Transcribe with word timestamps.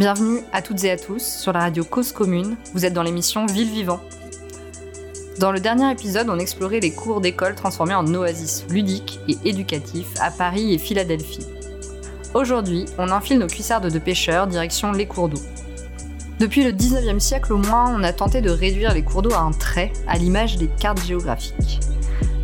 Bienvenue 0.00 0.40
à 0.54 0.62
toutes 0.62 0.82
et 0.84 0.90
à 0.90 0.96
tous 0.96 1.22
sur 1.22 1.52
la 1.52 1.60
radio 1.60 1.84
Cause 1.84 2.12
Commune. 2.12 2.56
Vous 2.72 2.86
êtes 2.86 2.94
dans 2.94 3.02
l'émission 3.02 3.44
Ville 3.44 3.68
Vivant. 3.68 4.00
Dans 5.38 5.52
le 5.52 5.60
dernier 5.60 5.92
épisode, 5.92 6.30
on 6.30 6.38
explorait 6.38 6.80
les 6.80 6.90
cours 6.90 7.20
d'école 7.20 7.54
transformés 7.54 7.92
en 7.92 8.06
oasis 8.14 8.64
ludiques 8.70 9.20
et 9.28 9.36
éducatifs 9.44 10.14
à 10.18 10.30
Paris 10.30 10.72
et 10.72 10.78
Philadelphie. 10.78 11.46
Aujourd'hui, 12.32 12.86
on 12.96 13.10
enfile 13.10 13.40
nos 13.40 13.46
cuissardes 13.46 13.92
de 13.92 13.98
pêcheurs 13.98 14.46
direction 14.46 14.90
les 14.92 15.04
cours 15.04 15.28
d'eau. 15.28 15.42
Depuis 16.38 16.64
le 16.64 16.72
19e 16.72 17.18
siècle 17.18 17.52
au 17.52 17.58
moins, 17.58 17.94
on 17.94 18.02
a 18.02 18.14
tenté 18.14 18.40
de 18.40 18.48
réduire 18.48 18.94
les 18.94 19.02
cours 19.02 19.20
d'eau 19.20 19.34
à 19.34 19.40
un 19.40 19.52
trait, 19.52 19.92
à 20.08 20.16
l'image 20.16 20.56
des 20.56 20.68
cartes 20.80 21.04
géographiques. 21.04 21.78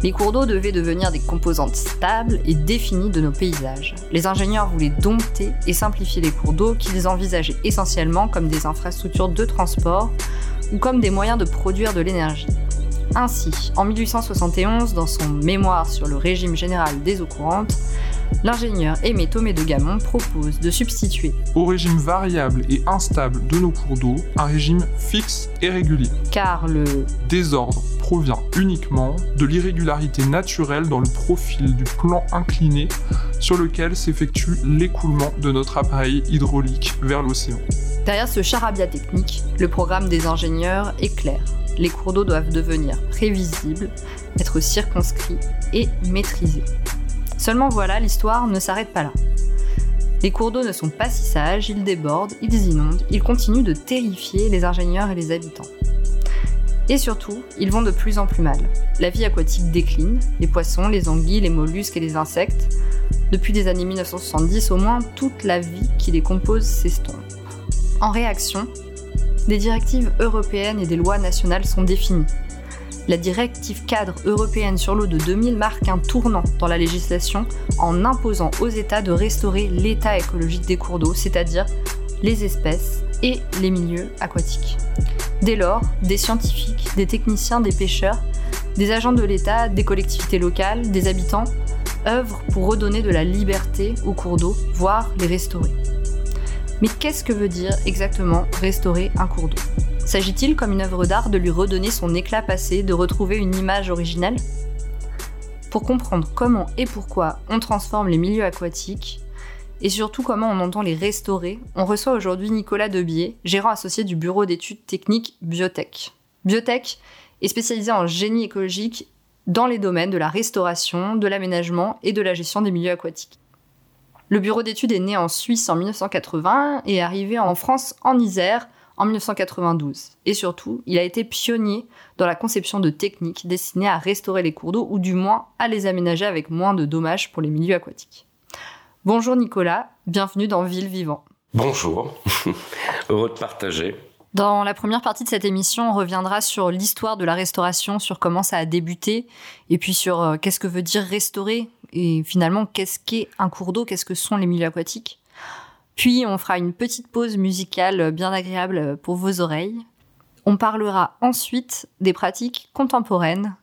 Les 0.03 0.13
cours 0.13 0.33
d'eau 0.33 0.45
devaient 0.45 0.73
devenir 0.73 1.11
des 1.11 1.21
composantes 1.21 1.75
stables 1.75 2.41
et 2.45 2.55
définies 2.55 3.11
de 3.11 3.21
nos 3.21 3.33
paysages. 3.33 3.95
Les 4.13 4.27
ingénieurs 4.27 4.69
voulaient 4.69 4.93
dompter 5.01 5.53
et 5.67 5.73
simplifier 5.73 6.21
les 6.21 6.31
cours 6.31 6.53
d'eau 6.53 6.75
qu'ils 6.75 7.09
envisageaient 7.09 7.57
essentiellement 7.65 8.29
comme 8.29 8.49
des 8.49 8.67
infrastructures 8.67 9.29
de 9.29 9.45
transport 9.45 10.11
ou 10.73 10.79
comme 10.79 11.01
des 11.01 11.11
moyens 11.11 11.39
de 11.39 11.45
produire 11.45 11.95
de 11.95 12.01
l'énergie. 12.01 12.47
Ainsi, 13.15 13.73
en 13.77 13.85
1871, 13.85 14.93
dans 14.93 15.07
son 15.07 15.29
mémoire 15.29 15.89
sur 15.89 16.07
le 16.07 16.17
régime 16.17 16.57
général 16.57 17.03
des 17.03 17.21
eaux 17.23 17.27
courantes, 17.27 17.75
l'ingénieur 18.45 18.97
Aimé 19.03 19.29
Thomé 19.29 19.53
de 19.53 19.63
Gamon 19.63 19.99
propose 19.99 20.61
de 20.61 20.71
substituer 20.71 21.33
au 21.55 21.65
régime 21.65 21.97
variable 21.97 22.63
et 22.69 22.83
instable 22.87 23.47
de 23.47 23.59
nos 23.59 23.71
cours 23.71 23.97
d'eau 23.97 24.17
un 24.37 24.45
régime 24.45 24.85
fixe 24.99 25.49
et 25.63 25.71
régulier. 25.71 26.11
Car 26.31 26.67
le 26.67 26.85
désordre 27.29 27.83
provient 28.07 28.41
uniquement 28.57 29.17
de 29.37 29.45
l'irrégularité 29.45 30.25
naturelle 30.27 30.89
dans 30.89 31.01
le 31.01 31.09
profil 31.09 31.75
du 31.75 31.83
plan 31.83 32.23
incliné 32.31 32.87
sur 33.41 33.59
lequel 33.59 33.97
s'effectue 33.97 34.53
l'écoulement 34.65 35.33
de 35.43 35.51
notre 35.51 35.79
appareil 35.79 36.23
hydraulique 36.29 36.95
vers 37.03 37.21
l'océan. 37.25 37.59
Derrière 38.05 38.29
ce 38.29 38.43
charabia 38.43 38.87
technique, 38.87 39.43
le 39.59 39.67
programme 39.67 40.09
des 40.09 40.29
ingénieurs 40.29 40.95
est 41.01 41.17
clair. 41.17 41.41
Les 41.79 41.89
cours 41.89 42.13
d'eau 42.13 42.23
doivent 42.23 42.51
devenir 42.51 42.97
prévisibles, 43.09 43.91
être 44.39 44.61
circonscrits 44.61 45.41
et 45.73 45.89
maîtrisés. 46.09 46.63
Seulement 47.39 47.71
voilà, 47.71 47.99
l'histoire 47.99 48.47
ne 48.47 48.61
s'arrête 48.61 48.93
pas 48.93 49.03
là. 49.03 49.13
Les 50.23 50.31
cours 50.31 50.53
d'eau 50.53 50.63
ne 50.63 50.71
sont 50.71 50.91
pas 50.91 51.11
si 51.11 51.25
sages, 51.25 51.71
ils 51.71 51.83
débordent, 51.83 52.35
ils 52.41 52.69
inondent, 52.69 53.03
ils 53.11 53.23
continuent 53.23 53.65
de 53.65 53.75
terrifier 53.75 54.49
les 54.49 54.65
ingénieurs 54.65 55.11
et 55.11 55.17
les 55.17 55.33
habitants. 55.33 55.67
Et 56.89 56.99
surtout, 56.99 57.43
ils 57.59 57.71
vont 57.71 57.83
de 57.83 57.91
plus 57.91 58.19
en 58.19 58.27
plus 58.27 58.43
mal. 58.43 58.59
La 59.01 59.11
vie 59.11 59.25
aquatique 59.25 59.71
décline, 59.71 60.21
les 60.39 60.47
poissons, 60.47 60.89
les 60.89 61.09
anguilles, 61.09 61.41
les 61.41 61.51
mollusques 61.51 61.97
et 61.97 62.01
les 62.01 62.17
insectes. 62.17 62.77
Depuis 63.33 63.53
les 63.53 63.67
années 63.67 63.85
1970 63.85 64.71
au 64.71 64.77
moins, 64.77 65.01
toute 65.17 65.43
la 65.43 65.59
vie 65.59 65.89
qui 65.99 66.13
les 66.13 66.23
compose 66.23 66.65
s'estompe. 66.65 67.17
En 68.01 68.11
réaction, 68.11 68.69
des 69.49 69.59
directives 69.59 70.13
européennes 70.21 70.81
et 70.81 70.87
des 70.87 70.97
lois 70.97 71.19
nationales 71.19 71.65
sont 71.65 71.83
définies. 71.83 72.27
La 73.09 73.17
directive 73.17 73.85
cadre 73.85 74.15
européenne 74.25 74.79
sur 74.79 74.95
l'eau 74.95 75.07
de 75.07 75.19
2000 75.19 75.57
marque 75.57 75.89
un 75.89 75.99
tournant 75.99 76.43
dans 76.59 76.67
la 76.67 76.79
législation 76.79 77.47
en 77.79 78.05
imposant 78.05 78.51
aux 78.61 78.69
États 78.69 79.03
de 79.03 79.13
restaurer 79.13 79.69
l'état 79.69 80.19
écologique 80.19 80.67
des 80.67 80.77
cours 80.77 80.99
d'eau, 80.99 81.15
c'est-à-dire 81.15 81.67
les 82.23 82.45
espèces 82.45 83.03
et 83.23 83.41
les 83.61 83.71
milieux 83.71 84.09
aquatiques. 84.21 84.77
Dès 85.43 85.57
lors, 85.57 85.83
des 86.03 86.17
scientifiques, 86.17 86.89
des 86.97 87.07
techniciens, 87.07 87.61
des 87.61 87.73
pêcheurs, 87.73 88.23
des 88.77 88.91
agents 88.91 89.13
de 89.13 89.23
l'État, 89.23 89.69
des 89.69 89.85
collectivités 89.85 90.39
locales, 90.39 90.91
des 90.91 91.09
habitants 91.09 91.45
œuvrent 92.07 92.43
pour 92.53 92.67
redonner 92.67 93.03
de 93.03 93.11
la 93.11 93.25
liberté 93.25 93.95
aux 94.05 94.13
cours 94.13 94.37
d'eau, 94.37 94.57
voire 94.75 95.11
les 95.19 95.27
restaurer. 95.27 95.71
Mais 96.83 96.89
qu'est-ce 96.89 97.25
que 97.25 97.33
veut 97.33 97.49
dire 97.49 97.75
exactement 97.87 98.45
restaurer 98.61 99.11
un 99.17 99.27
cours 99.27 99.49
d'eau? 99.49 99.63
S'agit-il, 99.99 100.57
comme 100.57 100.73
une 100.73 100.83
œuvre 100.83 101.05
d'art, 101.05 101.31
de 101.31 101.39
lui 101.39 101.51
redonner 101.51 101.91
son 101.91 102.15
éclat 102.15 102.43
passé, 102.43 102.83
de 102.83 102.93
retrouver 102.93 103.37
une 103.37 103.55
image 103.57 103.91
originelle 103.91 104.37
Pour 105.71 105.83
comprendre 105.83 106.29
comment 106.35 106.67
et 106.77 106.85
pourquoi 106.85 107.41
on 107.49 107.61
transforme 107.61 108.09
les 108.09 108.19
milieux 108.19 108.45
aquatiques, 108.45 109.21
et 109.81 109.91
surtout 109.91 110.23
comment 110.23 110.51
on 110.51 110.61
entend 110.61 110.83
les 110.83 110.95
restaurer, 110.95 111.59
on 111.75 111.85
reçoit 111.85 112.13
aujourd'hui 112.13 112.51
Nicolas 112.51 112.89
Debier, 112.89 113.37
gérant 113.45 113.71
associé 113.71 114.05
du 114.05 114.17
bureau 114.17 114.47
d'études 114.47 114.85
techniques 114.87 115.37
Biotech. 115.43 116.13
Biotech 116.45 116.99
est 117.43 117.49
spécialisé 117.49 117.93
en 117.93 118.07
génie 118.07 118.45
écologique 118.45 119.09
dans 119.47 119.67
les 119.67 119.79
domaines 119.79 120.11
de 120.11 120.19
la 120.19 120.29
restauration, 120.29 121.17
de 121.17 121.29
l'aménagement 121.29 121.99
et 122.03 122.13
de 122.13 122.23
la 122.23 122.35
gestion 122.35 122.63
des 122.63 122.71
milieux 122.71 122.91
aquatiques. 122.91 123.39
Le 124.29 124.41
bureau 124.41 124.63
d'études 124.63 124.93
est 124.93 124.99
né 124.99 125.17
en 125.17 125.29
Suisse 125.29 125.69
en 125.69 125.77
1980 125.77 126.83
et 126.87 126.97
est 126.97 127.01
arrivé 127.01 127.39
en 127.39 127.55
France 127.55 127.95
en 128.03 128.19
Isère 128.19 128.69
en 128.97 129.05
1992. 129.05 130.17
Et 130.25 130.35
surtout, 130.35 130.83
il 130.87 130.99
a 130.99 131.03
été 131.03 131.23
pionnier 131.23 131.87
dans 132.17 132.27
la 132.27 132.35
conception 132.35 132.81
de 132.81 132.91
techniques 132.91 133.47
destinées 133.47 133.89
à 133.89 133.99
restaurer 133.99 134.43
les 134.43 134.53
cours 134.53 134.73
d'eau 134.73 134.89
ou 134.91 134.99
du 134.99 135.15
moins 135.15 135.47
à 135.59 135.69
les 135.69 135.87
aménager 135.87 136.25
avec 136.25 136.51
moins 136.51 136.75
de 136.75 136.87
dommages 136.87 137.31
pour 137.31 137.43
les 137.43 137.51
milieux 137.51 137.77
aquatiques. 137.77 138.26
Bonjour 139.07 139.37
Nicolas, 139.37 139.91
bienvenue 140.09 140.49
dans 140.49 140.65
Ville 140.65 140.89
Vivant. 140.89 141.25
Bonjour, 141.55 142.13
heureux 143.09 143.29
de 143.29 143.39
partager. 143.39 143.95
Dans 144.35 144.65
la 144.65 144.75
première 144.75 145.01
partie 145.01 145.23
de 145.23 145.29
cette 145.29 145.45
émission, 145.45 145.89
on 145.89 145.95
reviendra 145.95 146.41
sur 146.41 146.73
l'histoire 146.73 147.17
de 147.17 147.25
la 147.25 147.35
restauration, 147.35 148.01
sur 148.01 148.19
comment 148.19 148.43
ça 148.43 148.57
a 148.57 148.65
débuté, 148.65 149.29
et 149.71 149.79
puis 149.79 149.95
sur 149.95 150.21
euh, 150.21 150.37
qu'est-ce 150.39 150.59
que 150.59 150.67
veut 150.67 150.83
dire 150.83 151.05
restaurer, 151.05 151.71
et 151.93 152.25
finalement 152.25 152.67
qu'est-ce 152.67 152.99
qu'est 152.99 153.29
un 153.39 153.49
cours 153.49 153.73
d'eau, 153.73 153.85
qu'est-ce 153.85 154.05
que 154.05 154.17
sont 154.17 154.39
les 154.39 154.47
milieux 154.47 154.67
aquatiques. 154.67 155.21
Puis 155.95 156.25
on 156.27 156.37
fera 156.37 156.59
une 156.59 156.73
petite 156.73 157.07
pause 157.07 157.37
musicale 157.37 158.11
bien 158.11 158.33
agréable 158.33 158.97
pour 158.97 159.15
vos 159.15 159.41
oreilles. 159.41 159.79
On 160.47 160.57
parlera 160.57 161.17
ensuite 161.21 161.89
des 162.01 162.13
pratiques 162.13 162.71
contemporaines. 162.73 163.55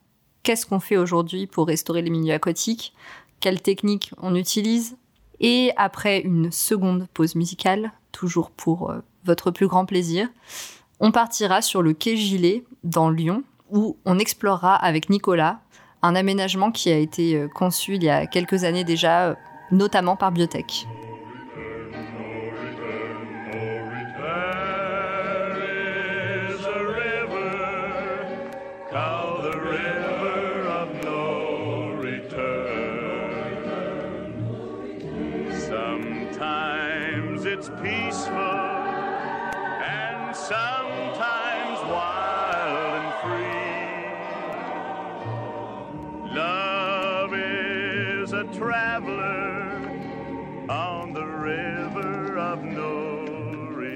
Qu'est-ce 0.43 0.65
qu'on 0.65 0.79
fait 0.79 0.95
aujourd'hui 0.95 1.47
pour 1.47 1.67
restaurer 1.67 2.01
les 2.01 2.11
milieux 2.11 2.33
aquatiques? 2.33 2.93
Quelles 3.41 3.61
techniques 3.61 4.13
on 4.21 4.35
utilise? 4.35 4.95
Et 5.43 5.73
après 5.75 6.21
une 6.21 6.51
seconde 6.51 7.07
pause 7.13 7.35
musicale, 7.35 7.91
toujours 8.13 8.49
pour 8.49 8.89
euh, 8.89 8.99
votre 9.25 9.51
plus 9.51 9.67
grand 9.67 9.85
plaisir, 9.85 10.29
on 11.01 11.11
partira 11.11 11.61
sur 11.61 11.81
le 11.81 11.91
quai 11.93 12.15
Gilet 12.15 12.63
dans 12.85 13.09
Lyon 13.09 13.43
où 13.69 13.97
on 14.05 14.19
explorera 14.19 14.73
avec 14.73 15.09
Nicolas 15.09 15.59
un 16.01 16.15
aménagement 16.15 16.71
qui 16.71 16.91
a 16.91 16.97
été 16.97 17.35
euh, 17.35 17.49
conçu 17.49 17.95
il 17.95 18.03
y 18.03 18.09
a 18.09 18.25
quelques 18.25 18.63
années 18.63 18.85
déjà, 18.85 19.27
euh, 19.27 19.35
notamment 19.69 20.15
par 20.15 20.31
Biotech. 20.31 20.87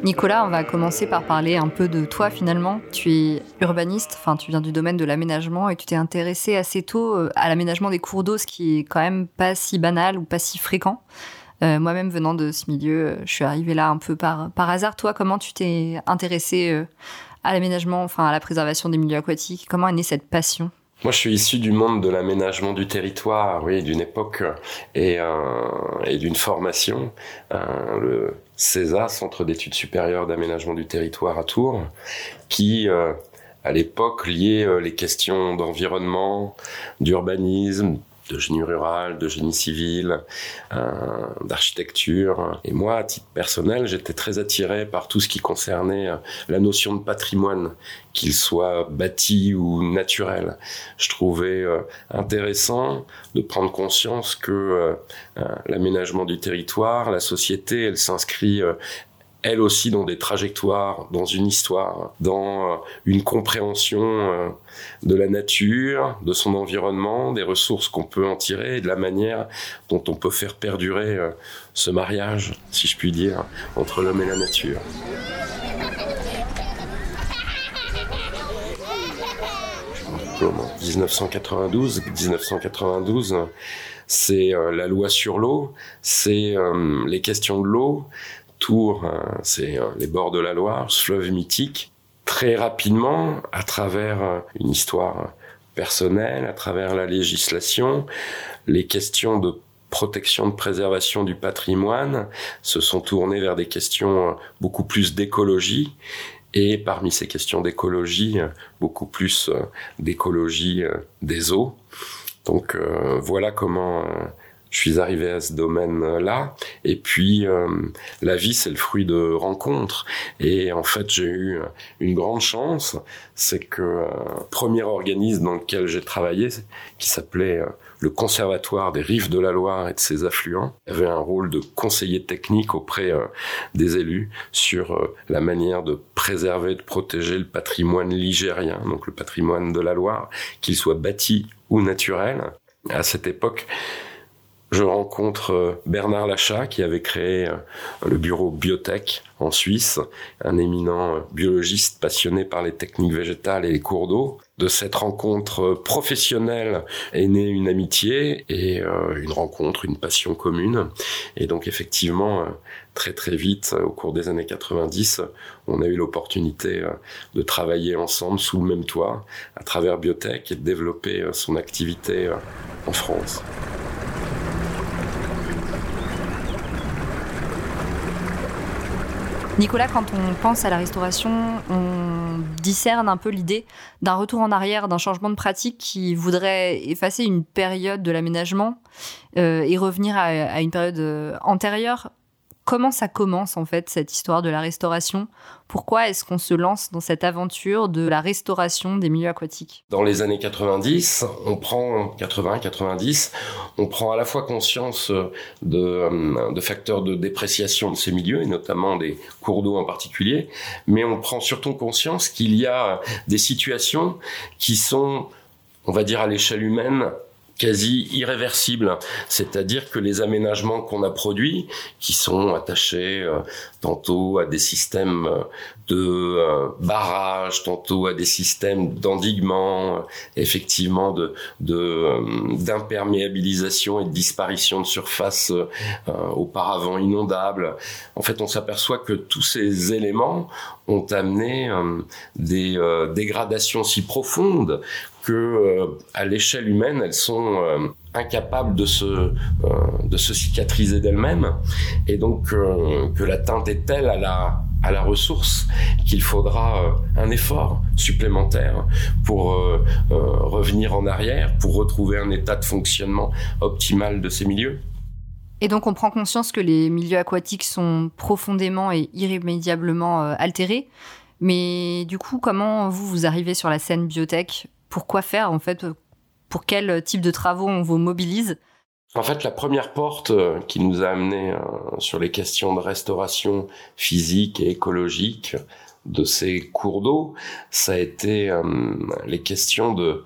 Nicolas, 0.07 0.45
on 0.45 0.49
va 0.49 0.63
commencer 0.63 1.05
par 1.05 1.23
parler 1.23 1.57
un 1.57 1.67
peu 1.67 1.89
de 1.89 2.05
toi 2.05 2.29
finalement. 2.29 2.79
Tu 2.93 3.11
es 3.11 3.43
urbaniste, 3.59 4.15
enfin 4.17 4.37
tu 4.37 4.51
viens 4.51 4.61
du 4.61 4.71
domaine 4.71 4.95
de 4.95 5.03
l'aménagement 5.03 5.67
et 5.67 5.75
tu 5.75 5.85
t'es 5.85 5.97
intéressé 5.97 6.55
assez 6.55 6.81
tôt 6.81 7.13
euh, 7.13 7.29
à 7.35 7.49
l'aménagement 7.49 7.89
des 7.89 7.99
cours 7.99 8.23
d'eau, 8.23 8.37
ce 8.37 8.47
qui 8.47 8.77
est 8.77 8.83
quand 8.85 9.01
même 9.01 9.27
pas 9.27 9.53
si 9.53 9.77
banal 9.77 10.17
ou 10.17 10.23
pas 10.23 10.39
si 10.39 10.59
fréquent. 10.59 11.01
Euh, 11.61 11.77
moi-même 11.81 12.09
venant 12.09 12.33
de 12.35 12.53
ce 12.53 12.71
milieu, 12.71 13.05
euh, 13.05 13.15
je 13.25 13.33
suis 13.33 13.43
arrivée 13.43 13.73
là 13.73 13.89
un 13.89 13.97
peu 13.97 14.15
par, 14.15 14.49
par 14.51 14.69
hasard. 14.69 14.95
Toi, 14.95 15.13
comment 15.13 15.39
tu 15.39 15.51
t'es 15.51 15.99
intéressé 16.05 16.85
à 17.43 17.51
l'aménagement, 17.51 18.01
enfin 18.01 18.27
à 18.27 18.31
la 18.31 18.39
préservation 18.39 18.87
des 18.87 18.97
milieux 18.97 19.17
aquatiques? 19.17 19.67
Comment 19.69 19.89
est 19.89 19.93
née 19.93 20.03
cette 20.03 20.29
passion? 20.29 20.71
Moi, 21.03 21.11
je 21.11 21.17
suis 21.17 21.33
issu 21.33 21.59
du 21.59 21.73
monde 21.73 22.01
de 22.01 22.07
l'aménagement 22.07 22.71
du 22.71 22.87
territoire, 22.87 23.61
oui, 23.61 23.83
d'une 23.83 23.99
époque 23.99 24.41
et, 24.95 25.19
d'une 26.17 26.35
formation. 26.35 27.11
CESA, 28.57 29.07
Centre 29.07 29.45
d'études 29.45 29.75
supérieures 29.75 30.27
d'aménagement 30.27 30.73
du 30.73 30.85
territoire 30.85 31.37
à 31.39 31.43
Tours, 31.43 31.83
qui, 32.49 32.89
euh, 32.89 33.13
à 33.63 33.71
l'époque, 33.71 34.27
liait 34.27 34.65
euh, 34.65 34.79
les 34.79 34.95
questions 34.95 35.55
d'environnement, 35.55 36.55
d'urbanisme, 36.99 37.99
de 38.29 38.39
génie 38.39 38.63
rural, 38.63 39.17
de 39.17 39.27
génie 39.27 39.53
civil, 39.53 40.19
euh, 40.73 40.81
d'architecture. 41.43 42.59
Et 42.63 42.73
moi, 42.73 42.97
à 42.97 43.03
titre 43.03 43.25
personnel, 43.33 43.87
j'étais 43.87 44.13
très 44.13 44.39
attiré 44.39 44.85
par 44.85 45.07
tout 45.07 45.19
ce 45.19 45.27
qui 45.27 45.39
concernait 45.39 46.09
euh, 46.09 46.17
la 46.49 46.59
notion 46.59 46.95
de 46.95 47.03
patrimoine, 47.03 47.71
qu'il 48.13 48.33
soit 48.33 48.87
bâti 48.89 49.53
ou 49.53 49.93
naturel. 49.93 50.57
Je 50.97 51.09
trouvais 51.09 51.61
euh, 51.63 51.79
intéressant 52.09 53.05
de 53.35 53.41
prendre 53.41 53.71
conscience 53.71 54.35
que 54.35 54.95
l'aménagement 55.67 56.25
du 56.25 56.39
territoire, 56.39 57.11
la 57.11 57.19
société, 57.19 57.85
elle 57.85 57.97
s'inscrit 57.97 58.61
elles 59.43 59.61
aussi 59.61 59.91
dans 59.91 60.03
des 60.03 60.17
trajectoires, 60.17 61.07
dans 61.11 61.25
une 61.25 61.45
histoire, 61.45 62.13
dans 62.19 62.73
euh, 62.73 62.75
une 63.05 63.23
compréhension 63.23 64.01
euh, 64.01 64.49
de 65.03 65.15
la 65.15 65.27
nature, 65.27 66.17
de 66.23 66.33
son 66.33 66.55
environnement, 66.55 67.33
des 67.33 67.43
ressources 67.43 67.87
qu'on 67.87 68.03
peut 68.03 68.27
en 68.27 68.35
tirer 68.35 68.81
de 68.81 68.87
la 68.87 68.95
manière 68.95 69.47
dont 69.89 70.03
on 70.07 70.15
peut 70.15 70.31
faire 70.31 70.55
perdurer 70.55 71.15
euh, 71.15 71.29
ce 71.73 71.91
mariage, 71.91 72.59
si 72.71 72.87
je 72.87 72.97
puis 72.97 73.11
dire, 73.11 73.45
entre 73.75 74.01
l'homme 74.01 74.21
et 74.21 74.25
la 74.25 74.37
nature. 74.37 74.79
Comment 80.39 80.71
1992, 80.81 82.03
1992, 82.05 83.35
c'est 84.07 84.51
la 84.71 84.87
loi 84.87 85.09
sur 85.09 85.39
l'eau, 85.39 85.73
c'est 86.03 86.55
les 87.07 87.21
questions 87.21 87.59
de 87.59 87.67
l'eau, 87.67 88.05
Tours, 88.59 89.05
hein, 89.05 89.39
c'est 89.43 89.79
euh, 89.79 89.89
les 89.97 90.07
bords 90.07 90.31
de 90.31 90.39
la 90.39 90.53
Loire, 90.53 90.91
fleuve 90.91 91.31
mythique. 91.31 91.91
Très 92.25 92.55
rapidement, 92.55 93.41
à 93.51 93.63
travers 93.63 94.21
euh, 94.21 94.39
une 94.59 94.69
histoire 94.69 95.33
personnelle, 95.75 96.45
à 96.45 96.53
travers 96.53 96.95
la 96.95 97.05
législation, 97.05 98.05
les 98.65 98.87
questions 98.87 99.39
de 99.39 99.59
protection, 99.89 100.47
de 100.47 100.55
préservation 100.55 101.23
du 101.23 101.35
patrimoine 101.35 102.27
se 102.61 102.81
sont 102.81 102.99
tournées 102.99 103.39
vers 103.39 103.55
des 103.55 103.67
questions 103.67 104.29
euh, 104.29 104.33
beaucoup 104.59 104.83
plus 104.83 105.13
d'écologie. 105.15 105.95
Et 106.53 106.77
parmi 106.77 107.11
ces 107.11 107.27
questions 107.27 107.61
d'écologie, 107.61 108.39
beaucoup 108.79 109.05
plus 109.05 109.51
d'écologie 109.99 110.81
des 111.21 111.51
eaux. 111.51 111.75
Donc 112.45 112.75
voilà 113.21 113.51
comment 113.51 114.05
je 114.69 114.79
suis 114.79 114.99
arrivé 114.99 115.29
à 115.29 115.39
ce 115.39 115.53
domaine-là. 115.53 116.55
Et 116.83 116.95
puis, 116.95 117.47
euh, 117.47 117.67
la 118.21 118.35
vie, 118.35 118.53
c'est 118.53 118.69
le 118.69 118.75
fruit 118.75 119.05
de 119.05 119.33
rencontres. 119.33 120.05
Et 120.39 120.71
en 120.71 120.83
fait, 120.83 121.09
j'ai 121.09 121.25
eu 121.25 121.59
une 121.99 122.13
grande 122.13 122.41
chance, 122.41 122.97
c'est 123.35 123.59
que 123.59 123.81
euh, 123.81 124.07
premier 124.51 124.83
organisme 124.83 125.45
dans 125.45 125.55
lequel 125.55 125.87
j'ai 125.87 126.01
travaillé, 126.01 126.49
qui 126.97 127.09
s'appelait 127.09 127.59
euh, 127.59 127.67
le 127.99 128.09
Conservatoire 128.09 128.91
des 128.91 129.01
Rives 129.01 129.29
de 129.29 129.39
la 129.39 129.51
Loire 129.51 129.89
et 129.89 129.93
de 129.93 129.99
ses 129.99 130.23
affluents, 130.23 130.75
avait 130.87 131.07
un 131.07 131.17
rôle 131.17 131.49
de 131.49 131.61
conseiller 131.75 132.23
technique 132.23 132.75
auprès 132.75 133.11
des 133.73 133.97
élus 133.97 134.29
sur 134.51 135.15
la 135.29 135.41
manière 135.41 135.81
de 135.81 135.99
préserver, 136.13 136.75
de 136.75 136.83
protéger 136.83 137.39
le 137.39 137.45
patrimoine 137.45 138.13
ligérien, 138.13 138.79
donc 138.85 139.07
le 139.07 139.13
patrimoine 139.13 139.73
de 139.73 139.79
la 139.79 139.95
Loire, 139.95 140.29
qu'il 140.61 140.75
soit 140.75 140.93
bâti 140.93 141.47
ou 141.71 141.81
naturel. 141.81 142.51
À 142.89 143.01
cette 143.01 143.25
époque, 143.25 143.65
je 144.71 144.83
rencontre 144.83 145.53
euh, 145.53 145.81
Bernard 145.85 146.27
Lachat 146.27 146.67
qui 146.67 146.83
avait 146.83 147.01
créé 147.01 147.47
euh, 147.47 147.55
le 148.05 148.17
bureau 148.17 148.51
Biotech 148.51 149.23
en 149.39 149.49
Suisse, 149.49 149.99
un 150.43 150.57
éminent 150.57 151.15
euh, 151.15 151.19
biologiste 151.31 152.01
passionné 152.01 152.43
par 152.43 152.63
les 152.63 152.73
techniques 152.73 153.13
végétales 153.13 153.63
et 153.63 153.71
les 153.71 153.79
cours 153.79 154.09
d'eau. 154.09 154.39
De 154.57 154.67
cette 154.67 154.95
rencontre 154.95 155.73
professionnelle 155.73 156.83
est 157.13 157.27
née 157.27 157.47
une 157.47 157.69
amitié 157.69 158.43
et 158.49 158.79
une 158.79 159.31
rencontre, 159.31 159.85
une 159.85 159.97
passion 159.97 160.33
commune. 160.33 160.89
Et 161.35 161.45
donc 161.45 161.67
effectivement, 161.67 162.43
très 162.95 163.13
très 163.13 163.35
vite, 163.35 163.75
au 163.79 163.91
cours 163.91 164.13
des 164.13 164.29
années 164.29 164.47
90, 164.47 165.21
on 165.67 165.83
a 165.83 165.85
eu 165.85 165.95
l'opportunité 165.95 166.83
de 167.35 167.41
travailler 167.43 167.95
ensemble 167.95 168.39
sous 168.39 168.59
le 168.59 168.67
même 168.67 168.83
toit 168.83 169.27
à 169.55 169.63
travers 169.63 169.99
Biotech 169.99 170.51
et 170.51 170.55
de 170.55 170.61
développer 170.63 171.23
son 171.33 171.55
activité 171.55 172.31
en 172.87 172.93
France. 172.93 173.43
Nicolas, 179.59 179.87
quand 179.87 180.05
on 180.13 180.35
pense 180.35 180.65
à 180.65 180.69
la 180.69 180.77
restauration, 180.77 181.31
on 181.71 182.43
discerne 182.61 183.09
un 183.09 183.17
peu 183.17 183.29
l'idée 183.29 183.65
d'un 184.03 184.13
retour 184.13 184.41
en 184.41 184.51
arrière, 184.51 184.87
d'un 184.87 184.99
changement 184.99 185.31
de 185.31 185.35
pratique 185.35 185.79
qui 185.79 186.13
voudrait 186.13 186.87
effacer 186.87 187.23
une 187.23 187.43
période 187.43 188.03
de 188.03 188.11
l'aménagement 188.11 188.75
euh, 189.37 189.63
et 189.63 189.77
revenir 189.77 190.15
à, 190.15 190.61
une 190.61 190.69
période 190.69 190.99
euh, 190.99 191.37
antérieure 191.41 192.11
comment 192.67 192.91
ça 192.91 193.07
commence 193.07 193.55
en 193.55 193.63
fait 193.63 193.89
cette 193.89 194.11
histoire 194.11 194.41
de 194.41 194.49
la 194.49 194.59
restauration? 194.59 195.29
Pourquoi 195.69 196.09
est-ce 196.09 196.25
qu'on 196.25 196.37
se 196.37 196.53
lance 196.53 196.91
dans 196.91 196.99
cette 196.99 197.23
aventure 197.23 197.87
de 197.87 198.05
la 198.05 198.19
restauration 198.19 198.97
des 198.97 199.09
milieux 199.09 199.29
aquatiques? 199.29 199.85
Dans 199.89 200.03
les 200.03 200.21
années 200.21 200.37
90, 200.37 201.25
on 201.45 201.55
prend 201.55 202.13
80-90, 202.19 203.31
on 203.77 203.87
prend 203.87 204.11
à 204.11 204.17
la 204.17 204.25
fois 204.25 204.43
conscience 204.43 205.11
de, 205.61 205.77
euh, 205.77 206.51
de, 206.51 206.59
facteurs 206.61 207.03
de 207.03 207.15
dépréciation 207.15 207.89
de 207.89 207.95
ces 207.95 208.11
milieux 208.11 208.41
et 208.41 208.45
notamment 208.45 208.97
des 208.97 209.17
cours 209.39 209.63
d'eau 209.63 209.77
en 209.77 209.85
particulier, 209.85 210.49
mais 210.87 211.05
on 211.05 211.21
prend 211.21 211.39
surtout 211.39 211.73
conscience 211.73 212.27
qu'il 212.27 212.53
y 212.53 212.67
a 212.67 212.99
des 213.29 213.37
situations 213.37 214.17
qui 214.59 214.75
sont 214.75 215.27
on 215.87 215.93
va 215.93 216.03
dire 216.03 216.19
à 216.19 216.27
l'échelle 216.27 216.63
humaine, 216.63 217.11
quasi 217.57 218.07
irréversible. 218.11 218.97
C'est-à-dire 219.29 219.89
que 219.89 219.99
les 219.99 220.21
aménagements 220.21 220.81
qu'on 220.81 221.03
a 221.03 221.09
produits, 221.09 221.67
qui 221.99 222.11
sont 222.13 222.53
attachés 222.53 223.21
euh, 223.21 223.39
tantôt 223.81 224.39
à 224.39 224.45
des 224.45 224.59
systèmes 224.59 225.25
euh, 225.25 225.43
de 225.87 225.95
euh, 225.95 226.67
barrage, 226.79 227.63
tantôt 227.63 228.07
à 228.07 228.13
des 228.13 228.25
systèmes 228.25 228.93
d'endiguement, 228.93 230.05
effectivement 230.35 231.13
de 231.13 231.33
d'imperméabilisation 231.59 234.01
et 234.01 234.05
de 234.05 234.09
disparition 234.09 234.81
de 234.81 234.85
surfaces 234.85 235.53
auparavant 236.35 236.97
inondables. 236.97 237.75
En 238.15 238.21
fait, 238.21 238.41
on 238.41 238.47
s'aperçoit 238.47 238.99
que 238.99 239.13
tous 239.13 239.41
ces 239.41 239.93
éléments 239.93 240.49
ont 240.87 241.05
amené 241.11 241.69
des 242.35 242.77
dégradations 243.15 243.83
si 243.83 244.01
profondes 244.01 244.81
que 245.27 245.33
euh, 245.33 245.87
à 246.13 246.23
l'échelle 246.23 246.69
humaine, 246.69 247.01
elles 247.03 247.13
sont 247.13 247.57
euh, 247.57 247.89
incapables 248.13 248.75
de 248.75 248.85
se 248.85 249.03
euh, 249.03 249.33
de 250.05 250.15
se 250.15 250.33
cicatriser 250.33 251.01
d'elles-mêmes, 251.01 251.53
et 252.07 252.17
donc 252.17 252.47
que 252.47 253.23
l'atteinte 253.25 253.67
est 253.67 253.85
telle 253.85 254.09
à 254.09 254.15
la 254.15 254.63
à 254.83 254.91
la 254.91 255.01
ressource 255.01 255.67
qu'il 256.07 256.21
faudra 256.21 256.95
un 257.17 257.29
effort 257.31 257.81
supplémentaire 257.97 258.85
pour 259.25 259.55
revenir 260.09 260.93
en 260.93 261.07
arrière, 261.07 261.57
pour 261.57 261.73
retrouver 261.75 262.19
un 262.19 262.29
état 262.29 262.55
de 262.55 262.63
fonctionnement 262.63 263.31
optimal 263.59 264.21
de 264.21 264.29
ces 264.29 264.45
milieux. 264.45 264.79
Et 265.59 265.67
donc 265.67 265.87
on 265.87 265.93
prend 265.93 266.11
conscience 266.11 266.51
que 266.51 266.61
les 266.61 266.89
milieux 266.89 267.17
aquatiques 267.17 267.63
sont 267.63 268.11
profondément 268.15 268.91
et 268.91 269.09
irrémédiablement 269.13 270.21
altérés. 270.21 270.87
Mais 271.41 272.05
du 272.05 272.17
coup, 272.17 272.39
comment 272.39 272.89
vous, 272.89 273.07
vous 273.07 273.25
arrivez 273.25 273.55
sur 273.55 273.69
la 273.69 273.79
scène 273.79 274.07
biotech? 274.07 274.67
Pourquoi 274.89 275.21
faire 275.21 275.51
en 275.51 275.59
fait 275.59 275.85
Pour 276.49 276.65
quel 276.65 277.03
type 277.03 277.21
de 277.21 277.31
travaux 277.31 277.67
on 277.67 277.81
vous 277.81 277.97
mobilise? 277.97 278.57
En 279.15 279.23
fait, 279.23 279.43
la 279.43 279.51
première 279.51 279.93
porte 279.93 280.31
euh, 280.31 280.59
qui 280.67 280.79
nous 280.79 281.01
a 281.01 281.09
amené 281.09 281.51
euh, 281.51 281.57
sur 281.97 282.19
les 282.19 282.29
questions 282.29 282.75
de 282.75 282.81
restauration 282.81 283.67
physique 283.95 284.59
et 284.59 284.69
écologique 284.69 285.55
de 286.05 286.23
ces 286.23 286.69
cours 286.69 287.01
d'eau, 287.01 287.33
ça 287.71 287.93
a 287.93 287.97
été 287.97 288.49
euh, 288.49 288.63
les 289.25 289.41
questions 289.41 289.93
de, 289.93 290.25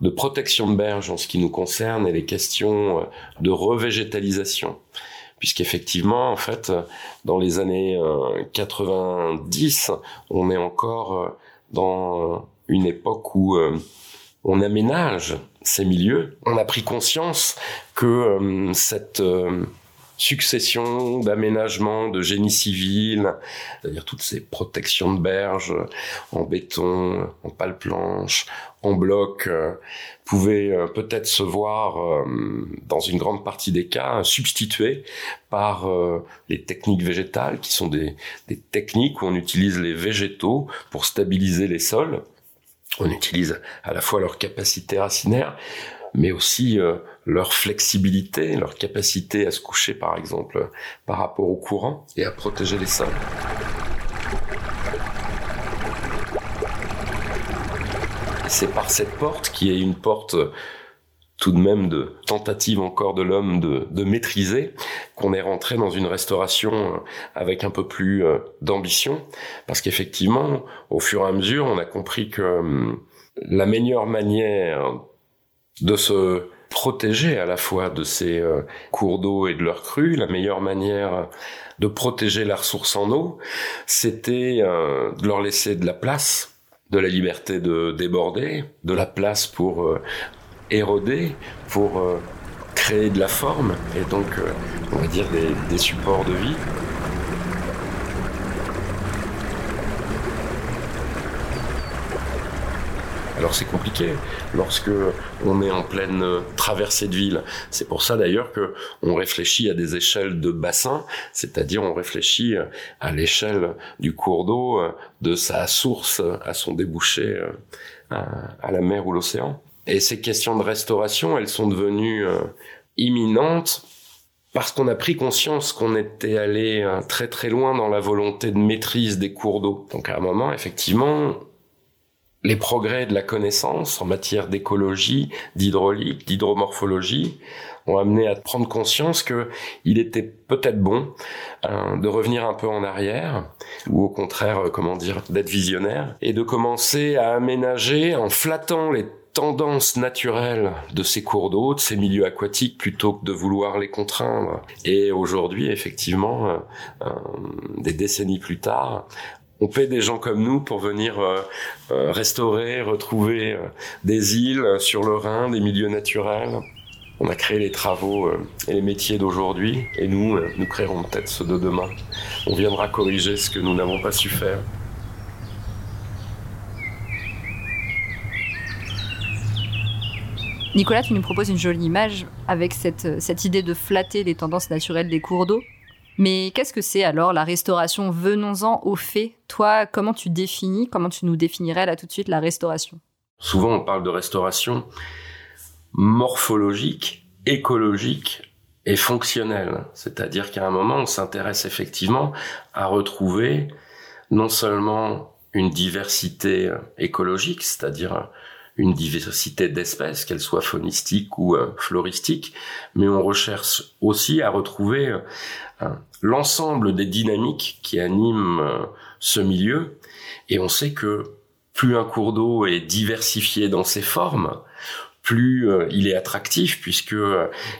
de 0.00 0.10
protection 0.10 0.70
de 0.70 0.76
berge 0.76 1.10
en 1.10 1.16
ce 1.16 1.26
qui 1.26 1.38
nous 1.38 1.48
concerne 1.48 2.06
et 2.06 2.12
les 2.12 2.26
questions 2.26 3.08
de 3.40 3.50
revégétalisation. 3.50 4.78
Puisqu'effectivement, 5.38 6.30
en 6.30 6.36
fait, 6.36 6.70
dans 7.24 7.38
les 7.38 7.58
années 7.58 8.00
90, 8.52 9.90
on 10.30 10.50
est 10.52 10.56
encore 10.56 11.36
dans 11.72 12.46
une 12.72 12.86
époque 12.86 13.34
où 13.34 13.56
euh, 13.56 13.78
on 14.44 14.60
aménage 14.60 15.36
ces 15.62 15.84
milieux. 15.84 16.38
On 16.44 16.56
a 16.56 16.64
pris 16.64 16.82
conscience 16.82 17.56
que 17.94 18.06
euh, 18.06 18.72
cette 18.72 19.20
euh, 19.20 19.64
succession 20.16 21.20
d'aménagements, 21.20 22.08
de 22.08 22.22
génie 22.22 22.50
civil, 22.50 23.32
c'est-à-dire 23.80 24.04
toutes 24.04 24.22
ces 24.22 24.40
protections 24.40 25.14
de 25.14 25.20
berges 25.20 25.74
en 26.32 26.42
béton, 26.42 27.28
en 27.42 27.50
pale 27.50 27.78
planche, 27.78 28.46
en 28.82 28.92
bloc, 28.92 29.48
pouvaient 30.24 30.76
peut-être 30.94 31.26
se 31.26 31.42
voir, 31.42 32.24
dans 32.86 33.00
une 33.00 33.18
grande 33.18 33.42
partie 33.42 33.72
des 33.72 33.86
cas, 33.86 34.22
substituées 34.22 35.02
par 35.50 35.88
les 36.48 36.62
techniques 36.62 37.02
végétales, 37.02 37.58
qui 37.58 37.72
sont 37.72 37.88
des 37.88 38.14
techniques 38.70 39.22
où 39.22 39.26
on 39.26 39.34
utilise 39.34 39.80
les 39.80 39.94
végétaux 39.94 40.68
pour 40.90 41.04
stabiliser 41.04 41.66
les 41.66 41.80
sols 41.80 42.22
on 42.98 43.10
utilise 43.10 43.60
à 43.82 43.92
la 43.92 44.00
fois 44.00 44.20
leur 44.20 44.38
capacité 44.38 44.98
racinaire, 44.98 45.56
mais 46.14 46.30
aussi 46.30 46.78
euh, 46.78 46.96
leur 47.24 47.52
flexibilité, 47.52 48.56
leur 48.56 48.74
capacité 48.74 49.46
à 49.46 49.50
se 49.50 49.60
coucher 49.60 49.94
par 49.94 50.16
exemple 50.18 50.70
par 51.06 51.18
rapport 51.18 51.48
au 51.48 51.56
courant 51.56 52.06
et 52.16 52.24
à 52.24 52.30
protéger 52.30 52.78
les 52.78 52.86
sols. 52.86 53.08
C'est 58.48 58.72
par 58.72 58.90
cette 58.90 59.12
porte 59.16 59.50
qui 59.50 59.70
est 59.70 59.80
une 59.80 59.94
porte 59.94 60.36
tout 61.42 61.50
de 61.50 61.58
même 61.58 61.88
de 61.88 62.12
tentative 62.28 62.78
encore 62.78 63.14
de 63.14 63.22
l'homme 63.22 63.58
de, 63.58 63.88
de 63.90 64.04
maîtriser, 64.04 64.74
qu'on 65.16 65.34
est 65.34 65.40
rentré 65.40 65.76
dans 65.76 65.90
une 65.90 66.06
restauration 66.06 66.72
euh, 66.72 66.98
avec 67.34 67.64
un 67.64 67.70
peu 67.70 67.88
plus 67.88 68.24
euh, 68.24 68.38
d'ambition, 68.60 69.20
parce 69.66 69.80
qu'effectivement, 69.80 70.64
au 70.88 71.00
fur 71.00 71.22
et 71.22 71.28
à 71.28 71.32
mesure, 71.32 71.66
on 71.66 71.78
a 71.78 71.84
compris 71.84 72.30
que 72.30 72.42
hum, 72.60 73.00
la 73.34 73.66
meilleure 73.66 74.06
manière 74.06 75.00
de 75.80 75.96
se 75.96 76.44
protéger 76.70 77.38
à 77.38 77.44
la 77.44 77.56
fois 77.56 77.90
de 77.90 78.04
ces 78.04 78.38
euh, 78.38 78.62
cours 78.92 79.18
d'eau 79.18 79.48
et 79.48 79.54
de 79.54 79.64
leurs 79.64 79.82
crues, 79.82 80.14
la 80.14 80.28
meilleure 80.28 80.60
manière 80.60 81.28
de 81.80 81.88
protéger 81.88 82.44
la 82.44 82.54
ressource 82.54 82.94
en 82.94 83.10
eau, 83.10 83.38
c'était 83.86 84.58
de 84.58 85.26
leur 85.26 85.40
laisser 85.40 85.74
de 85.74 85.84
la 85.84 85.92
place, 85.92 86.54
de 86.90 87.00
la 87.00 87.08
liberté 87.08 87.58
de 87.58 87.90
déborder, 87.90 88.62
de 88.84 88.94
la 88.94 89.06
place 89.06 89.48
pour 89.48 89.98
éroder 90.72 91.36
pour 91.68 91.98
euh, 91.98 92.20
créer 92.74 93.10
de 93.10 93.18
la 93.18 93.28
forme 93.28 93.74
et 93.96 94.08
donc, 94.10 94.26
euh, 94.38 94.52
on 94.92 94.96
va 94.96 95.06
dire, 95.06 95.28
des, 95.30 95.48
des 95.68 95.78
supports 95.78 96.24
de 96.24 96.32
vie. 96.32 96.56
Alors 103.38 103.54
c'est 103.56 103.64
compliqué 103.64 104.10
lorsque 104.54 104.90
on 105.44 105.62
est 105.62 105.70
en 105.70 105.82
pleine 105.82 106.22
euh, 106.22 106.40
traversée 106.56 107.08
de 107.08 107.16
ville. 107.16 107.42
C'est 107.70 107.88
pour 107.88 108.02
ça 108.02 108.16
d'ailleurs 108.16 108.52
que 108.52 108.72
on 109.02 109.14
réfléchit 109.14 109.68
à 109.68 109.74
des 109.74 109.96
échelles 109.96 110.40
de 110.40 110.52
bassin, 110.52 111.04
c'est-à-dire 111.32 111.82
on 111.82 111.92
réfléchit 111.92 112.54
à 113.00 113.12
l'échelle 113.12 113.74
du 113.98 114.14
cours 114.14 114.44
d'eau, 114.44 114.80
de 115.20 115.34
sa 115.34 115.66
source 115.66 116.22
à 116.44 116.54
son 116.54 116.72
débouché 116.72 117.42
à 118.10 118.70
la 118.70 118.80
mer 118.80 119.06
ou 119.06 119.12
l'océan. 119.12 119.60
Et 119.86 120.00
ces 120.00 120.20
questions 120.20 120.56
de 120.56 120.62
restauration, 120.62 121.38
elles 121.38 121.48
sont 121.48 121.66
devenues 121.66 122.26
euh, 122.26 122.40
imminentes 122.96 123.84
parce 124.52 124.70
qu'on 124.70 124.86
a 124.88 124.94
pris 124.94 125.16
conscience 125.16 125.72
qu'on 125.72 125.96
était 125.96 126.36
allé 126.36 126.82
euh, 126.82 127.00
très 127.00 127.28
très 127.28 127.48
loin 127.48 127.74
dans 127.74 127.88
la 127.88 128.00
volonté 128.00 128.50
de 128.50 128.58
maîtrise 128.58 129.18
des 129.18 129.32
cours 129.32 129.60
d'eau. 129.60 129.86
Donc 129.90 130.08
à 130.08 130.16
un 130.16 130.20
moment, 130.20 130.52
effectivement, 130.52 131.34
les 132.44 132.56
progrès 132.56 133.06
de 133.06 133.14
la 133.14 133.22
connaissance 133.22 134.00
en 134.02 134.04
matière 134.04 134.48
d'écologie, 134.48 135.30
d'hydraulique, 135.56 136.26
d'hydromorphologie 136.26 137.40
ont 137.86 137.98
amené 137.98 138.28
à 138.28 138.36
prendre 138.36 138.68
conscience 138.68 139.24
que 139.24 139.48
il 139.84 139.98
était 139.98 140.22
peut-être 140.22 140.80
bon 140.80 141.12
euh, 141.64 141.96
de 141.96 142.06
revenir 142.06 142.44
un 142.44 142.54
peu 142.54 142.68
en 142.68 142.84
arrière 142.84 143.48
ou 143.88 144.04
au 144.04 144.08
contraire 144.08 144.70
comment 144.72 144.96
dire 144.96 145.22
d'être 145.30 145.48
visionnaire 145.48 146.16
et 146.20 146.32
de 146.32 146.42
commencer 146.42 147.16
à 147.16 147.34
aménager 147.34 148.14
en 148.14 148.28
flattant 148.28 148.92
les 148.92 149.06
tendance 149.32 149.96
naturelle 149.96 150.72
de 150.92 151.02
ces 151.02 151.22
cours 151.22 151.50
d'eau, 151.50 151.74
de 151.74 151.80
ces 151.80 151.96
milieux 151.96 152.26
aquatiques, 152.26 152.78
plutôt 152.78 153.14
que 153.14 153.24
de 153.24 153.32
vouloir 153.32 153.78
les 153.78 153.88
contraindre. 153.88 154.60
Et 154.84 155.10
aujourd'hui, 155.10 155.70
effectivement, 155.70 156.48
euh, 156.48 156.56
euh, 157.02 157.10
des 157.78 157.92
décennies 157.92 158.38
plus 158.38 158.60
tard, 158.60 159.08
on 159.60 159.68
paie 159.68 159.86
des 159.86 160.00
gens 160.00 160.18
comme 160.18 160.42
nous 160.42 160.60
pour 160.60 160.80
venir 160.80 161.20
euh, 161.20 161.40
restaurer, 161.90 162.82
retrouver 162.82 163.56
des 164.04 164.36
îles 164.36 164.64
sur 164.80 165.02
le 165.04 165.14
Rhin, 165.14 165.50
des 165.50 165.60
milieux 165.60 165.88
naturels. 165.88 166.58
On 167.20 167.28
a 167.28 167.36
créé 167.36 167.60
les 167.60 167.70
travaux 167.70 168.28
et 168.66 168.72
les 168.72 168.82
métiers 168.82 169.18
d'aujourd'hui, 169.18 169.84
et 169.96 170.08
nous, 170.08 170.40
nous 170.58 170.66
créerons 170.66 171.04
peut-être 171.04 171.28
ceux 171.28 171.44
de 171.44 171.56
demain. 171.56 171.88
On 172.48 172.54
viendra 172.54 172.88
corriger 172.88 173.36
ce 173.36 173.48
que 173.50 173.60
nous 173.60 173.74
n'avons 173.74 174.02
pas 174.02 174.10
su 174.10 174.28
faire. 174.28 174.58
Nicolas, 180.74 181.02
tu 181.02 181.12
nous 181.12 181.20
proposes 181.20 181.50
une 181.50 181.58
jolie 181.58 181.84
image 181.84 182.26
avec 182.48 182.72
cette, 182.72 183.20
cette 183.20 183.44
idée 183.44 183.62
de 183.62 183.74
flatter 183.74 184.24
les 184.24 184.34
tendances 184.34 184.70
naturelles 184.70 185.10
des 185.10 185.20
cours 185.20 185.44
d'eau. 185.44 185.62
Mais 186.16 186.50
qu'est-ce 186.54 186.72
que 186.72 186.80
c'est 186.80 187.04
alors 187.04 187.34
la 187.34 187.44
restauration? 187.44 188.10
Venons-en 188.10 188.80
au 188.82 188.96
fait. 188.96 189.34
Toi, 189.48 189.84
comment 189.84 190.14
tu 190.14 190.30
définis, 190.30 190.88
comment 190.88 191.10
tu 191.10 191.26
nous 191.26 191.36
définirais 191.36 191.84
là 191.84 191.94
tout 191.94 192.06
de 192.06 192.12
suite 192.12 192.28
la 192.28 192.40
restauration? 192.40 193.00
Souvent, 193.38 193.74
on 193.74 193.80
parle 193.80 194.02
de 194.02 194.08
restauration 194.08 194.86
morphologique, 195.92 197.26
écologique 197.44 198.54
et 198.86 198.96
fonctionnelle. 198.96 199.84
C'est-à-dire 199.92 200.50
qu'à 200.50 200.66
un 200.66 200.70
moment, 200.70 200.96
on 200.96 201.06
s'intéresse 201.06 201.66
effectivement 201.66 202.32
à 202.72 202.86
retrouver 202.86 203.68
non 204.30 204.48
seulement 204.48 205.36
une 205.52 205.68
diversité 205.68 206.72
écologique, 206.96 207.62
c'est-à-dire 207.62 208.30
une 208.76 208.94
diversité 208.94 209.68
d'espèces, 209.68 210.24
qu'elles 210.24 210.40
soient 210.40 210.62
faunistiques 210.62 211.38
ou 211.38 211.56
euh, 211.56 211.74
floristiques, 211.76 212.54
mais 212.94 213.08
on 213.08 213.22
recherche 213.22 213.82
aussi 214.00 214.40
à 214.40 214.50
retrouver 214.50 215.14
euh, 215.82 215.88
l'ensemble 216.22 216.94
des 216.94 217.06
dynamiques 217.06 217.80
qui 217.82 218.00
animent 218.00 218.60
euh, 218.60 218.84
ce 219.20 219.40
milieu, 219.40 219.98
et 220.48 220.58
on 220.58 220.68
sait 220.68 220.92
que 220.92 221.22
plus 221.74 221.96
un 221.96 222.04
cours 222.04 222.32
d'eau 222.32 222.66
est 222.66 222.80
diversifié 222.80 223.68
dans 223.68 223.84
ses 223.84 224.02
formes, 224.02 224.58
plus 225.22 225.70
il 225.90 226.08
est 226.08 226.16
attractif 226.16 226.80
puisque 226.80 227.14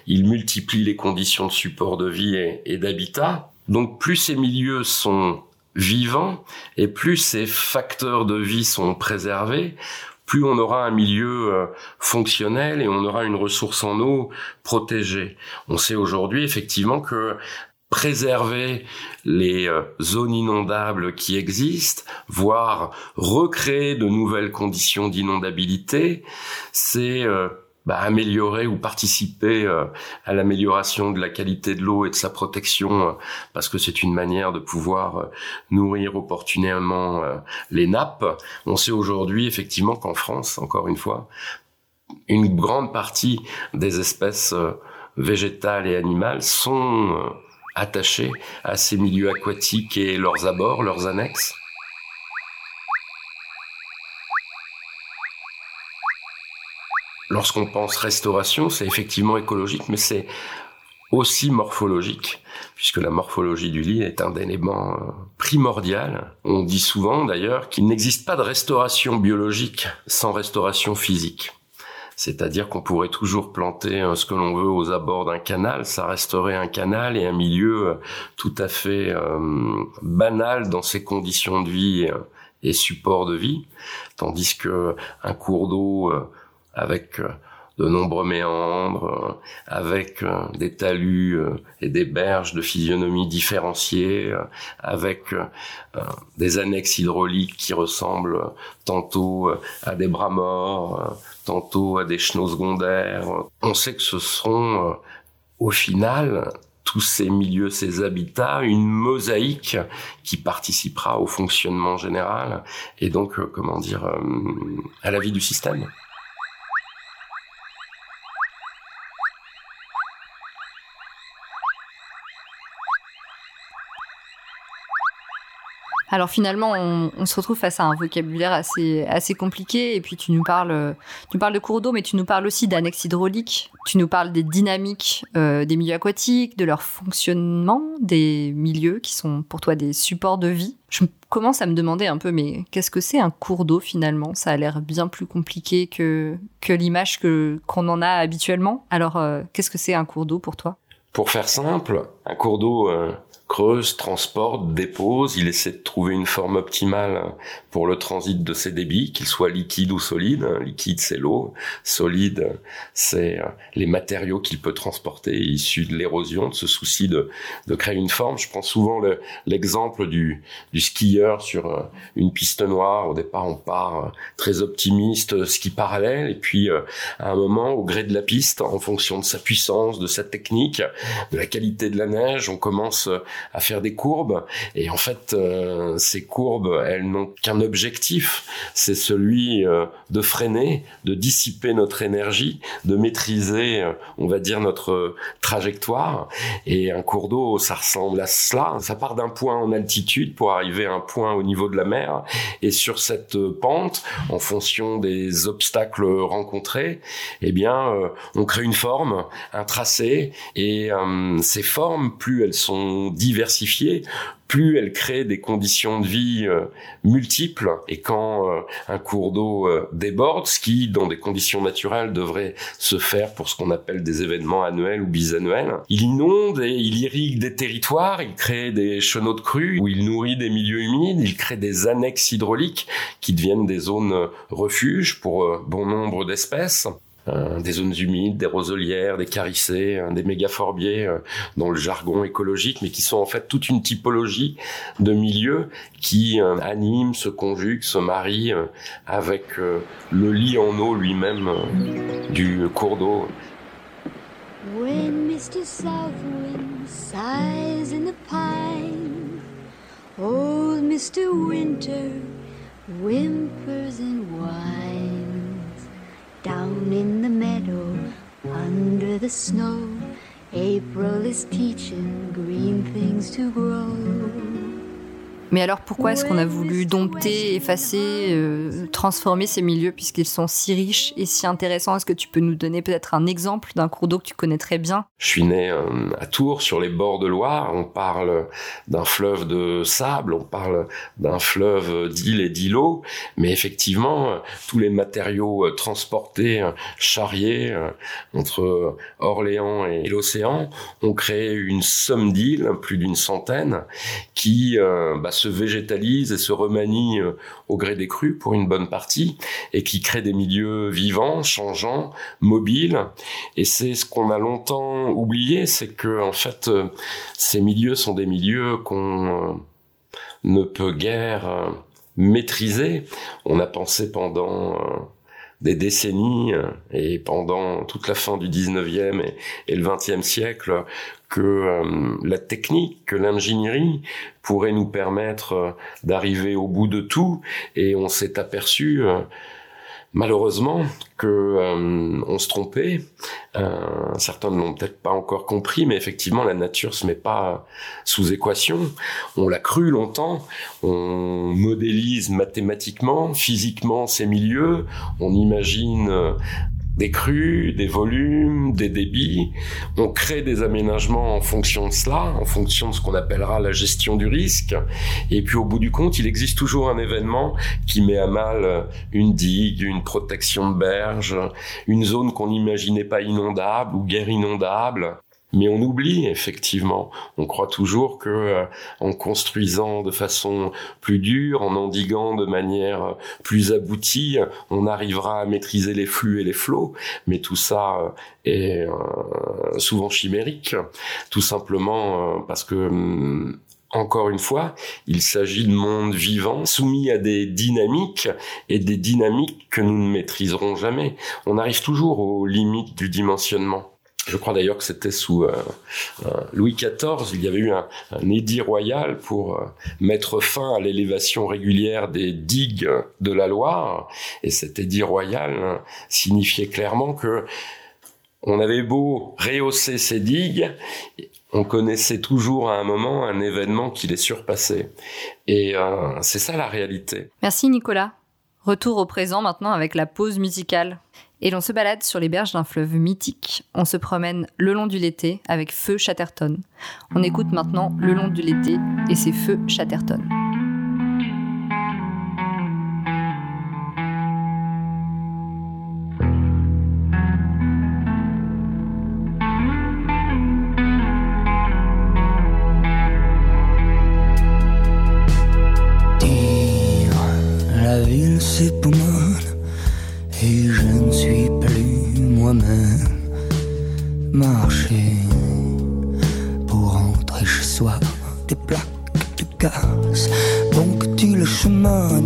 il 0.06 0.28
multiplie 0.28 0.84
les 0.84 0.94
conditions 0.94 1.48
de 1.48 1.52
support 1.52 1.96
de 1.96 2.08
vie 2.08 2.36
et, 2.36 2.62
et 2.64 2.78
d'habitat. 2.78 3.50
Donc 3.68 4.00
plus 4.00 4.14
ces 4.14 4.36
milieux 4.36 4.84
sont 4.84 5.42
vivants 5.74 6.44
et 6.76 6.86
plus 6.86 7.16
ces 7.16 7.46
facteurs 7.46 8.26
de 8.26 8.36
vie 8.36 8.64
sont 8.64 8.94
préservés, 8.94 9.74
plus 10.32 10.44
on 10.44 10.56
aura 10.56 10.86
un 10.86 10.90
milieu 10.90 11.52
euh, 11.52 11.66
fonctionnel 11.98 12.80
et 12.80 12.88
on 12.88 13.04
aura 13.04 13.24
une 13.24 13.34
ressource 13.34 13.84
en 13.84 14.00
eau 14.00 14.30
protégée. 14.62 15.36
On 15.68 15.76
sait 15.76 15.94
aujourd'hui 15.94 16.42
effectivement 16.42 17.02
que 17.02 17.36
préserver 17.90 18.86
les 19.26 19.68
euh, 19.68 19.82
zones 20.00 20.32
inondables 20.32 21.14
qui 21.14 21.36
existent, 21.36 22.04
voire 22.28 22.92
recréer 23.14 23.94
de 23.94 24.06
nouvelles 24.06 24.52
conditions 24.52 25.08
d'inondabilité, 25.08 26.24
c'est 26.72 27.24
euh, 27.24 27.50
bah, 27.84 27.98
améliorer 27.98 28.66
ou 28.66 28.76
participer 28.76 29.64
euh, 29.64 29.86
à 30.24 30.32
l'amélioration 30.32 31.10
de 31.10 31.20
la 31.20 31.28
qualité 31.28 31.74
de 31.74 31.82
l'eau 31.82 32.06
et 32.06 32.10
de 32.10 32.14
sa 32.14 32.30
protection, 32.30 33.08
euh, 33.08 33.12
parce 33.54 33.68
que 33.68 33.78
c'est 33.78 34.02
une 34.02 34.14
manière 34.14 34.52
de 34.52 34.60
pouvoir 34.60 35.16
euh, 35.16 35.24
nourrir 35.70 36.14
opportunément 36.14 37.22
les 37.70 37.86
nappes. 37.86 38.24
On 38.66 38.76
sait 38.76 38.92
aujourd'hui 38.92 39.46
effectivement 39.46 39.96
qu'en 39.96 40.14
France, 40.14 40.58
encore 40.58 40.86
une 40.88 40.96
fois, 40.96 41.28
une 42.28 42.54
grande 42.54 42.92
partie 42.92 43.40
des 43.74 43.98
espèces 43.98 44.54
végétales 45.16 45.86
et 45.86 45.96
animales 45.96 46.42
sont 46.42 47.34
attachées 47.74 48.30
à 48.64 48.76
ces 48.76 48.96
milieux 48.96 49.30
aquatiques 49.30 49.96
et 49.96 50.16
leurs 50.16 50.46
abords, 50.46 50.82
leurs 50.82 51.06
annexes. 51.06 51.54
Lorsqu'on 57.32 57.66
pense 57.66 57.96
restauration, 57.96 58.68
c'est 58.68 58.86
effectivement 58.86 59.38
écologique, 59.38 59.88
mais 59.88 59.96
c'est 59.96 60.26
aussi 61.10 61.50
morphologique, 61.50 62.42
puisque 62.74 62.98
la 62.98 63.10
morphologie 63.10 63.70
du 63.70 63.80
lit 63.80 64.02
est 64.02 64.20
un 64.20 64.34
élément 64.34 64.92
euh, 64.92 64.96
primordial. 65.38 66.34
On 66.44 66.62
dit 66.62 66.78
souvent 66.80 67.24
d'ailleurs 67.24 67.68
qu'il 67.68 67.86
n'existe 67.86 68.26
pas 68.26 68.36
de 68.36 68.42
restauration 68.42 69.16
biologique 69.16 69.88
sans 70.06 70.32
restauration 70.32 70.94
physique. 70.94 71.52
C'est-à-dire 72.16 72.68
qu'on 72.68 72.82
pourrait 72.82 73.08
toujours 73.08 73.52
planter 73.52 74.00
euh, 74.00 74.14
ce 74.14 74.26
que 74.26 74.34
l'on 74.34 74.54
veut 74.54 74.68
aux 74.68 74.90
abords 74.90 75.24
d'un 75.24 75.38
canal, 75.38 75.86
ça 75.86 76.06
resterait 76.06 76.56
un 76.56 76.68
canal 76.68 77.16
et 77.16 77.26
un 77.26 77.32
milieu 77.32 77.88
euh, 77.88 77.94
tout 78.36 78.54
à 78.58 78.68
fait 78.68 79.14
banal 80.02 80.68
dans 80.68 80.82
ses 80.82 81.02
conditions 81.02 81.62
de 81.62 81.70
vie 81.70 82.08
et 82.62 82.72
support 82.72 83.26
de 83.26 83.36
vie, 83.36 83.66
tandis 84.16 84.56
que 84.56 84.94
un 85.22 85.34
cours 85.34 85.68
d'eau 85.68 86.12
avec 86.74 87.20
euh, 87.20 87.28
de 87.78 87.88
nombreux 87.88 88.24
méandres, 88.24 89.04
euh, 89.04 89.32
avec 89.66 90.22
euh, 90.22 90.46
des 90.54 90.76
talus 90.76 91.40
et 91.80 91.88
des 91.88 92.04
berges 92.04 92.54
de 92.54 92.60
physionomie 92.60 93.26
différenciées, 93.28 94.34
avec 94.78 95.34
des 96.36 96.58
annexes 96.58 96.98
hydrauliques 96.98 97.56
qui 97.56 97.72
ressemblent 97.72 98.52
tantôt 98.84 99.50
à 99.82 99.94
des 99.94 100.06
bras 100.06 100.28
morts, 100.28 101.18
tantôt 101.46 101.98
à 101.98 102.04
des 102.04 102.18
chenaux 102.18 102.48
secondaires. 102.48 103.26
On 103.62 103.74
sait 103.74 103.94
que 103.94 104.02
ce 104.02 104.18
seront 104.18 104.96
au 105.58 105.70
final 105.70 106.52
tous 106.84 107.00
ces 107.00 107.30
milieux, 107.30 107.70
ces 107.70 108.02
habitats, 108.02 108.60
une 108.62 108.86
mosaïque 108.86 109.78
qui 110.24 110.36
participera 110.36 111.18
au 111.20 111.26
fonctionnement 111.26 111.96
général 111.96 112.64
et 112.98 113.08
donc, 113.08 113.40
comment 113.52 113.80
dire, 113.80 114.04
à 115.02 115.10
la 115.10 115.20
vie 115.20 115.32
du 115.32 115.40
système. 115.40 115.88
Alors 126.12 126.28
finalement, 126.28 126.72
on, 126.72 127.24
se 127.24 127.34
retrouve 127.34 127.56
face 127.56 127.80
à 127.80 127.84
un 127.84 127.94
vocabulaire 127.96 128.52
assez, 128.52 129.04
assez 129.06 129.32
compliqué. 129.32 129.96
Et 129.96 130.00
puis 130.02 130.16
tu 130.16 130.30
nous 130.30 130.42
parles, 130.42 130.94
tu 131.30 131.38
parles 131.38 131.54
de 131.54 131.58
cours 131.58 131.80
d'eau, 131.80 131.90
mais 131.90 132.02
tu 132.02 132.16
nous 132.16 132.26
parles 132.26 132.46
aussi 132.46 132.68
d'annexes 132.68 133.06
hydrauliques. 133.06 133.72
Tu 133.86 133.96
nous 133.96 134.08
parles 134.08 134.30
des 134.30 134.42
dynamiques 134.42 135.24
euh, 135.36 135.64
des 135.64 135.76
milieux 135.76 135.94
aquatiques, 135.94 136.58
de 136.58 136.66
leur 136.66 136.82
fonctionnement, 136.82 137.80
des 138.00 138.52
milieux 138.54 138.98
qui 138.98 139.14
sont 139.14 139.42
pour 139.42 139.62
toi 139.62 139.74
des 139.74 139.94
supports 139.94 140.36
de 140.36 140.48
vie. 140.48 140.76
Je 140.90 141.06
commence 141.30 141.62
à 141.62 141.66
me 141.66 141.72
demander 141.72 142.06
un 142.06 142.18
peu, 142.18 142.30
mais 142.30 142.64
qu'est-ce 142.70 142.90
que 142.90 143.00
c'est 143.00 143.18
un 143.18 143.30
cours 143.30 143.64
d'eau 143.64 143.80
finalement? 143.80 144.34
Ça 144.34 144.50
a 144.50 144.56
l'air 144.58 144.82
bien 144.82 145.08
plus 145.08 145.26
compliqué 145.26 145.86
que, 145.86 146.36
que 146.60 146.74
l'image 146.74 147.18
que, 147.20 147.58
qu'on 147.66 147.88
en 147.88 148.02
a 148.02 148.10
habituellement. 148.10 148.84
Alors, 148.90 149.16
euh, 149.16 149.42
qu'est-ce 149.54 149.70
que 149.70 149.78
c'est 149.78 149.94
un 149.94 150.04
cours 150.04 150.26
d'eau 150.26 150.38
pour 150.38 150.56
toi? 150.56 150.76
Pour 151.14 151.30
faire 151.30 151.48
simple, 151.48 152.08
un 152.26 152.34
cours 152.34 152.58
d'eau, 152.58 152.90
euh, 152.90 153.12
creuse, 153.52 153.98
transporte, 153.98 154.72
dépose, 154.72 155.36
il 155.36 155.46
essaie 155.46 155.72
de 155.72 155.82
trouver 155.82 156.14
une 156.14 156.24
forme 156.24 156.56
optimale 156.56 157.34
pour 157.70 157.86
le 157.86 157.96
transit 157.96 158.42
de 158.42 158.54
ses 158.54 158.72
débits, 158.72 159.12
qu'ils 159.12 159.26
soient 159.26 159.50
liquides 159.50 159.92
ou 159.92 159.98
solides. 159.98 160.48
Liquide, 160.62 161.00
c'est 161.00 161.18
l'eau. 161.18 161.52
Solide, 161.84 162.58
c'est 162.94 163.38
euh, 163.38 163.44
les 163.74 163.84
matériaux 163.84 164.40
qu'il 164.40 164.58
peut 164.58 164.72
transporter 164.72 165.38
issus 165.38 165.84
de 165.84 165.94
l'érosion, 165.94 166.48
de 166.48 166.54
ce 166.54 166.66
souci 166.66 167.08
de, 167.08 167.28
de 167.66 167.74
créer 167.74 167.96
une 167.96 168.08
forme. 168.08 168.38
Je 168.38 168.48
prends 168.48 168.62
souvent 168.62 169.02
l'exemple 169.44 170.06
du, 170.06 170.42
du 170.72 170.80
skieur 170.80 171.42
sur 171.42 171.66
euh, 171.66 171.82
une 172.16 172.32
piste 172.32 172.62
noire. 172.62 173.10
Au 173.10 173.14
départ, 173.14 173.46
on 173.46 173.56
part 173.56 173.96
euh, 174.06 174.08
très 174.38 174.62
optimiste, 174.62 175.44
ski 175.44 175.68
parallèle, 175.68 176.30
et 176.30 176.36
puis 176.36 176.70
à 176.70 177.32
un 177.32 177.36
moment, 177.36 177.72
au 177.72 177.84
gré 177.84 178.02
de 178.02 178.14
la 178.14 178.22
piste, 178.22 178.62
en 178.62 178.78
fonction 178.78 179.18
de 179.18 179.24
sa 179.26 179.38
puissance, 179.38 179.98
de 179.98 180.06
sa 180.06 180.24
technique, 180.24 180.82
de 181.32 181.36
la 181.36 181.44
qualité 181.44 181.90
de 181.90 181.98
la 181.98 182.06
neige, 182.06 182.48
on 182.48 182.56
commence 182.56 183.10
à 183.52 183.60
faire 183.60 183.80
des 183.80 183.94
courbes. 183.94 184.44
Et 184.74 184.90
en 184.90 184.96
fait, 184.96 185.34
euh, 185.34 185.96
ces 185.98 186.24
courbes, 186.24 186.82
elles 186.86 187.08
n'ont 187.08 187.32
qu'un 187.42 187.60
objectif, 187.60 188.44
c'est 188.74 188.94
celui 188.94 189.66
euh, 189.66 189.86
de 190.10 190.20
freiner, 190.20 190.84
de 191.04 191.14
dissiper 191.14 191.74
notre 191.74 192.02
énergie, 192.02 192.60
de 192.84 192.96
maîtriser, 192.96 193.82
euh, 193.82 193.92
on 194.18 194.26
va 194.26 194.38
dire, 194.38 194.60
notre 194.60 195.14
trajectoire. 195.40 196.28
Et 196.66 196.92
un 196.92 197.02
cours 197.02 197.28
d'eau, 197.28 197.58
ça 197.58 197.74
ressemble 197.74 198.20
à 198.20 198.26
cela. 198.26 198.76
Ça 198.80 198.94
part 198.94 199.14
d'un 199.14 199.28
point 199.28 199.56
en 199.56 199.72
altitude 199.72 200.34
pour 200.34 200.52
arriver 200.52 200.86
à 200.86 200.92
un 200.92 201.00
point 201.00 201.34
au 201.34 201.42
niveau 201.42 201.68
de 201.68 201.76
la 201.76 201.84
mer. 201.84 202.24
Et 202.62 202.70
sur 202.70 202.98
cette 202.98 203.38
pente, 203.60 204.02
en 204.28 204.38
fonction 204.38 204.98
des 204.98 205.46
obstacles 205.48 206.04
rencontrés, 206.04 207.00
eh 207.40 207.52
bien, 207.52 207.92
on 208.34 208.44
crée 208.44 208.62
une 208.62 208.72
forme, 208.72 209.24
un 209.52 209.64
tracé. 209.64 210.32
Et 210.56 210.90
ces 211.40 211.62
formes, 211.62 212.16
plus 212.18 212.44
elles 212.44 212.54
sont 212.54 213.10
diverses, 213.10 213.31
plus 214.52 214.76
elle 214.76 214.92
crée 214.92 215.24
des 215.24 215.40
conditions 215.40 216.00
de 216.00 216.06
vie 216.06 216.46
euh, 216.46 216.66
multiples. 217.04 217.70
Et 217.88 218.02
quand 218.02 218.50
euh, 218.50 218.60
un 218.86 218.98
cours 218.98 219.32
d'eau 219.32 219.66
euh, 219.66 219.88
déborde, 219.94 220.46
ce 220.46 220.60
qui, 220.60 220.88
dans 220.88 221.06
des 221.06 221.18
conditions 221.18 221.62
naturelles, 221.62 222.12
devrait 222.12 222.54
se 222.78 222.98
faire 222.98 223.32
pour 223.32 223.48
ce 223.48 223.56
qu'on 223.56 223.70
appelle 223.70 224.02
des 224.02 224.22
événements 224.22 224.62
annuels 224.62 225.00
ou 225.00 225.06
bisannuels, 225.06 225.76
il 225.88 226.02
inonde 226.02 226.60
et 226.60 226.68
il 226.68 226.98
irrigue 226.98 227.38
des 227.38 227.54
territoires, 227.54 228.20
il 228.20 228.34
crée 228.34 228.72
des 228.72 229.00
chenaux 229.00 229.32
de 229.32 229.40
crues 229.40 229.78
où 229.80 229.88
il 229.88 230.04
nourrit 230.04 230.36
des 230.36 230.50
milieux 230.50 230.82
humides, 230.82 231.20
il 231.20 231.34
crée 231.34 231.56
des 231.56 231.86
annexes 231.86 232.30
hydrauliques 232.32 232.86
qui 233.22 233.32
deviennent 233.32 233.64
des 233.64 233.78
zones 233.78 234.28
refuges 234.50 235.18
pour 235.20 235.60
bon 235.60 235.86
nombre 235.86 236.26
d'espèces. 236.26 236.86
Euh, 237.28 237.60
des 237.60 237.70
zones 237.70 237.94
humides, 237.96 238.36
des 238.36 238.46
roselières, 238.46 239.16
des 239.16 239.26
carissées, 239.26 239.96
euh, 239.96 240.10
des 240.10 240.24
mégaforbiers 240.24 241.06
euh, 241.06 241.18
dans 241.56 241.70
le 241.70 241.76
jargon 241.76 242.24
écologique, 242.24 242.82
mais 242.82 242.88
qui 242.88 243.00
sont 243.00 243.18
en 243.18 243.26
fait 243.26 243.46
toute 243.46 243.68
une 243.68 243.80
typologie 243.80 244.56
de 244.98 245.12
milieux 245.12 245.68
qui 246.00 246.40
animent, 246.40 247.14
se 247.14 247.28
conjuguent, 247.28 247.84
se 247.84 247.98
marient 247.98 248.54
avec 249.06 249.56
le 249.56 250.32
lit 250.32 250.58
en 250.58 250.76
eau 250.80 250.96
lui-même 250.96 251.48
du 252.30 252.66
cours 252.74 252.96
d'eau. 252.96 253.28
When 254.76 255.28
Mr. 255.28 255.64
Sighs 255.64 255.92
in 257.92 258.04
the 258.04 258.14
pine, 258.28 259.40
old 260.20 260.82
Mr. 260.82 261.32
Winter 261.32 262.20
whimpers 263.00 264.00
and. 264.00 264.22
Down 266.42 266.92
in 266.92 267.22
the 267.22 267.28
meadow, 267.28 267.96
under 268.50 269.16
the 269.16 269.30
snow, 269.30 269.96
April 270.52 271.24
is 271.24 271.44
teaching 271.44 272.32
green 272.32 272.82
things 272.92 273.30
to 273.36 273.52
grow. 273.52 274.71
Mais 275.52 275.60
alors 275.60 275.82
pourquoi 275.82 276.12
est-ce 276.12 276.24
qu'on 276.24 276.38
a 276.38 276.46
voulu 276.46 276.86
dompter, 276.86 277.54
effacer, 277.54 278.28
euh, 278.30 278.86
transformer 278.90 279.46
ces 279.46 279.60
milieux 279.60 279.92
puisqu'ils 279.92 280.26
sont 280.26 280.46
si 280.46 280.72
riches 280.72 281.12
et 281.18 281.26
si 281.26 281.46
intéressants? 281.46 281.94
Est-ce 281.94 282.06
que 282.06 282.14
tu 282.14 282.26
peux 282.26 282.40
nous 282.40 282.54
donner 282.54 282.80
peut-être 282.80 283.12
un 283.12 283.26
exemple 283.26 283.72
d'un 283.76 283.88
cours 283.88 284.08
d'eau 284.08 284.18
que 284.18 284.24
tu 284.24 284.34
connais 284.34 284.56
très 284.56 284.78
bien? 284.78 285.04
Je 285.18 285.26
suis 285.26 285.44
né 285.44 285.70
euh, 285.70 286.08
à 286.18 286.24
Tours, 286.24 286.62
sur 286.62 286.80
les 286.80 286.88
bords 286.88 287.18
de 287.18 287.26
Loire. 287.26 287.70
On 287.74 287.84
parle 287.84 288.48
d'un 288.88 289.04
fleuve 289.04 289.46
de 289.46 289.84
sable, 289.84 290.32
on 290.32 290.42
parle 290.42 290.88
d'un 291.18 291.38
fleuve 291.38 292.08
d'îles 292.08 292.40
et 292.40 292.48
d'îlots. 292.48 293.02
Mais 293.36 293.52
effectivement, 293.52 294.40
tous 294.68 294.78
les 294.78 294.88
matériaux 294.88 295.66
euh, 295.66 295.72
transportés, 295.72 296.66
charriés 296.96 297.76
entre 298.32 298.96
Orléans 299.18 299.84
et 299.84 300.08
l'océan 300.08 300.70
ont 301.02 301.12
créé 301.12 301.52
une 301.52 301.82
somme 301.82 302.32
d'îles, 302.32 302.70
plus 302.80 302.96
d'une 302.96 303.16
centaine, 303.16 303.82
qui 304.34 304.78
bah, 304.78 305.30
se 305.42 305.48
végétalise 305.48 306.32
et 306.32 306.38
se 306.38 306.52
remanie 306.52 307.20
euh, 307.20 307.32
au 307.68 307.76
gré 307.76 307.96
des 307.96 308.06
crues 308.06 308.38
pour 308.38 308.54
une 308.54 308.68
bonne 308.68 308.88
partie 308.88 309.36
et 309.72 309.82
qui 309.82 310.00
crée 310.00 310.22
des 310.22 310.32
milieux 310.32 310.88
vivants, 310.88 311.42
changeants, 311.42 312.12
mobiles. 312.40 313.06
Et 313.56 313.64
c'est 313.64 313.94
ce 313.94 314.04
qu'on 314.04 314.30
a 314.30 314.38
longtemps 314.38 315.10
oublié, 315.10 315.66
c'est 315.66 315.88
que 315.88 316.20
en 316.20 316.32
fait 316.32 316.68
euh, 316.68 316.88
ces 317.36 317.60
milieux 317.60 317.96
sont 317.96 318.14
des 318.14 318.26
milieux 318.26 318.76
qu'on 318.78 319.26
euh, 319.26 319.54
ne 320.44 320.62
peut 320.62 320.92
guère 320.92 321.72
maîtriser. 322.16 323.04
On 323.44 323.58
a 323.58 323.66
pensé 323.66 324.12
pendant 324.12 325.10
des 325.62 325.74
décennies 325.74 326.52
et 326.92 327.18
pendant 327.18 327.84
toute 327.84 328.08
la 328.08 328.14
fin 328.14 328.36
du 328.36 328.48
19e 328.48 329.22
et, 329.68 329.76
le 329.76 329.82
20e 329.82 330.22
siècle 330.22 330.84
que 331.32 331.40
euh, 331.40 332.18
la 332.22 332.38
technique, 332.38 333.06
que 333.06 333.16
l'ingénierie 333.16 334.02
pourrait 334.42 334.72
nous 334.72 334.84
permettre 334.84 335.52
euh, 335.54 335.70
d'arriver 336.04 336.56
au 336.56 336.68
bout 336.68 336.88
de 336.88 337.00
tout. 337.00 337.40
Et 337.74 337.96
on 337.96 338.08
s'est 338.08 338.38
aperçu 338.38 339.02
euh, 339.02 339.20
malheureusement 340.12 340.84
que 341.16 342.22
on 342.26 342.38
se 342.38 342.48
trompait. 342.48 343.00
certains 344.18 344.50
ne 344.50 344.58
l'ont 344.58 344.74
peut-être 344.74 345.00
pas 345.00 345.10
encore 345.10 345.46
compris, 345.46 345.86
mais 345.86 345.96
effectivement 345.96 346.44
la 346.44 346.54
nature 346.54 346.94
se 346.94 347.06
met 347.06 347.14
pas 347.14 347.66
sous 348.04 348.32
équation. 348.32 348.78
On 349.36 349.48
l'a 349.48 349.58
cru 349.58 349.90
longtemps. 349.90 350.46
On 350.82 351.52
modélise 351.54 352.30
mathématiquement, 352.30 353.34
physiquement 353.34 354.06
ces 354.06 354.26
milieux. 354.26 354.86
On 355.20 355.32
imagine 355.32 356.10
des 356.96 357.10
crues, 357.10 357.72
des 357.72 357.86
volumes, 357.86 358.72
des 358.72 358.88
débits. 358.88 359.52
On 359.96 360.08
crée 360.08 360.42
des 360.42 360.62
aménagements 360.62 361.36
en 361.36 361.40
fonction 361.40 361.88
de 361.88 361.92
cela, 361.92 362.34
en 362.40 362.44
fonction 362.44 362.90
de 362.90 362.94
ce 362.94 363.00
qu'on 363.00 363.14
appellera 363.14 363.60
la 363.60 363.72
gestion 363.72 364.16
du 364.16 364.26
risque. 364.26 364.74
Et 365.30 365.42
puis 365.42 365.56
au 365.56 365.64
bout 365.64 365.78
du 365.78 365.90
compte, 365.90 366.18
il 366.18 366.26
existe 366.26 366.58
toujours 366.58 366.90
un 366.90 366.98
événement 366.98 367.56
qui 367.86 368.02
met 368.02 368.18
à 368.18 368.26
mal 368.26 368.86
une 369.12 369.34
digue, 369.34 369.82
une 369.82 370.02
protection 370.02 370.70
de 370.70 370.78
berge, 370.78 371.36
une 371.86 372.04
zone 372.04 372.32
qu'on 372.32 372.48
n'imaginait 372.48 373.04
pas 373.04 373.22
inondable 373.22 373.96
ou 373.96 374.04
guère 374.04 374.28
inondable. 374.28 375.16
Mais 375.52 375.68
on 375.68 375.80
oublie 375.82 376.26
effectivement. 376.26 377.10
On 377.36 377.46
croit 377.46 377.66
toujours 377.66 378.18
que 378.18 378.30
euh, 378.30 378.64
en 379.00 379.12
construisant 379.12 380.02
de 380.02 380.10
façon 380.10 380.72
plus 381.00 381.18
dure, 381.18 381.62
en 381.62 381.76
endiguant 381.76 382.34
de 382.34 382.46
manière 382.46 383.16
plus 383.42 383.72
aboutie, 383.72 384.38
on 384.70 384.86
arrivera 384.86 385.40
à 385.42 385.46
maîtriser 385.46 385.94
les 385.94 386.06
flux 386.06 386.40
et 386.40 386.44
les 386.44 386.52
flots. 386.52 386.94
Mais 387.26 387.40
tout 387.40 387.56
ça 387.56 387.98
euh, 387.98 388.08
est 388.44 388.86
euh, 388.86 389.78
souvent 389.78 390.08
chimérique, 390.08 390.74
tout 391.30 391.42
simplement 391.42 392.40
parce 392.42 392.64
que 392.64 392.74
hum, 392.74 393.58
encore 393.92 394.30
une 394.30 394.38
fois, 394.38 394.74
il 395.06 395.20
s'agit 395.20 395.66
de 395.66 395.72
mondes 395.72 396.14
vivants 396.14 396.64
soumis 396.64 397.10
à 397.10 397.18
des 397.18 397.46
dynamiques 397.46 398.28
et 398.70 398.78
des 398.78 398.96
dynamiques 398.96 399.68
que 399.70 399.82
nous 399.82 399.98
ne 399.98 400.10
maîtriserons 400.10 400.76
jamais. 400.76 401.14
On 401.44 401.58
arrive 401.58 401.82
toujours 401.82 402.18
aux 402.20 402.46
limites 402.46 402.96
du 402.96 403.10
dimensionnement. 403.10 403.91
Je 404.26 404.36
crois 404.36 404.52
d'ailleurs 404.52 404.78
que 404.78 404.84
c'était 404.84 405.10
sous 405.10 405.44
euh, 405.44 405.52
euh, 406.26 406.30
Louis 406.52 406.74
XIV, 406.74 407.34
il 407.34 407.42
y 407.42 407.48
avait 407.48 407.58
eu 407.58 407.72
un, 407.72 407.88
édit 408.30 408.60
royal 408.60 409.18
pour 409.18 409.56
euh, 409.56 409.64
mettre 410.00 410.40
fin 410.40 410.76
à 410.76 410.80
l'élévation 410.80 411.46
régulière 411.46 412.08
des 412.08 412.32
digues 412.32 412.88
de 413.20 413.32
la 413.32 413.48
Loire, 413.48 414.08
et 414.42 414.50
cet 414.50 414.78
édit 414.78 415.02
royal 415.02 415.52
hein, 415.52 415.80
signifiait 416.08 416.68
clairement 416.68 417.14
que 417.14 417.44
on 418.44 418.60
avait 418.60 418.82
beau 418.82 419.36
rehausser 419.38 419.98
ces 419.98 420.18
digues, 420.18 420.70
on 421.52 421.64
connaissait 421.64 422.20
toujours 422.20 422.70
à 422.70 422.76
un 422.76 422.84
moment 422.84 423.24
un 423.24 423.40
événement 423.40 423.90
qui 423.90 424.08
les 424.08 424.16
surpassait. 424.16 424.90
Et 425.46 425.74
c'est 426.22 426.40
ça 426.40 426.56
la 426.56 426.66
réalité. 426.66 427.28
Merci 427.40 427.68
Nicolas. 427.68 428.14
Retour 428.64 428.98
au 428.98 429.06
présent 429.06 429.42
maintenant 429.42 429.72
avec 429.72 429.96
la 429.96 430.06
pause 430.06 430.38
musicale. 430.38 431.00
Et 431.40 431.50
l'on 431.50 431.60
se 431.60 431.72
balade 431.72 432.04
sur 432.04 432.20
les 432.20 432.28
berges 432.28 432.52
d'un 432.52 432.62
fleuve 432.62 432.94
mythique. 432.94 433.64
On 433.74 433.84
se 433.84 433.96
promène 433.96 434.46
le 434.56 434.72
long 434.72 434.86
du 434.86 434.98
Lété 434.98 435.40
avec 435.48 435.72
Feu 435.72 435.98
Chatterton. 435.98 436.58
On 437.12 437.24
écoute 437.24 437.50
maintenant 437.50 437.92
Le 437.98 438.14
long 438.14 438.28
du 438.28 438.42
Lété 438.42 438.78
et 439.10 439.16
c'est 439.16 439.32
Feu 439.32 439.58
Chatterton. 439.66 440.22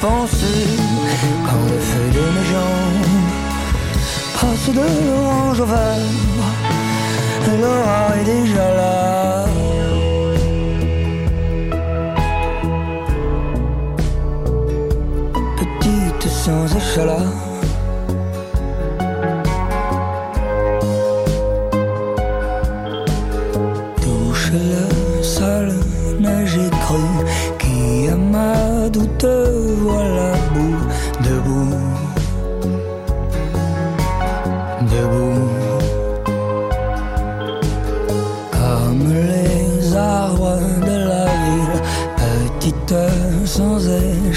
pensais 0.00 0.66
quand 1.46 1.64
le 1.70 1.78
feu 1.78 2.06
de 2.18 2.24
mes 2.34 2.46
jambes 2.52 3.12
passe 4.34 4.74
de 4.74 5.06
l'orange 5.06 5.60
au 5.60 5.66
vert, 5.66 5.96
l'aura 7.60 8.16
est 8.20 8.24
déjà 8.24 8.74
là. 8.74 9.44
Petite 15.58 16.28
sans 16.28 16.76
échalas. 16.76 17.51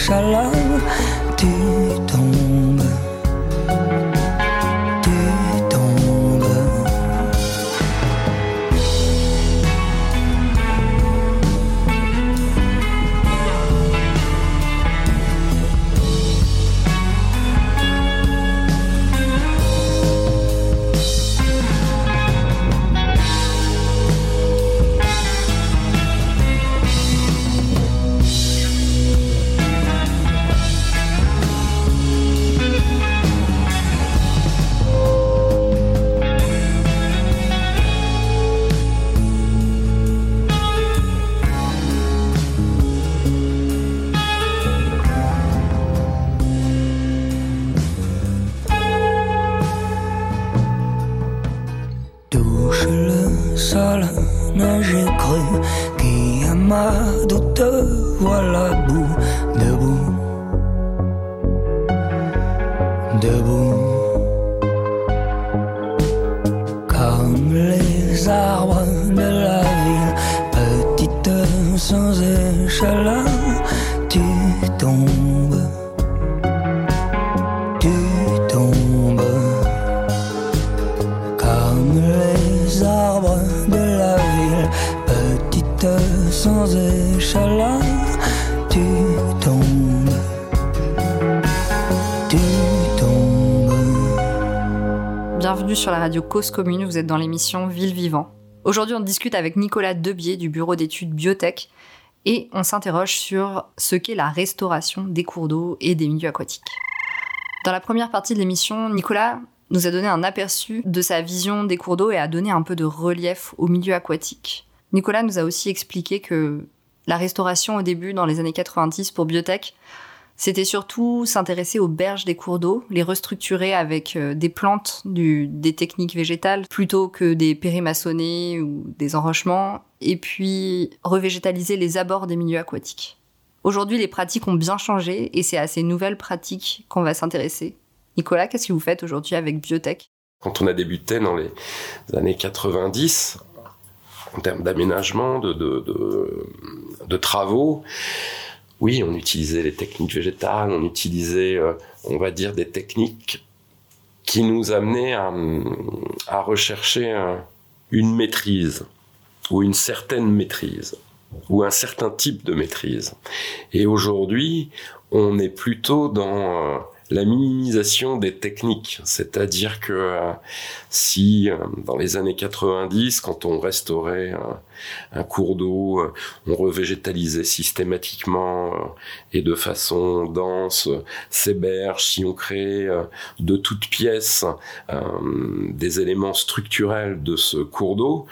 Échalas, 0.05 0.51
tu 0.51 0.54
touche 52.55 52.87
le 52.87 53.57
sol, 53.57 54.05
j'ai 54.81 55.05
cru 55.17 55.41
qui 55.97 56.45
a 56.49 56.53
ma 56.53 56.91
doute 57.27 57.63
voilà 58.19 58.65
bout 58.87 59.15
debout, 59.61 60.13
debout. 63.21 63.75
Comme 66.87 67.53
les 67.53 68.29
arbres 68.29 68.85
de 69.19 69.29
la 69.45 69.61
ville, 69.83 70.13
petite 70.55 71.31
sans 71.77 72.21
échelle, 72.21 73.11
tu 74.09 74.21
tombes. 74.77 75.14
Sur 95.75 95.91
la 95.91 95.99
radio 95.99 96.21
Cause 96.21 96.51
Commune, 96.51 96.85
vous 96.85 96.97
êtes 96.97 97.05
dans 97.05 97.17
l'émission 97.17 97.67
Ville 97.67 97.93
Vivant. 97.93 98.33
Aujourd'hui, 98.63 98.95
on 98.95 99.01
discute 99.01 99.35
avec 99.35 99.57
Nicolas 99.57 99.93
Debier 99.93 100.38
du 100.38 100.47
bureau 100.47 100.77
d'études 100.77 101.13
Biotech 101.13 101.69
et 102.23 102.47
on 102.53 102.63
s'interroge 102.63 103.17
sur 103.17 103.65
ce 103.77 103.97
qu'est 103.97 104.15
la 104.15 104.29
restauration 104.29 105.03
des 105.03 105.25
cours 105.25 105.49
d'eau 105.49 105.75
et 105.81 105.93
des 105.93 106.07
milieux 106.07 106.29
aquatiques. 106.29 106.63
Dans 107.65 107.73
la 107.73 107.81
première 107.81 108.09
partie 108.09 108.33
de 108.33 108.39
l'émission, 108.39 108.89
Nicolas 108.89 109.41
nous 109.69 109.85
a 109.85 109.91
donné 109.91 110.07
un 110.07 110.23
aperçu 110.23 110.81
de 110.85 111.01
sa 111.01 111.21
vision 111.21 111.65
des 111.65 111.75
cours 111.75 111.97
d'eau 111.97 112.09
et 112.09 112.17
a 112.17 112.29
donné 112.29 112.51
un 112.51 112.61
peu 112.61 112.77
de 112.77 112.85
relief 112.85 113.53
au 113.57 113.67
milieu 113.67 113.93
aquatique. 113.93 114.69
Nicolas 114.93 115.23
nous 115.23 115.39
a 115.39 115.43
aussi 115.43 115.67
expliqué 115.69 116.21
que 116.21 116.65
la 117.05 117.17
restauration 117.17 117.75
au 117.75 117.81
début, 117.81 118.13
dans 118.13 118.25
les 118.25 118.39
années 118.39 118.53
90 118.53 119.11
pour 119.11 119.25
Biotech, 119.25 119.75
c'était 120.37 120.65
surtout 120.65 121.25
s'intéresser 121.25 121.79
aux 121.79 121.87
berges 121.87 122.25
des 122.25 122.35
cours 122.35 122.59
d'eau, 122.59 122.83
les 122.89 123.03
restructurer 123.03 123.73
avec 123.73 124.15
euh, 124.15 124.33
des 124.33 124.49
plantes, 124.49 125.01
des 125.05 125.75
techniques 125.75 126.13
végétales, 126.13 126.67
plutôt 126.69 127.07
que 127.07 127.33
des 127.33 127.55
périmaçonnés 127.55 128.59
ou 128.59 128.83
des 128.97 129.15
enrochements, 129.15 129.83
et 130.01 130.17
puis 130.17 130.89
revégétaliser 131.03 131.77
les 131.77 131.97
abords 131.97 132.27
des 132.27 132.35
milieux 132.35 132.59
aquatiques. 132.59 133.17
Aujourd'hui, 133.63 133.97
les 133.97 134.07
pratiques 134.07 134.47
ont 134.47 134.53
bien 134.53 134.77
changé 134.77 135.37
et 135.37 135.41
c'est 135.41 135.57
à 135.57 135.67
ces 135.67 135.83
nouvelles 135.83 136.17
pratiques 136.17 136.85
qu'on 136.89 137.01
va 137.01 137.13
s'intéresser. 137.13 137.77
Nicolas, 138.17 138.47
qu'est-ce 138.47 138.67
que 138.67 138.73
vous 138.73 138.79
faites 138.79 139.03
aujourd'hui 139.03 139.35
avec 139.35 139.59
Biotech? 139.59 140.09
Quand 140.41 140.61
on 140.61 140.67
a 140.67 140.73
débuté 140.73 141.19
dans 141.19 141.35
les 141.35 141.49
années 142.13 142.35
90, 142.35 143.39
en 144.37 144.41
termes 144.41 144.63
d'aménagement, 144.63 145.39
de, 145.39 145.53
de 147.07 147.17
travaux, 147.17 147.83
oui, 148.81 149.03
on 149.03 149.13
utilisait 149.13 149.63
les 149.63 149.73
techniques 149.73 150.13
végétales, 150.13 150.71
on 150.71 150.83
utilisait, 150.83 151.55
euh, 151.55 151.73
on 152.03 152.17
va 152.17 152.31
dire, 152.31 152.53
des 152.53 152.67
techniques 152.67 153.45
qui 154.23 154.43
nous 154.43 154.71
amenaient 154.71 155.13
à, 155.13 156.41
rechercher 156.41 157.35
une 157.91 158.15
maîtrise 158.15 158.85
ou 159.51 159.61
une 159.61 159.75
certaine 159.75 160.29
maîtrise 160.31 160.97
ou 161.49 161.63
un 161.63 161.69
certain 161.69 162.09
type 162.09 162.43
de 162.43 162.53
maîtrise. 162.53 163.13
Et 163.73 163.85
aujourd'hui, 163.85 164.69
on 165.11 165.38
est 165.39 165.49
plutôt 165.49 166.07
dans 166.07 166.75
euh, 166.75 166.79
la 167.11 167.23
minimisation 167.23 168.17
des 168.17 168.35
techniques. 168.35 168.99
C'est-à-dire 169.03 169.79
que 169.79 169.93
euh, 169.93 170.31
si 170.89 171.49
euh, 171.49 171.57
dans 171.77 171.97
les 171.97 172.17
années 172.17 172.35
90, 172.35 173.21
quand 173.21 173.45
on 173.45 173.59
restaurait 173.59 174.33
un, 175.13 175.23
cours 175.23 175.55
d'eau, 175.55 175.99
euh, 175.99 176.13
on 176.47 176.55
revégétalisait 176.55 177.43
systématiquement 177.43 178.95
et 179.33 179.41
de 179.41 179.53
façon 179.53 180.25
dense 180.25 180.89
ces 181.29 181.53
berges, 181.53 182.05
si 182.05 182.25
on 182.25 182.33
créait 182.33 182.89
de 183.39 183.57
toutes 183.57 183.87
pièces 183.87 184.45
des 185.71 185.99
éléments 185.99 186.33
structurels 186.33 187.21
de 187.21 187.35
ce 187.35 187.57
cours 187.57 187.95
d'eau, 187.95 188.27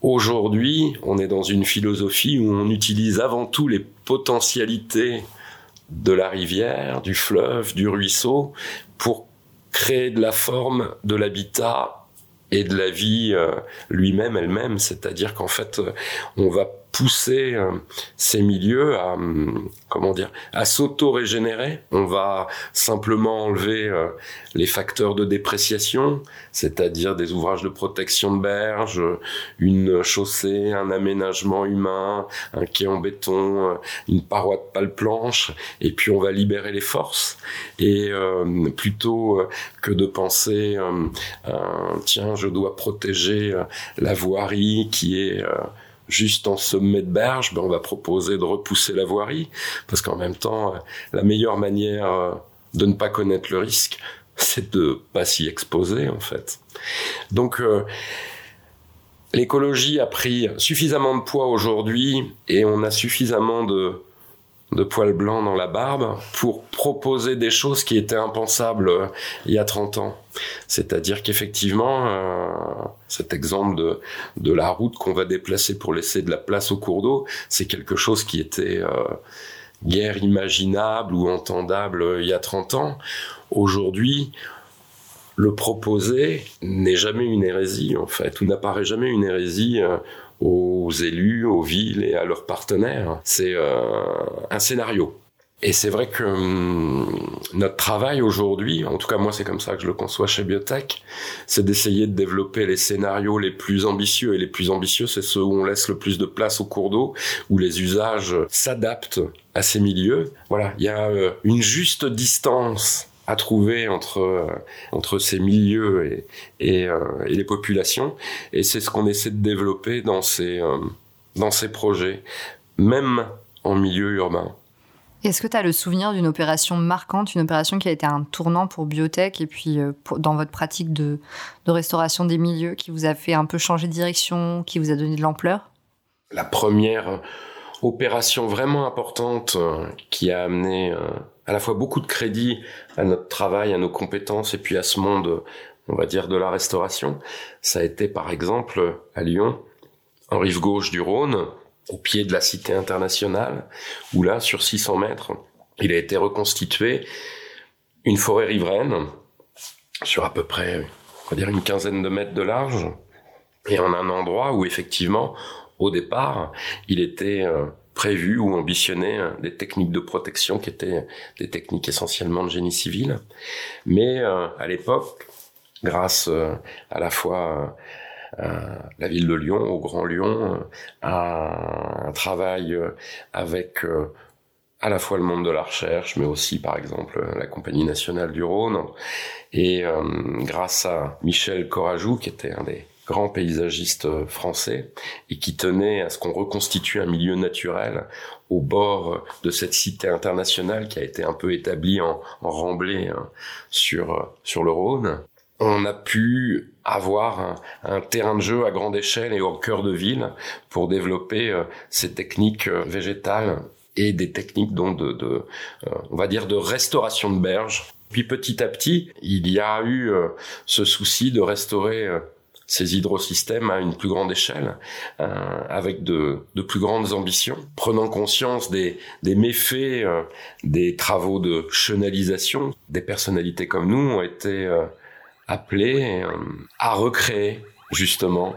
Aujourd'hui, 0.00 0.94
on 1.02 1.18
est 1.18 1.26
dans 1.26 1.42
une 1.42 1.64
philosophie 1.64 2.38
où 2.38 2.52
on 2.52 2.70
utilise 2.70 3.18
avant 3.18 3.46
tout 3.46 3.66
les 3.66 3.80
potentialités 3.80 5.24
de 5.88 6.12
la 6.12 6.28
rivière, 6.28 7.00
du 7.00 7.14
fleuve, 7.14 7.74
du 7.74 7.88
ruisseau, 7.88 8.52
pour 8.98 9.26
créer 9.72 10.10
de 10.10 10.20
la 10.20 10.32
forme 10.32 10.94
de 11.04 11.14
l'habitat 11.14 12.06
et 12.50 12.64
de 12.64 12.76
la 12.76 12.90
vie 12.90 13.32
euh, 13.34 13.52
lui-même, 13.90 14.36
elle-même. 14.36 14.78
C'est-à-dire 14.78 15.34
qu'en 15.34 15.48
fait, 15.48 15.78
euh, 15.78 15.92
on 16.36 16.48
va 16.48 16.68
pousser 16.92 17.54
euh, 17.54 17.72
ces 18.16 18.42
milieux 18.42 18.96
à 18.96 19.12
hum, 19.12 19.68
comment 19.88 20.12
dire 20.12 20.30
à 20.52 20.64
s'auto-régénérer. 20.64 21.80
On 21.90 22.06
va 22.06 22.46
simplement 22.72 23.44
enlever 23.44 23.88
euh, 23.88 24.08
les 24.54 24.66
facteurs 24.66 25.14
de 25.14 25.24
dépréciation, 25.24 26.22
c'est-à-dire 26.52 27.14
des 27.14 27.32
ouvrages 27.32 27.62
de 27.62 27.68
protection 27.68 28.36
de 28.36 28.42
berge, 28.42 29.02
une 29.58 30.02
chaussée, 30.02 30.72
un 30.72 30.90
aménagement 30.90 31.66
humain, 31.66 32.26
un 32.54 32.64
quai 32.64 32.86
en 32.86 32.98
béton, 32.98 33.70
euh, 33.70 33.74
une 34.08 34.22
paroi 34.22 34.56
de 34.56 34.72
pale 34.72 34.94
planche, 34.94 35.52
et 35.80 35.92
puis 35.92 36.10
on 36.10 36.18
va 36.18 36.32
libérer 36.32 36.72
les 36.72 36.80
forces. 36.80 37.38
Et 37.78 38.10
plutôt 38.76 39.42
que 39.82 39.92
de 39.92 40.06
penser 40.06 40.76
tiens 42.04 42.34
je 42.34 42.48
dois 42.48 42.76
protéger 42.76 43.54
la 43.98 44.14
voirie 44.14 44.88
qui 44.90 45.20
est 45.20 45.44
juste 46.08 46.48
en 46.48 46.56
sommet 46.56 47.02
de 47.02 47.10
berge, 47.10 47.54
ben 47.54 47.62
on 47.62 47.68
va 47.68 47.80
proposer 47.80 48.38
de 48.38 48.44
repousser 48.44 48.92
la 48.92 49.04
voirie, 49.04 49.48
parce 49.86 50.02
qu'en 50.02 50.16
même 50.16 50.36
temps, 50.36 50.74
euh, 50.74 50.78
la 51.12 51.22
meilleure 51.22 51.58
manière 51.58 52.10
euh, 52.10 52.34
de 52.74 52.86
ne 52.86 52.94
pas 52.94 53.08
connaître 53.08 53.48
le 53.50 53.58
risque, 53.58 53.98
c'est 54.36 54.70
de 54.70 55.00
pas 55.12 55.24
s'y 55.24 55.46
exposer 55.46 56.08
en 56.08 56.20
fait. 56.20 56.60
Donc 57.30 57.60
euh, 57.60 57.84
l'écologie 59.34 60.00
a 60.00 60.06
pris 60.06 60.48
suffisamment 60.56 61.16
de 61.18 61.22
poids 61.22 61.46
aujourd'hui 61.46 62.32
et 62.48 62.64
on 62.64 62.82
a 62.82 62.90
suffisamment 62.90 63.64
de 63.64 64.02
de 64.72 64.84
poils 64.84 65.14
blancs 65.14 65.44
dans 65.44 65.54
la 65.54 65.66
barbe 65.66 66.18
pour 66.34 66.62
proposer 66.64 67.36
des 67.36 67.50
choses 67.50 67.84
qui 67.84 67.96
étaient 67.96 68.16
impensables 68.16 68.90
euh, 68.90 69.06
il 69.46 69.54
y 69.54 69.58
a 69.58 69.64
30 69.64 69.98
ans. 69.98 70.16
C'est-à-dire 70.66 71.22
qu'effectivement, 71.22 72.06
euh, 72.06 72.50
cet 73.08 73.32
exemple 73.32 73.76
de, 73.76 74.00
de 74.36 74.52
la 74.52 74.68
route 74.68 74.94
qu'on 74.96 75.14
va 75.14 75.24
déplacer 75.24 75.78
pour 75.78 75.94
laisser 75.94 76.20
de 76.20 76.30
la 76.30 76.36
place 76.36 76.70
au 76.70 76.76
cours 76.76 77.02
d'eau, 77.02 77.26
c'est 77.48 77.66
quelque 77.66 77.96
chose 77.96 78.24
qui 78.24 78.40
était 78.40 78.78
euh, 78.78 78.90
guère 79.84 80.18
imaginable 80.18 81.14
ou 81.14 81.28
entendable 81.30 82.18
il 82.20 82.26
y 82.26 82.34
a 82.34 82.38
30 82.38 82.74
ans. 82.74 82.98
Aujourd'hui, 83.50 84.32
le 85.36 85.54
proposer 85.54 86.44
n'est 86.60 86.96
jamais 86.96 87.24
une 87.24 87.44
hérésie 87.44 87.96
en 87.96 88.06
fait, 88.06 88.40
ou 88.40 88.44
n'apparaît 88.44 88.84
jamais 88.84 89.08
une 89.08 89.24
hérésie 89.24 89.80
aux 90.40 90.90
élus, 90.90 91.44
aux 91.44 91.62
villes 91.62 92.04
et 92.04 92.14
à 92.14 92.24
leurs 92.24 92.46
partenaires. 92.46 93.20
C'est 93.24 93.54
euh, 93.54 93.92
un 94.50 94.58
scénario. 94.58 95.18
Et 95.60 95.72
c'est 95.72 95.90
vrai 95.90 96.08
que 96.08 96.22
hum, 96.22 97.40
notre 97.52 97.76
travail 97.76 98.22
aujourd'hui, 98.22 98.84
en 98.84 98.96
tout 98.96 99.08
cas 99.08 99.16
moi 99.16 99.32
c'est 99.32 99.42
comme 99.42 99.58
ça 99.58 99.74
que 99.74 99.82
je 99.82 99.88
le 99.88 99.92
conçois 99.92 100.28
chez 100.28 100.44
Biotech, 100.44 101.02
c'est 101.48 101.64
d'essayer 101.64 102.06
de 102.06 102.12
développer 102.12 102.64
les 102.64 102.76
scénarios 102.76 103.38
les 103.38 103.50
plus 103.50 103.84
ambitieux. 103.84 104.34
Et 104.34 104.38
les 104.38 104.46
plus 104.46 104.70
ambitieux, 104.70 105.08
c'est 105.08 105.22
ceux 105.22 105.42
où 105.42 105.60
on 105.60 105.64
laisse 105.64 105.88
le 105.88 105.98
plus 105.98 106.16
de 106.16 106.26
place 106.26 106.60
au 106.60 106.64
cours 106.64 106.90
d'eau, 106.90 107.14
où 107.50 107.58
les 107.58 107.82
usages 107.82 108.36
s'adaptent 108.48 109.20
à 109.54 109.62
ces 109.62 109.80
milieux. 109.80 110.30
Voilà, 110.48 110.74
il 110.78 110.84
y 110.84 110.88
a 110.88 111.08
euh, 111.08 111.32
une 111.42 111.60
juste 111.60 112.04
distance 112.04 113.08
à 113.28 113.36
trouver 113.36 113.88
entre 113.88 114.20
euh, 114.20 114.46
entre 114.90 115.18
ces 115.18 115.38
milieux 115.38 116.06
et 116.06 116.26
et, 116.60 116.88
euh, 116.88 116.98
et, 117.26 117.34
les 117.34 117.44
populations 117.44 118.16
et 118.54 118.62
c'est 118.62 118.80
ce 118.80 118.90
qu'on 118.90 119.06
essaie 119.06 119.30
de 119.30 119.42
développer 119.42 120.00
dans 120.00 120.22
ces 120.22 120.58
euh, 120.58 120.78
dans 121.36 121.50
ces 121.50 121.70
projets 121.70 122.24
même 122.78 123.26
en 123.64 123.74
milieu 123.74 124.14
urbain. 124.14 124.54
Est-ce 125.24 125.42
que 125.42 125.46
tu 125.46 125.56
as 125.56 125.62
le 125.62 125.72
souvenir 125.72 126.12
d'une 126.12 126.28
opération 126.28 126.76
marquante, 126.76 127.34
une 127.34 127.40
opération 127.42 127.78
qui 127.78 127.88
a 127.88 127.90
été 127.90 128.06
un 128.06 128.22
tournant 128.22 128.66
pour 128.66 128.86
Biotech 128.86 129.40
et 129.40 129.46
puis 129.46 129.78
dans 130.16 130.36
votre 130.36 130.52
pratique 130.52 130.92
de, 130.92 131.18
de 131.66 131.72
restauration 131.72 132.24
des 132.24 132.38
milieux 132.38 132.76
qui 132.76 132.92
vous 132.92 133.04
a 133.04 133.16
fait 133.16 133.34
un 133.34 133.44
peu 133.44 133.58
changer 133.58 133.88
de 133.88 133.92
direction, 133.92 134.62
qui 134.62 134.78
vous 134.78 134.92
a 134.92 134.94
donné 134.94 135.16
de 135.16 135.22
l'ampleur? 135.22 135.72
La 136.30 136.44
première 136.44 137.20
opération 137.82 138.46
vraiment 138.46 138.86
importante 138.86 139.56
qui 140.08 140.30
a 140.30 140.44
amené 140.44 140.94
à 141.48 141.52
la 141.52 141.60
fois 141.60 141.72
beaucoup 141.72 142.00
de 142.00 142.06
crédit 142.06 142.60
à 142.98 143.04
notre 143.04 143.26
travail, 143.26 143.72
à 143.72 143.78
nos 143.78 143.88
compétences 143.88 144.52
et 144.52 144.58
puis 144.58 144.76
à 144.76 144.82
ce 144.82 145.00
monde, 145.00 145.42
on 145.88 145.96
va 145.96 146.04
dire, 146.04 146.28
de 146.28 146.36
la 146.36 146.50
restauration. 146.50 147.18
Ça 147.62 147.80
a 147.80 147.82
été 147.84 148.06
par 148.06 148.30
exemple 148.30 149.00
à 149.14 149.22
Lyon, 149.22 149.58
en 150.30 150.40
rive 150.40 150.60
gauche 150.60 150.90
du 150.90 151.00
Rhône, 151.00 151.46
au 151.88 151.96
pied 151.96 152.24
de 152.24 152.34
la 152.34 152.42
cité 152.42 152.74
internationale, 152.74 153.66
où 154.12 154.22
là, 154.22 154.40
sur 154.40 154.62
600 154.62 154.98
mètres, 154.98 155.32
il 155.78 155.90
a 155.90 155.96
été 155.96 156.18
reconstitué 156.18 157.06
une 158.04 158.18
forêt 158.18 158.44
riveraine 158.44 159.06
sur 160.02 160.26
à 160.26 160.34
peu 160.34 160.44
près, 160.44 160.86
on 161.26 161.30
va 161.30 161.36
dire, 161.36 161.48
une 161.48 161.62
quinzaine 161.62 162.02
de 162.02 162.10
mètres 162.10 162.34
de 162.34 162.42
large, 162.42 162.88
et 163.70 163.78
en 163.78 163.94
un 163.94 164.10
endroit 164.10 164.52
où 164.52 164.66
effectivement, 164.66 165.34
au 165.78 165.90
départ, 165.90 166.52
il 166.88 167.00
était 167.00 167.42
euh, 167.42 167.64
prévu 167.98 168.38
ou 168.38 168.54
ambitionné 168.54 169.16
hein, 169.16 169.36
des 169.40 169.56
techniques 169.56 169.90
de 169.90 169.98
protection 169.98 170.60
qui 170.60 170.70
étaient 170.70 171.08
des 171.40 171.50
techniques 171.50 171.88
essentiellement 171.88 172.44
de 172.44 172.48
génie 172.48 172.70
civil. 172.70 173.18
Mais 173.86 174.20
euh, 174.20 174.46
à 174.56 174.68
l'époque, 174.68 175.26
grâce 175.82 176.28
euh, 176.28 176.54
à 176.90 177.00
la 177.00 177.10
fois 177.10 177.76
à 178.38 178.42
euh, 178.44 178.78
la 179.00 179.08
ville 179.08 179.26
de 179.26 179.34
Lyon, 179.34 179.62
au 179.62 179.80
Grand 179.80 180.04
Lyon, 180.04 180.64
à 181.02 182.06
un 182.06 182.12
travail 182.12 182.78
avec 183.32 183.84
à 184.80 184.88
la 184.88 185.00
fois 185.00 185.18
le 185.18 185.24
monde 185.24 185.44
de 185.44 185.50
la 185.50 185.62
recherche, 185.62 186.14
mais 186.16 186.26
aussi 186.26 186.60
par 186.60 186.78
exemple 186.78 187.18
la 187.36 187.48
Compagnie 187.48 187.84
nationale 187.84 188.30
du 188.30 188.44
Rhône, 188.44 188.78
et 189.52 189.82
grâce 190.50 190.86
à 190.86 191.18
Michel 191.22 191.68
Corajou, 191.68 192.16
qui 192.16 192.28
était 192.28 192.52
un 192.52 192.62
des 192.62 192.86
grand 193.08 193.30
paysagiste 193.30 194.04
euh, 194.04 194.26
français 194.26 194.92
et 195.30 195.38
qui 195.38 195.56
tenait 195.56 196.02
à 196.02 196.10
ce 196.10 196.18
qu'on 196.18 196.32
reconstitue 196.32 197.00
un 197.00 197.06
milieu 197.06 197.36
naturel 197.36 198.04
au 198.50 198.60
bord 198.60 199.24
de 199.42 199.50
cette 199.50 199.72
cité 199.72 200.08
internationale 200.08 200.88
qui 200.88 200.98
a 200.98 201.02
été 201.02 201.24
un 201.24 201.32
peu 201.32 201.54
établie 201.54 202.02
en, 202.02 202.20
en 202.42 202.78
hein, 202.80 203.30
sur 203.70 204.12
euh, 204.12 204.22
sur 204.44 204.62
le 204.62 204.70
Rhône. 204.70 205.20
On 205.58 205.86
a 205.86 205.94
pu 205.94 206.72
avoir 206.84 207.62
un, 207.82 208.00
terrain 208.00 208.36
de 208.36 208.40
jeu 208.40 208.64
à 208.64 208.70
grande 208.70 208.94
échelle 208.94 209.32
et 209.32 209.40
au 209.40 209.54
cœur 209.54 209.82
de 209.82 209.90
ville 209.90 210.30
pour 210.68 210.86
développer 210.86 211.50
euh, 211.50 211.64
ces 211.90 212.12
techniques 212.12 212.68
végétales 212.68 213.58
et 213.96 214.12
des 214.12 214.30
techniques 214.30 214.74
donc 214.74 214.98
de, 214.98 215.12
de 215.12 215.42
on 216.10 216.16
va 216.16 216.28
dire 216.28 216.46
de 216.46 216.54
restauration 216.54 217.30
de 217.30 217.40
berges. 217.40 217.92
Puis 218.10 218.22
petit 218.22 218.62
à 218.62 218.68
petit, 218.68 219.10
il 219.20 219.48
y 219.48 219.58
a 219.58 219.82
eu 219.82 220.12
ce 220.64 220.84
souci 220.84 221.32
de 221.32 221.40
restaurer 221.40 222.08
ces 222.68 222.96
hydrosystèmes 222.96 223.70
à 223.70 223.80
une 223.80 223.96
plus 223.96 224.10
grande 224.10 224.30
échelle, 224.30 224.76
euh, 225.20 225.26
avec 225.70 226.04
de, 226.04 226.40
de, 226.54 226.62
plus 226.62 226.78
grandes 226.78 227.14
ambitions, 227.14 227.56
prenant 227.76 228.08
conscience 228.08 228.70
des, 228.70 228.98
des 229.22 229.34
méfaits 229.34 230.04
euh, 230.04 230.22
des 230.62 230.94
travaux 230.94 231.40
de 231.40 231.66
chenalisation. 231.70 232.74
Des 232.90 233.00
personnalités 233.00 233.66
comme 233.66 233.88
nous 233.88 234.10
ont 234.12 234.22
été 234.22 234.66
euh, 234.66 234.84
appelées 235.48 236.22
euh, 236.22 236.36
à 236.78 236.92
recréer 236.92 237.64
justement 237.90 238.54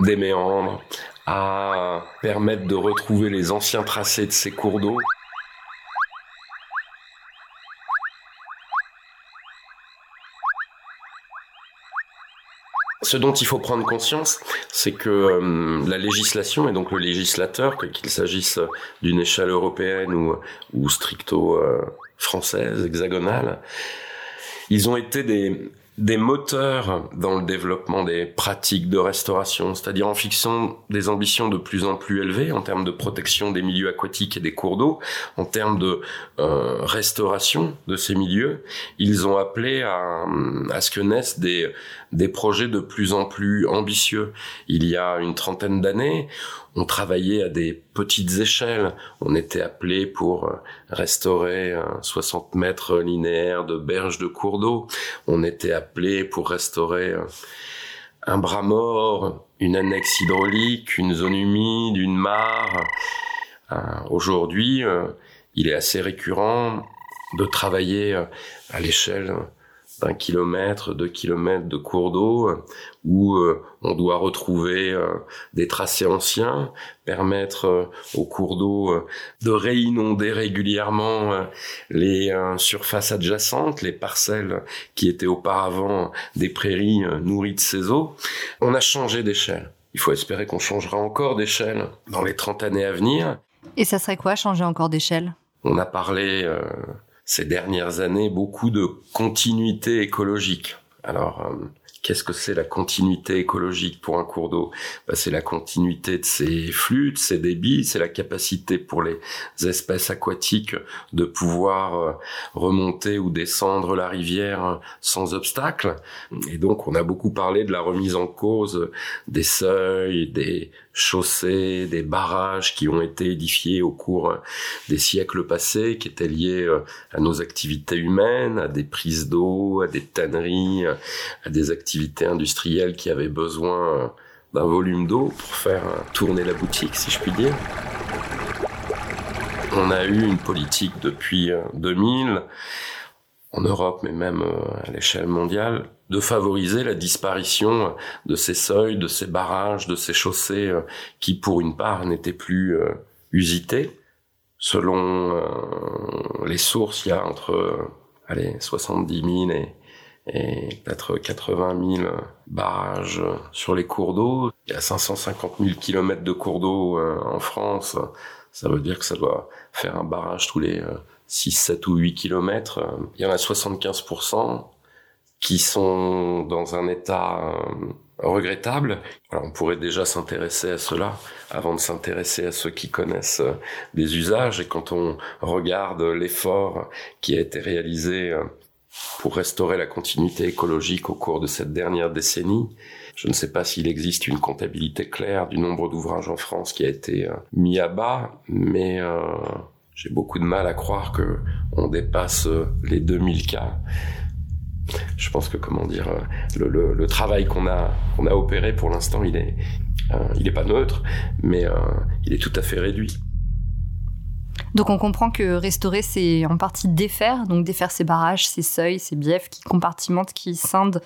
des 0.00 0.14
méandres, 0.14 0.80
à 1.26 2.04
permettre 2.22 2.68
de 2.68 2.76
retrouver 2.76 3.30
les 3.30 3.50
anciens 3.50 3.82
tracés 3.82 4.26
de 4.26 4.32
ces 4.32 4.52
cours 4.52 4.78
d'eau. 4.78 4.96
Ce 13.08 13.16
dont 13.16 13.32
il 13.32 13.46
faut 13.46 13.58
prendre 13.58 13.86
conscience, 13.86 14.38
c'est 14.70 14.92
que 14.92 15.08
euh, 15.08 15.82
la 15.88 15.96
législation 15.96 16.68
et 16.68 16.72
donc 16.72 16.92
le 16.92 16.98
législateur, 16.98 17.78
qu'il 17.78 18.10
s'agisse 18.10 18.60
d'une 19.00 19.18
échelle 19.18 19.48
européenne 19.48 20.12
ou, 20.74 20.88
stricto 20.90 21.56
euh, 21.56 21.80
française, 22.18 22.84
hexagonale, 22.84 23.60
ils 24.68 24.90
ont 24.90 24.98
été 24.98 25.22
des, 25.22 25.70
des 25.96 26.18
moteurs 26.18 27.08
dans 27.14 27.40
le 27.40 27.46
développement 27.46 28.04
des 28.04 28.26
pratiques 28.26 28.90
de 28.90 28.98
restauration, 28.98 29.74
c'est-à-dire 29.74 30.06
en 30.06 30.14
fixant 30.14 30.84
des 30.90 31.08
ambitions 31.08 31.48
de 31.48 31.56
plus 31.56 31.84
en 31.84 31.96
plus 31.96 32.20
élevées 32.20 32.52
en 32.52 32.60
termes 32.60 32.84
de 32.84 32.90
protection 32.90 33.52
des 33.52 33.62
milieux 33.62 33.88
aquatiques 33.88 34.36
et 34.36 34.40
des 34.40 34.52
cours 34.52 34.76
d'eau, 34.76 34.98
en 35.38 35.46
termes 35.46 35.78
de 35.78 36.02
euh, 36.40 36.82
restauration 36.82 37.74
de 37.86 37.96
ces 37.96 38.14
milieux, 38.14 38.62
ils 38.98 39.26
ont 39.26 39.38
appelé 39.38 39.80
à, 39.80 40.26
à 40.70 40.82
ce 40.82 40.90
que 40.90 41.00
naissent 41.00 41.40
des, 41.40 41.72
des 42.12 42.28
projets 42.28 42.68
de 42.68 42.80
plus 42.80 43.12
en 43.12 43.24
plus 43.24 43.66
ambitieux. 43.66 44.32
Il 44.66 44.84
y 44.84 44.96
a 44.96 45.18
une 45.18 45.34
trentaine 45.34 45.80
d'années, 45.80 46.28
on 46.78 46.84
travaillait 46.84 47.42
à 47.42 47.48
des 47.48 47.72
petites 47.72 48.38
échelles. 48.38 48.94
On 49.20 49.34
était 49.34 49.62
appelé 49.62 50.06
pour 50.06 50.44
euh, 50.44 50.52
restaurer 50.90 51.74
60 52.02 52.54
mètres 52.54 53.00
linéaires 53.00 53.64
de 53.64 53.76
berges 53.76 54.18
de 54.18 54.28
cours 54.28 54.60
d'eau. 54.60 54.86
On 55.26 55.42
était 55.42 55.72
appelé 55.72 56.22
pour 56.22 56.50
restaurer 56.50 57.10
euh, 57.10 57.24
un 58.26 58.38
bras 58.38 58.62
mort, 58.62 59.44
une 59.58 59.74
annexe 59.74 60.20
hydraulique, 60.20 60.98
une 60.98 61.14
zone 61.14 61.34
humide, 61.34 61.96
une 61.96 62.16
mare. 62.16 62.84
Euh, 63.72 63.76
aujourd'hui, 64.10 64.84
il 65.56 65.68
est 65.68 65.74
assez 65.74 66.00
récurrent 66.00 66.86
de 67.38 67.44
travailler 67.44 68.14
à 68.70 68.80
l'échelle 68.80 69.34
d'un 70.00 70.14
kilomètre, 70.14 70.94
deux 70.94 71.08
kilomètres 71.08 71.66
de 71.66 71.76
cours 71.76 72.12
d'eau, 72.12 72.64
où 73.04 73.36
euh, 73.36 73.64
on 73.82 73.94
doit 73.94 74.16
retrouver 74.16 74.92
euh, 74.92 75.08
des 75.54 75.66
tracés 75.66 76.06
anciens, 76.06 76.72
permettre 77.04 77.66
euh, 77.66 77.84
aux 78.14 78.24
cours 78.24 78.56
d'eau 78.56 79.06
de 79.42 79.50
réinonder 79.50 80.32
régulièrement 80.32 81.46
les 81.90 82.32
surfaces 82.58 83.12
adjacentes, 83.12 83.82
les 83.82 83.92
parcelles 83.92 84.62
qui 84.94 85.08
étaient 85.08 85.26
auparavant 85.26 86.12
des 86.36 86.48
prairies 86.48 87.02
nourries 87.22 87.54
de 87.54 87.60
ces 87.60 87.90
eaux. 87.90 88.14
On 88.60 88.74
a 88.74 88.80
changé 88.80 89.22
d'échelle. 89.22 89.72
Il 89.94 90.00
faut 90.00 90.12
espérer 90.12 90.46
qu'on 90.46 90.58
changera 90.58 90.96
encore 90.96 91.36
d'échelle 91.36 91.88
dans 92.10 92.22
les 92.22 92.36
30 92.36 92.62
années 92.62 92.84
à 92.84 92.92
venir. 92.92 93.38
Et 93.76 93.84
ça 93.84 93.98
serait 93.98 94.16
quoi 94.16 94.36
changer 94.36 94.64
encore 94.64 94.88
d'échelle? 94.88 95.34
On 95.64 95.78
a 95.78 95.86
parlé 95.86 96.46
ces 97.28 97.44
dernières 97.44 98.00
années 98.00 98.30
beaucoup 98.30 98.70
de 98.70 98.86
continuité 99.12 100.00
écologique. 100.00 100.76
Alors, 101.04 101.46
euh, 101.46 101.66
Qu'est-ce 102.02 102.24
que 102.24 102.32
c'est 102.32 102.54
la 102.54 102.64
continuité 102.64 103.38
écologique 103.38 104.00
pour 104.00 104.18
un 104.18 104.24
cours 104.24 104.48
d'eau? 104.48 104.70
Bah, 105.06 105.14
C'est 105.14 105.30
la 105.30 105.42
continuité 105.42 106.18
de 106.18 106.24
ses 106.24 106.70
flux, 106.70 107.12
de 107.12 107.18
ses 107.18 107.38
débits, 107.38 107.84
c'est 107.84 107.98
la 107.98 108.08
capacité 108.08 108.78
pour 108.78 109.02
les 109.02 109.18
espèces 109.62 110.08
aquatiques 110.08 110.76
de 111.12 111.24
pouvoir 111.24 111.98
euh, 111.98 112.12
remonter 112.54 113.18
ou 113.18 113.30
descendre 113.30 113.96
la 113.96 114.08
rivière 114.08 114.80
sans 115.00 115.34
obstacle. 115.34 115.96
Et 116.50 116.56
donc 116.56 116.86
on 116.86 116.94
a 116.94 117.02
beaucoup 117.02 117.30
parlé 117.30 117.64
de 117.64 117.72
la 117.72 117.80
remise 117.80 118.14
en 118.14 118.26
cause 118.26 118.90
des 119.26 119.42
seuils, 119.42 120.28
des 120.28 120.70
chaussées, 120.98 121.86
des 121.86 122.02
barrages 122.02 122.74
qui 122.74 122.88
ont 122.88 123.00
été 123.00 123.30
édifiés 123.30 123.82
au 123.82 123.90
cours 123.90 124.34
des 124.88 124.98
siècles 124.98 125.46
passés, 125.46 125.96
qui 125.98 126.08
étaient 126.08 126.28
liés 126.28 126.62
euh, 126.62 126.80
à 127.12 127.20
nos 127.20 127.40
activités 127.40 127.96
humaines, 127.96 128.58
à 128.58 128.68
des 128.68 128.84
prises 128.84 129.28
d'eau, 129.28 129.82
à 129.82 129.86
des 129.86 130.02
tanneries, 130.02 130.86
à 131.44 131.50
des 131.50 131.70
activités 131.70 132.26
industrielles 132.26 132.96
qui 132.96 133.10
avaient 133.10 133.28
besoin 133.28 134.12
d'un 134.54 134.64
volume 134.64 135.06
d'eau 135.06 135.26
pour 135.26 135.54
faire 135.54 135.84
tourner 136.12 136.42
la 136.42 136.54
boutique, 136.54 136.96
si 136.96 137.10
je 137.10 137.20
puis 137.20 137.32
dire. 137.32 137.54
On 139.76 139.90
a 139.90 140.04
eu 140.06 140.24
une 140.24 140.38
politique 140.38 140.94
depuis 141.00 141.52
2000 141.74 142.28
euh, 142.28 142.40
en 143.52 143.62
Europe, 143.62 144.00
mais 144.02 144.12
même 144.12 144.42
euh, 144.42 144.82
à 144.84 144.90
l'échelle 144.90 145.26
mondiale, 145.26 145.88
de 146.10 146.20
favoriser 146.20 146.84
la 146.84 146.94
disparition 146.94 147.94
de 148.26 148.34
ces 148.34 148.54
seuils, 148.54 148.96
de 148.96 149.08
ces 149.08 149.26
barrages, 149.26 149.86
de 149.86 149.96
ces 149.96 150.12
chaussées 150.12 150.68
euh, 150.68 150.82
qui, 151.20 151.34
pour 151.34 151.60
une 151.60 151.76
part, 151.76 152.04
n'étaient 152.04 152.32
plus 152.32 152.76
euh, 152.76 152.94
usités. 153.32 153.98
Selon 154.60 155.40
les 156.44 156.58
sources, 156.58 157.06
il 157.06 157.10
y 157.10 157.12
a 157.12 157.24
entre 157.24 157.88
allez, 158.26 158.56
70 158.58 159.20
000 159.20 159.50
et, 159.52 159.76
et 160.26 160.82
peut-être 160.84 161.16
80 161.16 161.96
000 161.98 162.08
barrages 162.48 163.22
sur 163.52 163.76
les 163.76 163.86
cours 163.86 164.14
d'eau. 164.14 164.50
Il 164.66 164.72
y 164.72 164.76
a 164.76 164.80
550 164.80 165.58
000 165.60 165.78
kilomètres 165.78 166.24
de 166.24 166.32
cours 166.32 166.58
d'eau 166.58 166.98
en 166.98 167.38
France. 167.38 167.96
Ça 168.50 168.68
veut 168.68 168.80
dire 168.80 168.98
que 168.98 169.04
ça 169.04 169.14
doit 169.14 169.48
faire 169.70 169.96
un 169.96 170.02
barrage 170.02 170.48
tous 170.48 170.58
les 170.58 170.82
6, 171.28 171.52
7 171.52 171.86
ou 171.86 171.96
8 171.96 172.14
kilomètres, 172.14 172.78
euh, 172.78 173.06
il 173.16 173.22
y 173.22 173.26
en 173.26 173.30
a 173.30 173.36
75% 173.36 174.66
qui 175.40 175.58
sont 175.58 176.42
dans 176.44 176.74
un 176.74 176.88
état 176.88 177.54
euh, 177.54 177.92
regrettable. 178.18 178.98
Alors 179.30 179.44
on 179.44 179.52
pourrait 179.52 179.76
déjà 179.76 180.04
s'intéresser 180.04 180.70
à 180.70 180.78
cela 180.78 181.16
avant 181.50 181.74
de 181.74 181.80
s'intéresser 181.80 182.46
à 182.46 182.52
ceux 182.52 182.70
qui 182.70 182.88
connaissent 182.90 183.40
euh, 183.40 183.52
les 183.94 184.16
usages. 184.16 184.58
Et 184.58 184.66
quand 184.66 184.90
on 184.90 185.18
regarde 185.42 186.02
l'effort 186.02 186.88
qui 187.20 187.36
a 187.36 187.40
été 187.40 187.60
réalisé 187.60 188.34
pour 189.20 189.36
restaurer 189.36 189.76
la 189.76 189.86
continuité 189.86 190.46
écologique 190.46 191.10
au 191.10 191.14
cours 191.14 191.40
de 191.40 191.46
cette 191.46 191.74
dernière 191.74 192.10
décennie, 192.10 192.70
je 193.14 193.28
ne 193.28 193.34
sais 193.34 193.52
pas 193.52 193.64
s'il 193.64 193.86
existe 193.86 194.28
une 194.28 194.40
comptabilité 194.40 195.10
claire 195.10 195.46
du 195.46 195.58
nombre 195.58 195.88
d'ouvrages 195.88 196.30
en 196.30 196.36
France 196.36 196.72
qui 196.72 196.86
a 196.86 196.88
été 196.88 197.28
mis 197.52 197.78
à 197.78 197.88
bas, 197.88 198.40
mais 198.48 199.00
j'ai 199.98 200.10
beaucoup 200.10 200.38
de 200.38 200.44
mal 200.44 200.68
à 200.68 200.74
croire 200.74 201.10
que 201.10 201.40
on 201.72 201.88
dépasse 201.88 202.46
euh, 202.46 202.66
les 202.84 203.00
2000 203.00 203.46
cas. 203.48 203.80
Je 205.16 205.28
pense 205.30 205.48
que 205.48 205.56
comment 205.56 205.86
dire, 205.86 206.06
euh, 206.06 206.94
le, 206.94 207.06
travail 207.08 207.46
qu'on 207.46 207.66
a 207.66 207.90
opéré 208.30 208.72
pour 208.72 208.90
l'instant, 208.90 209.24
il 209.24 209.34
est 209.34 209.56
euh, 210.12 210.52
pas 210.54 210.62
neutre, 210.62 211.02
mais 211.42 211.66
il 212.24 212.32
est 212.32 212.38
tout 212.38 212.52
à 212.54 212.62
fait 212.62 212.78
réduit. 212.78 213.18
Donc 214.74 214.88
on 214.88 214.98
comprend 214.98 215.30
que 215.30 215.54
restaurer, 215.54 216.02
c'est 216.02 216.46
en 216.46 216.56
partie 216.56 216.88
défaire, 216.88 217.46
donc 217.46 217.64
défaire 217.64 217.90
ces 217.90 218.04
barrages, 218.04 218.46
ces 218.46 218.62
seuils, 218.62 219.00
ces 219.00 219.16
biefs 219.16 219.48
qui 219.50 219.62
compartimentent, 219.62 220.32
qui 220.32 220.54
scindent, 220.54 221.02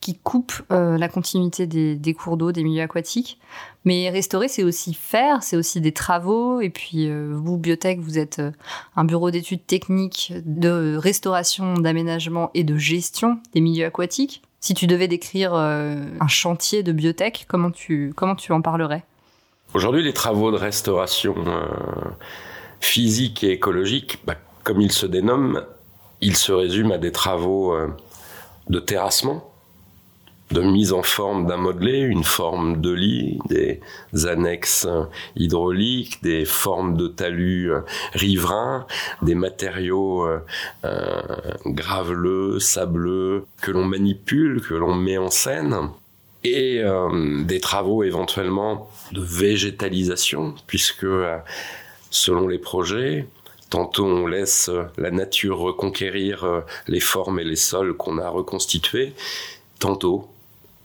qui 0.00 0.16
coupent 0.16 0.62
euh, 0.70 0.96
la 0.96 1.08
continuité 1.08 1.66
des, 1.66 2.14
cours 2.14 2.36
d'eau, 2.36 2.52
des 2.52 2.62
milieux 2.62 2.82
aquatiques. 2.82 3.38
Mais 3.84 4.10
restaurer, 4.10 4.48
c'est 4.48 4.62
aussi 4.62 4.94
faire, 4.94 5.42
c'est 5.42 5.56
aussi 5.56 5.80
des 5.80 5.92
travaux. 5.92 6.60
Et 6.60 6.70
puis 6.70 7.08
euh, 7.08 7.32
vous, 7.34 7.56
Biotech, 7.56 7.98
vous 8.00 8.18
êtes 8.18 8.38
euh, 8.38 8.50
un 8.96 9.04
bureau 9.04 9.30
d'études 9.30 9.66
techniques 9.66 10.32
de 10.44 10.96
restauration, 10.96 11.74
d'aménagement 11.74 12.50
et 12.54 12.64
de 12.64 12.76
gestion 12.76 13.38
des 13.54 13.60
milieux 13.60 13.86
aquatiques. 13.86 14.42
Si 14.60 14.74
tu 14.74 14.86
devais 14.86 15.06
décrire 15.06 15.54
un 15.54 16.26
chantier 16.26 16.82
de 16.82 16.90
biotech, 16.90 17.46
comment 17.46 17.70
tu, 17.70 18.12
comment 18.16 18.34
tu 18.34 18.50
en 18.50 18.60
parlerais? 18.60 19.04
Aujourd'hui, 19.72 20.02
les 20.02 20.12
travaux 20.12 20.50
de 20.50 20.56
restauration 20.56 21.36
physique 22.80 23.44
et 23.44 23.52
écologique, 23.52 24.18
bah, 24.26 24.34
comme 24.64 24.80
il 24.80 24.90
se 24.90 25.06
dénomme, 25.06 25.64
il 26.20 26.36
se 26.36 26.50
résume 26.50 26.90
à 26.90 26.98
des 26.98 27.12
travaux 27.12 27.72
de 28.68 28.80
terrassement, 28.80 29.47
de 30.50 30.60
mise 30.62 30.92
en 30.92 31.02
forme 31.02 31.46
d'un 31.46 31.56
modelé, 31.56 32.00
une 32.00 32.24
forme 32.24 32.80
de 32.80 32.90
lit, 32.90 33.38
des 33.48 33.80
annexes 34.26 34.86
euh, 34.88 35.04
hydrauliques, 35.36 36.22
des 36.22 36.44
formes 36.44 36.96
de 36.96 37.08
talus 37.08 37.72
euh, 37.72 37.80
riverains, 38.12 38.86
des 39.22 39.34
matériaux 39.34 40.26
graveleux, 41.66 42.58
sableux, 42.60 43.46
que 43.60 43.70
l'on 43.70 43.84
manipule, 43.84 44.60
que 44.60 44.74
l'on 44.74 44.94
met 44.94 45.18
en 45.18 45.30
scène 45.30 45.90
et 46.44 46.82
des 47.44 47.60
travaux 47.60 48.04
éventuellement 48.04 48.88
de 49.12 49.20
végétalisation, 49.20 50.54
puisque 50.66 51.06
selon 52.10 52.48
les 52.48 52.58
projets. 52.58 53.26
Tantôt 53.70 54.06
on 54.06 54.26
laisse 54.26 54.70
la 54.96 55.10
nature 55.10 55.58
reconquérir 55.58 56.44
euh, 56.44 56.60
les 56.86 57.00
formes 57.00 57.38
et 57.38 57.44
les 57.44 57.56
sols 57.56 57.94
qu'on 57.96 58.18
a 58.18 58.28
reconstitués. 58.28 59.12
Tantôt 59.78 60.28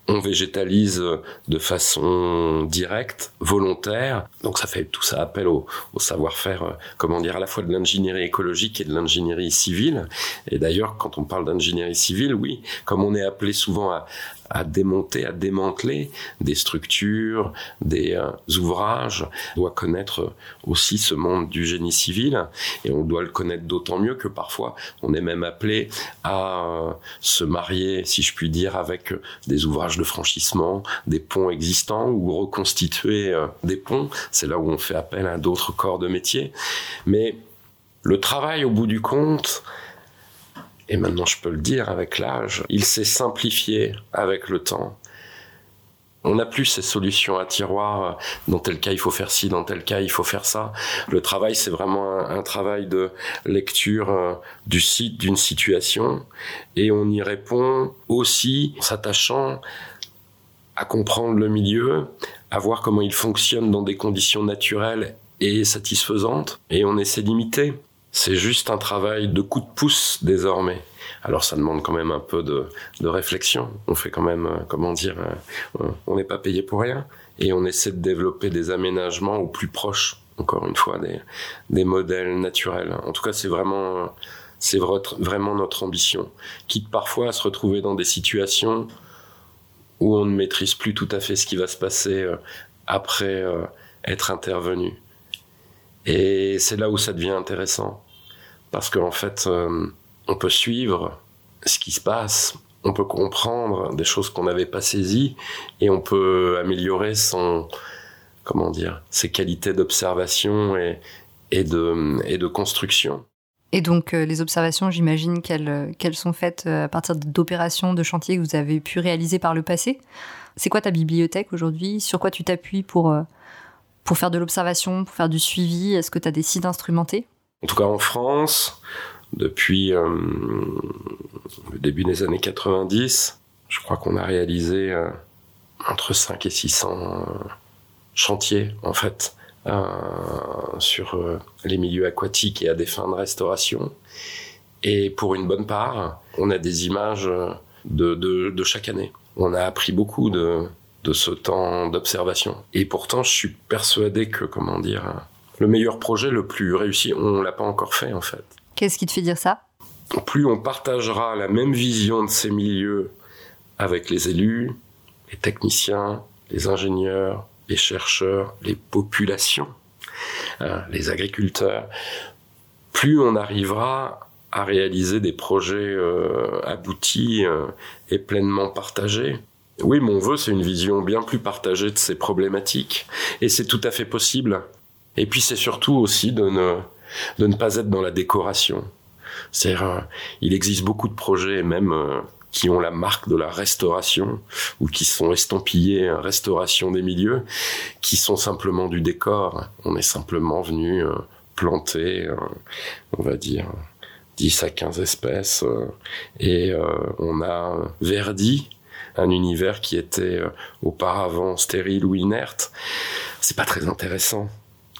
on 0.08 0.20
végétalise 0.20 1.02
de 1.48 1.58
façon 1.58 2.64
directe, 2.64 3.32
volontaire. 3.40 4.28
Donc 4.42 4.58
ça 4.58 4.66
fait 4.66 4.84
tout 4.84 5.02
ça 5.02 5.22
appel 5.22 5.46
au, 5.48 5.66
savoir-faire, 5.96 6.62
euh, 6.62 6.72
comment 6.98 7.20
dire, 7.20 7.36
à 7.36 7.40
la 7.40 7.46
fois 7.46 7.62
de 7.62 7.72
l'ingénierie 7.72 8.24
écologique 8.24 8.80
et 8.80 8.84
de 8.84 8.92
l'ingénierie 8.92 9.50
civile. 9.50 10.08
Et 10.50 10.58
d'ailleurs, 10.58 10.96
quand 10.98 11.16
on 11.16 11.24
parle 11.24 11.46
d'ingénierie 11.46 11.94
civile, 11.94 12.34
oui, 12.34 12.62
comme 12.84 13.02
on 13.02 13.14
est 13.14 13.24
appelé 13.24 13.52
souvent 13.52 13.90
à, 13.92 14.06
à 14.50 14.64
démonter, 14.64 15.26
à 15.26 15.32
démanteler 15.32 16.10
des 16.40 16.54
structures, 16.54 17.52
des 17.80 18.12
euh, 18.12 18.30
ouvrages. 18.58 19.26
On 19.56 19.60
doit 19.60 19.70
connaître 19.70 20.34
aussi 20.64 20.98
ce 20.98 21.14
monde 21.14 21.48
du 21.48 21.64
génie 21.64 21.92
civil 21.92 22.46
et 22.84 22.92
on 22.92 23.02
doit 23.02 23.22
le 23.22 23.28
connaître 23.28 23.64
d'autant 23.64 23.98
mieux 23.98 24.14
que 24.14 24.28
parfois 24.28 24.76
on 25.02 25.14
est 25.14 25.20
même 25.20 25.44
appelé 25.44 25.88
à 26.22 26.64
euh, 26.64 26.92
se 27.20 27.44
marier, 27.44 28.04
si 28.04 28.22
je 28.22 28.34
puis 28.34 28.50
dire, 28.50 28.76
avec 28.76 29.12
des 29.46 29.66
ouvrages 29.66 29.98
de 29.98 30.04
franchissement, 30.04 30.82
des 31.06 31.20
ponts 31.20 31.50
existants 31.50 32.10
ou 32.10 32.36
reconstituer 32.38 33.32
euh, 33.32 33.46
des 33.62 33.76
ponts. 33.76 34.10
C'est 34.30 34.46
là 34.46 34.58
où 34.58 34.70
on 34.70 34.78
fait 34.78 34.94
appel 34.94 35.26
à 35.26 35.38
d'autres 35.38 35.72
corps 35.72 35.98
de 35.98 36.08
métier. 36.08 36.52
Mais 37.06 37.36
le 38.02 38.20
travail, 38.20 38.64
au 38.64 38.70
bout 38.70 38.86
du 38.86 39.00
compte, 39.00 39.62
et 40.88 40.96
maintenant 40.96 41.26
je 41.26 41.40
peux 41.40 41.50
le 41.50 41.58
dire 41.58 41.88
avec 41.88 42.18
l'âge, 42.18 42.64
il 42.68 42.84
s'est 42.84 43.04
simplifié 43.04 43.94
avec 44.12 44.48
le 44.48 44.60
temps. 44.60 44.98
On 46.26 46.36
n'a 46.36 46.46
plus 46.46 46.64
ces 46.64 46.82
solutions 46.82 47.38
à 47.38 47.44
tiroir. 47.44 48.18
Dans 48.48 48.58
tel 48.58 48.80
cas, 48.80 48.92
il 48.92 48.98
faut 48.98 49.10
faire 49.10 49.30
ci, 49.30 49.50
dans 49.50 49.62
tel 49.62 49.84
cas, 49.84 50.00
il 50.00 50.10
faut 50.10 50.24
faire 50.24 50.46
ça. 50.46 50.72
Le 51.08 51.20
travail, 51.20 51.54
c'est 51.54 51.70
vraiment 51.70 52.18
un, 52.18 52.42
travail 52.42 52.86
de 52.86 53.10
lecture 53.44 54.08
euh, 54.08 54.34
du 54.66 54.80
site, 54.80 55.20
d'une 55.20 55.36
situation. 55.36 56.24
Et 56.76 56.90
on 56.90 57.10
y 57.10 57.22
répond 57.22 57.92
aussi 58.08 58.74
en 58.78 58.82
s'attachant 58.82 59.60
à 60.76 60.86
comprendre 60.86 61.34
le 61.34 61.48
milieu, 61.48 62.06
à 62.50 62.58
voir 62.58 62.80
comment 62.80 63.02
il 63.02 63.12
fonctionne 63.12 63.70
dans 63.70 63.82
des 63.82 63.98
conditions 63.98 64.42
naturelles 64.42 65.16
et 65.40 65.64
satisfaisantes. 65.64 66.58
Et 66.70 66.86
on 66.86 66.96
essaie 66.96 67.22
d'imiter. 67.22 67.74
C'est 68.16 68.36
juste 68.36 68.70
un 68.70 68.78
travail 68.78 69.26
de 69.26 69.42
coup 69.42 69.58
de 69.58 69.66
pouce 69.74 70.22
désormais. 70.22 70.80
Alors 71.24 71.42
ça 71.42 71.56
demande 71.56 71.82
quand 71.82 71.92
même 71.92 72.12
un 72.12 72.20
peu 72.20 72.44
de, 72.44 72.68
réflexion. 73.02 73.70
On 73.88 73.96
fait 73.96 74.12
quand 74.12 74.22
même, 74.22 74.46
euh, 74.46 74.58
comment 74.68 74.92
dire, 74.92 75.16
euh, 75.80 75.88
on 76.06 76.14
n'est 76.14 76.22
pas 76.22 76.38
payé 76.38 76.62
pour 76.62 76.82
rien. 76.82 77.08
Et 77.40 77.52
on 77.52 77.64
essaie 77.64 77.90
de 77.90 78.00
développer 78.00 78.50
des 78.50 78.70
aménagements 78.70 79.38
au 79.38 79.48
plus 79.48 79.66
proche, 79.66 80.18
encore 80.38 80.64
une 80.64 80.76
fois, 80.76 81.00
des, 81.70 81.84
modèles 81.84 82.38
naturels. 82.38 82.96
En 83.04 83.10
tout 83.10 83.20
cas, 83.20 83.32
c'est 83.32 83.48
vraiment, 83.48 84.14
c'est 84.60 84.78
vraiment 84.78 85.56
notre 85.56 85.82
ambition. 85.82 86.30
Quitte 86.68 86.92
parfois 86.92 87.30
à 87.30 87.32
se 87.32 87.42
retrouver 87.42 87.80
dans 87.80 87.96
des 87.96 88.04
situations 88.04 88.86
où 89.98 90.16
on 90.16 90.24
ne 90.24 90.36
maîtrise 90.36 90.74
plus 90.74 90.94
tout 90.94 91.08
à 91.10 91.18
fait 91.18 91.34
ce 91.34 91.46
qui 91.46 91.56
va 91.56 91.66
se 91.66 91.76
passer 91.76 92.22
euh, 92.22 92.36
après 92.86 93.44
être 94.04 94.30
intervenu. 94.30 94.94
Et 96.06 96.60
c'est 96.60 96.76
là 96.76 96.90
où 96.90 96.96
ça 96.96 97.12
devient 97.12 97.30
intéressant. 97.30 98.03
Parce 98.74 98.90
qu'en 98.90 99.12
fait, 99.12 99.48
on 100.26 100.34
peut 100.34 100.50
suivre 100.50 101.20
ce 101.64 101.78
qui 101.78 101.92
se 101.92 102.00
passe, 102.00 102.58
on 102.82 102.92
peut 102.92 103.04
comprendre 103.04 103.94
des 103.94 104.02
choses 104.02 104.30
qu'on 104.30 104.42
n'avait 104.42 104.66
pas 104.66 104.80
saisies 104.80 105.36
et 105.80 105.90
on 105.90 106.00
peut 106.00 106.58
améliorer 106.60 107.14
son, 107.14 107.68
comment 108.42 108.72
dire, 108.72 109.00
ses 109.10 109.30
qualités 109.30 109.72
d'observation 109.72 110.76
et, 110.76 110.98
de, 111.52 112.46
construction. 112.48 113.24
Et 113.70 113.80
donc 113.80 114.12
euh, 114.12 114.24
les 114.24 114.40
observations, 114.40 114.90
j'imagine 114.90 115.40
qu'elles 115.40 115.94
qu'elles 115.98 116.16
sont 116.16 116.32
faites 116.32 116.64
euh, 116.66 116.86
à 116.86 116.88
partir 116.88 117.14
d'opérations 117.14 117.94
de 117.94 118.02
chantier 118.02 118.36
que 118.36 118.40
vous 118.40 118.56
avez 118.56 118.80
pu 118.80 118.98
réaliser 118.98 119.38
par 119.38 119.54
le 119.54 119.62
passé. 119.62 120.00
C'est 120.56 120.68
quoi 120.68 120.80
ta 120.80 120.90
bibliothèque 120.90 121.52
aujourd'hui? 121.52 122.00
Sur 122.00 122.18
quoi 122.18 122.32
tu 122.32 122.42
t'appuies 122.42 122.82
pour, 122.82 123.12
euh, 123.12 123.22
pour 124.02 124.18
faire 124.18 124.32
de 124.32 124.38
l'observation, 124.38 125.04
pour 125.04 125.14
faire 125.14 125.28
du 125.28 125.38
suivi? 125.38 125.94
Est-ce 125.94 126.10
que 126.10 126.18
tu 126.18 126.26
as 126.26 126.32
des 126.32 126.42
sites 126.42 126.66
instrumentés? 126.66 127.26
En 127.64 127.66
tout 127.66 127.76
cas 127.76 127.84
en 127.84 127.98
France, 127.98 128.82
depuis 129.32 129.94
euh, 129.94 130.06
le 131.72 131.78
début 131.78 132.04
des 132.04 132.22
années 132.22 132.38
90. 132.38 133.40
Je 133.68 133.80
crois 133.80 133.96
qu'on 133.96 134.16
a 134.16 134.22
réalisé 134.22 134.92
euh, 134.92 135.08
entre 135.88 136.12
5 136.12 136.44
et 136.44 136.50
600 136.50 136.90
euh, 136.92 137.48
chantiers, 138.14 138.74
en 138.82 138.92
fait, 138.92 139.34
sur 140.78 141.40
les 141.64 141.78
milieux 141.78 142.04
aquatiques 142.04 142.60
et 142.60 142.68
à 142.68 142.74
des 142.74 142.84
fins 142.84 143.08
de 143.08 143.14
restauration. 143.14 143.90
Et 144.82 145.08
pour 145.08 145.34
une 145.34 145.48
bonne 145.48 145.66
part, 145.66 146.20
on 146.36 146.50
a 146.50 146.58
des 146.58 146.84
images 146.84 147.30
de, 147.86 148.62
chaque 148.62 148.90
année. 148.90 149.10
On 149.36 149.54
a 149.54 149.62
appris 149.62 149.92
beaucoup 149.92 150.28
de, 150.28 150.68
de 151.02 151.12
ce 151.14 151.30
temps 151.30 151.88
d'observation. 151.88 152.62
Et 152.74 152.84
pourtant, 152.84 153.22
je 153.22 153.30
suis 153.30 153.48
persuadé 153.48 154.28
que, 154.28 154.44
comment 154.44 154.80
dire, 154.80 155.26
le 155.64 155.70
meilleur 155.70 155.98
projet, 155.98 156.28
le 156.28 156.46
plus 156.46 156.74
réussi, 156.74 157.14
on 157.14 157.40
l'a 157.40 157.50
pas 157.50 157.64
encore 157.64 157.94
fait, 157.94 158.12
en 158.12 158.20
fait. 158.20 158.44
Qu'est-ce 158.74 158.98
qui 158.98 159.06
te 159.06 159.12
fait 159.12 159.22
dire 159.22 159.38
ça? 159.38 159.62
Plus 160.26 160.44
on 160.44 160.58
partagera 160.58 161.34
la 161.36 161.48
même 161.48 161.72
vision 161.72 162.22
de 162.22 162.28
ces 162.28 162.50
milieux 162.50 163.10
avec 163.78 164.10
les 164.10 164.28
élus, 164.28 164.72
les 165.32 165.38
techniciens, 165.38 166.22
les 166.50 166.68
ingénieurs, 166.68 167.46
les 167.70 167.76
chercheurs, 167.76 168.54
les 168.60 168.74
populations, 168.74 169.68
hein, 170.60 170.82
les 170.90 171.08
agriculteurs, 171.08 171.88
plus 172.92 173.18
on 173.18 173.34
arrivera 173.34 174.28
à 174.52 174.64
réaliser 174.64 175.18
des 175.18 175.32
projets 175.32 175.76
euh, 175.76 176.60
aboutis 176.64 177.46
euh, 177.46 177.68
et 178.10 178.18
pleinement 178.18 178.68
partagés. 178.68 179.38
Oui, 179.82 179.98
mon 179.98 180.18
vœu, 180.18 180.36
c'est 180.36 180.50
une 180.50 180.62
vision 180.62 181.00
bien 181.00 181.22
plus 181.22 181.38
partagée 181.38 181.90
de 181.90 181.98
ces 181.98 182.16
problématiques, 182.16 183.06
et 183.40 183.48
c'est 183.48 183.64
tout 183.64 183.80
à 183.82 183.90
fait 183.90 184.04
possible. 184.04 184.62
Et 185.16 185.26
puis 185.26 185.40
c'est 185.40 185.56
surtout 185.56 185.94
aussi 185.94 186.32
de 186.32 186.48
ne, 187.38 187.54
pas 187.54 187.76
être 187.76 187.90
dans 187.90 188.02
la 188.02 188.10
décoration. 188.10 188.84
cest 189.52 189.80
à 189.80 189.96
euh, 189.96 190.00
il 190.40 190.54
existe 190.54 190.82
beaucoup 190.82 191.08
de 191.08 191.14
projets, 191.14 191.62
même 191.62 191.92
euh, 191.92 192.20
qui 192.50 192.68
ont 192.68 192.80
la 192.80 192.90
marque 192.90 193.28
de 193.28 193.36
la 193.36 193.50
restauration 193.50 194.40
ou 194.80 194.86
qui 194.86 195.04
sont 195.04 195.32
estampillés 195.32 196.08
euh, 196.08 196.20
restauration 196.20 196.90
des 196.90 197.02
milieux, 197.02 197.44
qui 198.00 198.16
sont 198.16 198.36
simplement 198.36 198.88
du 198.88 199.00
décor. 199.00 199.66
On 199.84 199.96
est 199.96 200.02
simplement 200.02 200.62
venu 200.62 201.04
planter, 201.54 202.28
on 203.16 203.22
va 203.22 203.36
dire, 203.36 203.70
10 204.38 204.64
à 204.64 204.70
15 204.70 205.00
espèces 205.00 205.64
et 206.40 206.72
on 207.20 207.42
a 207.42 207.76
verdi 208.00 208.68
un 209.16 209.30
univers 209.30 209.80
qui 209.80 209.96
était 209.96 210.40
auparavant 210.82 211.56
stérile 211.56 212.04
ou 212.04 212.16
inerte. 212.16 212.72
C'est 213.40 213.56
pas 213.56 213.64
très 213.64 213.86
intéressant 213.86 214.48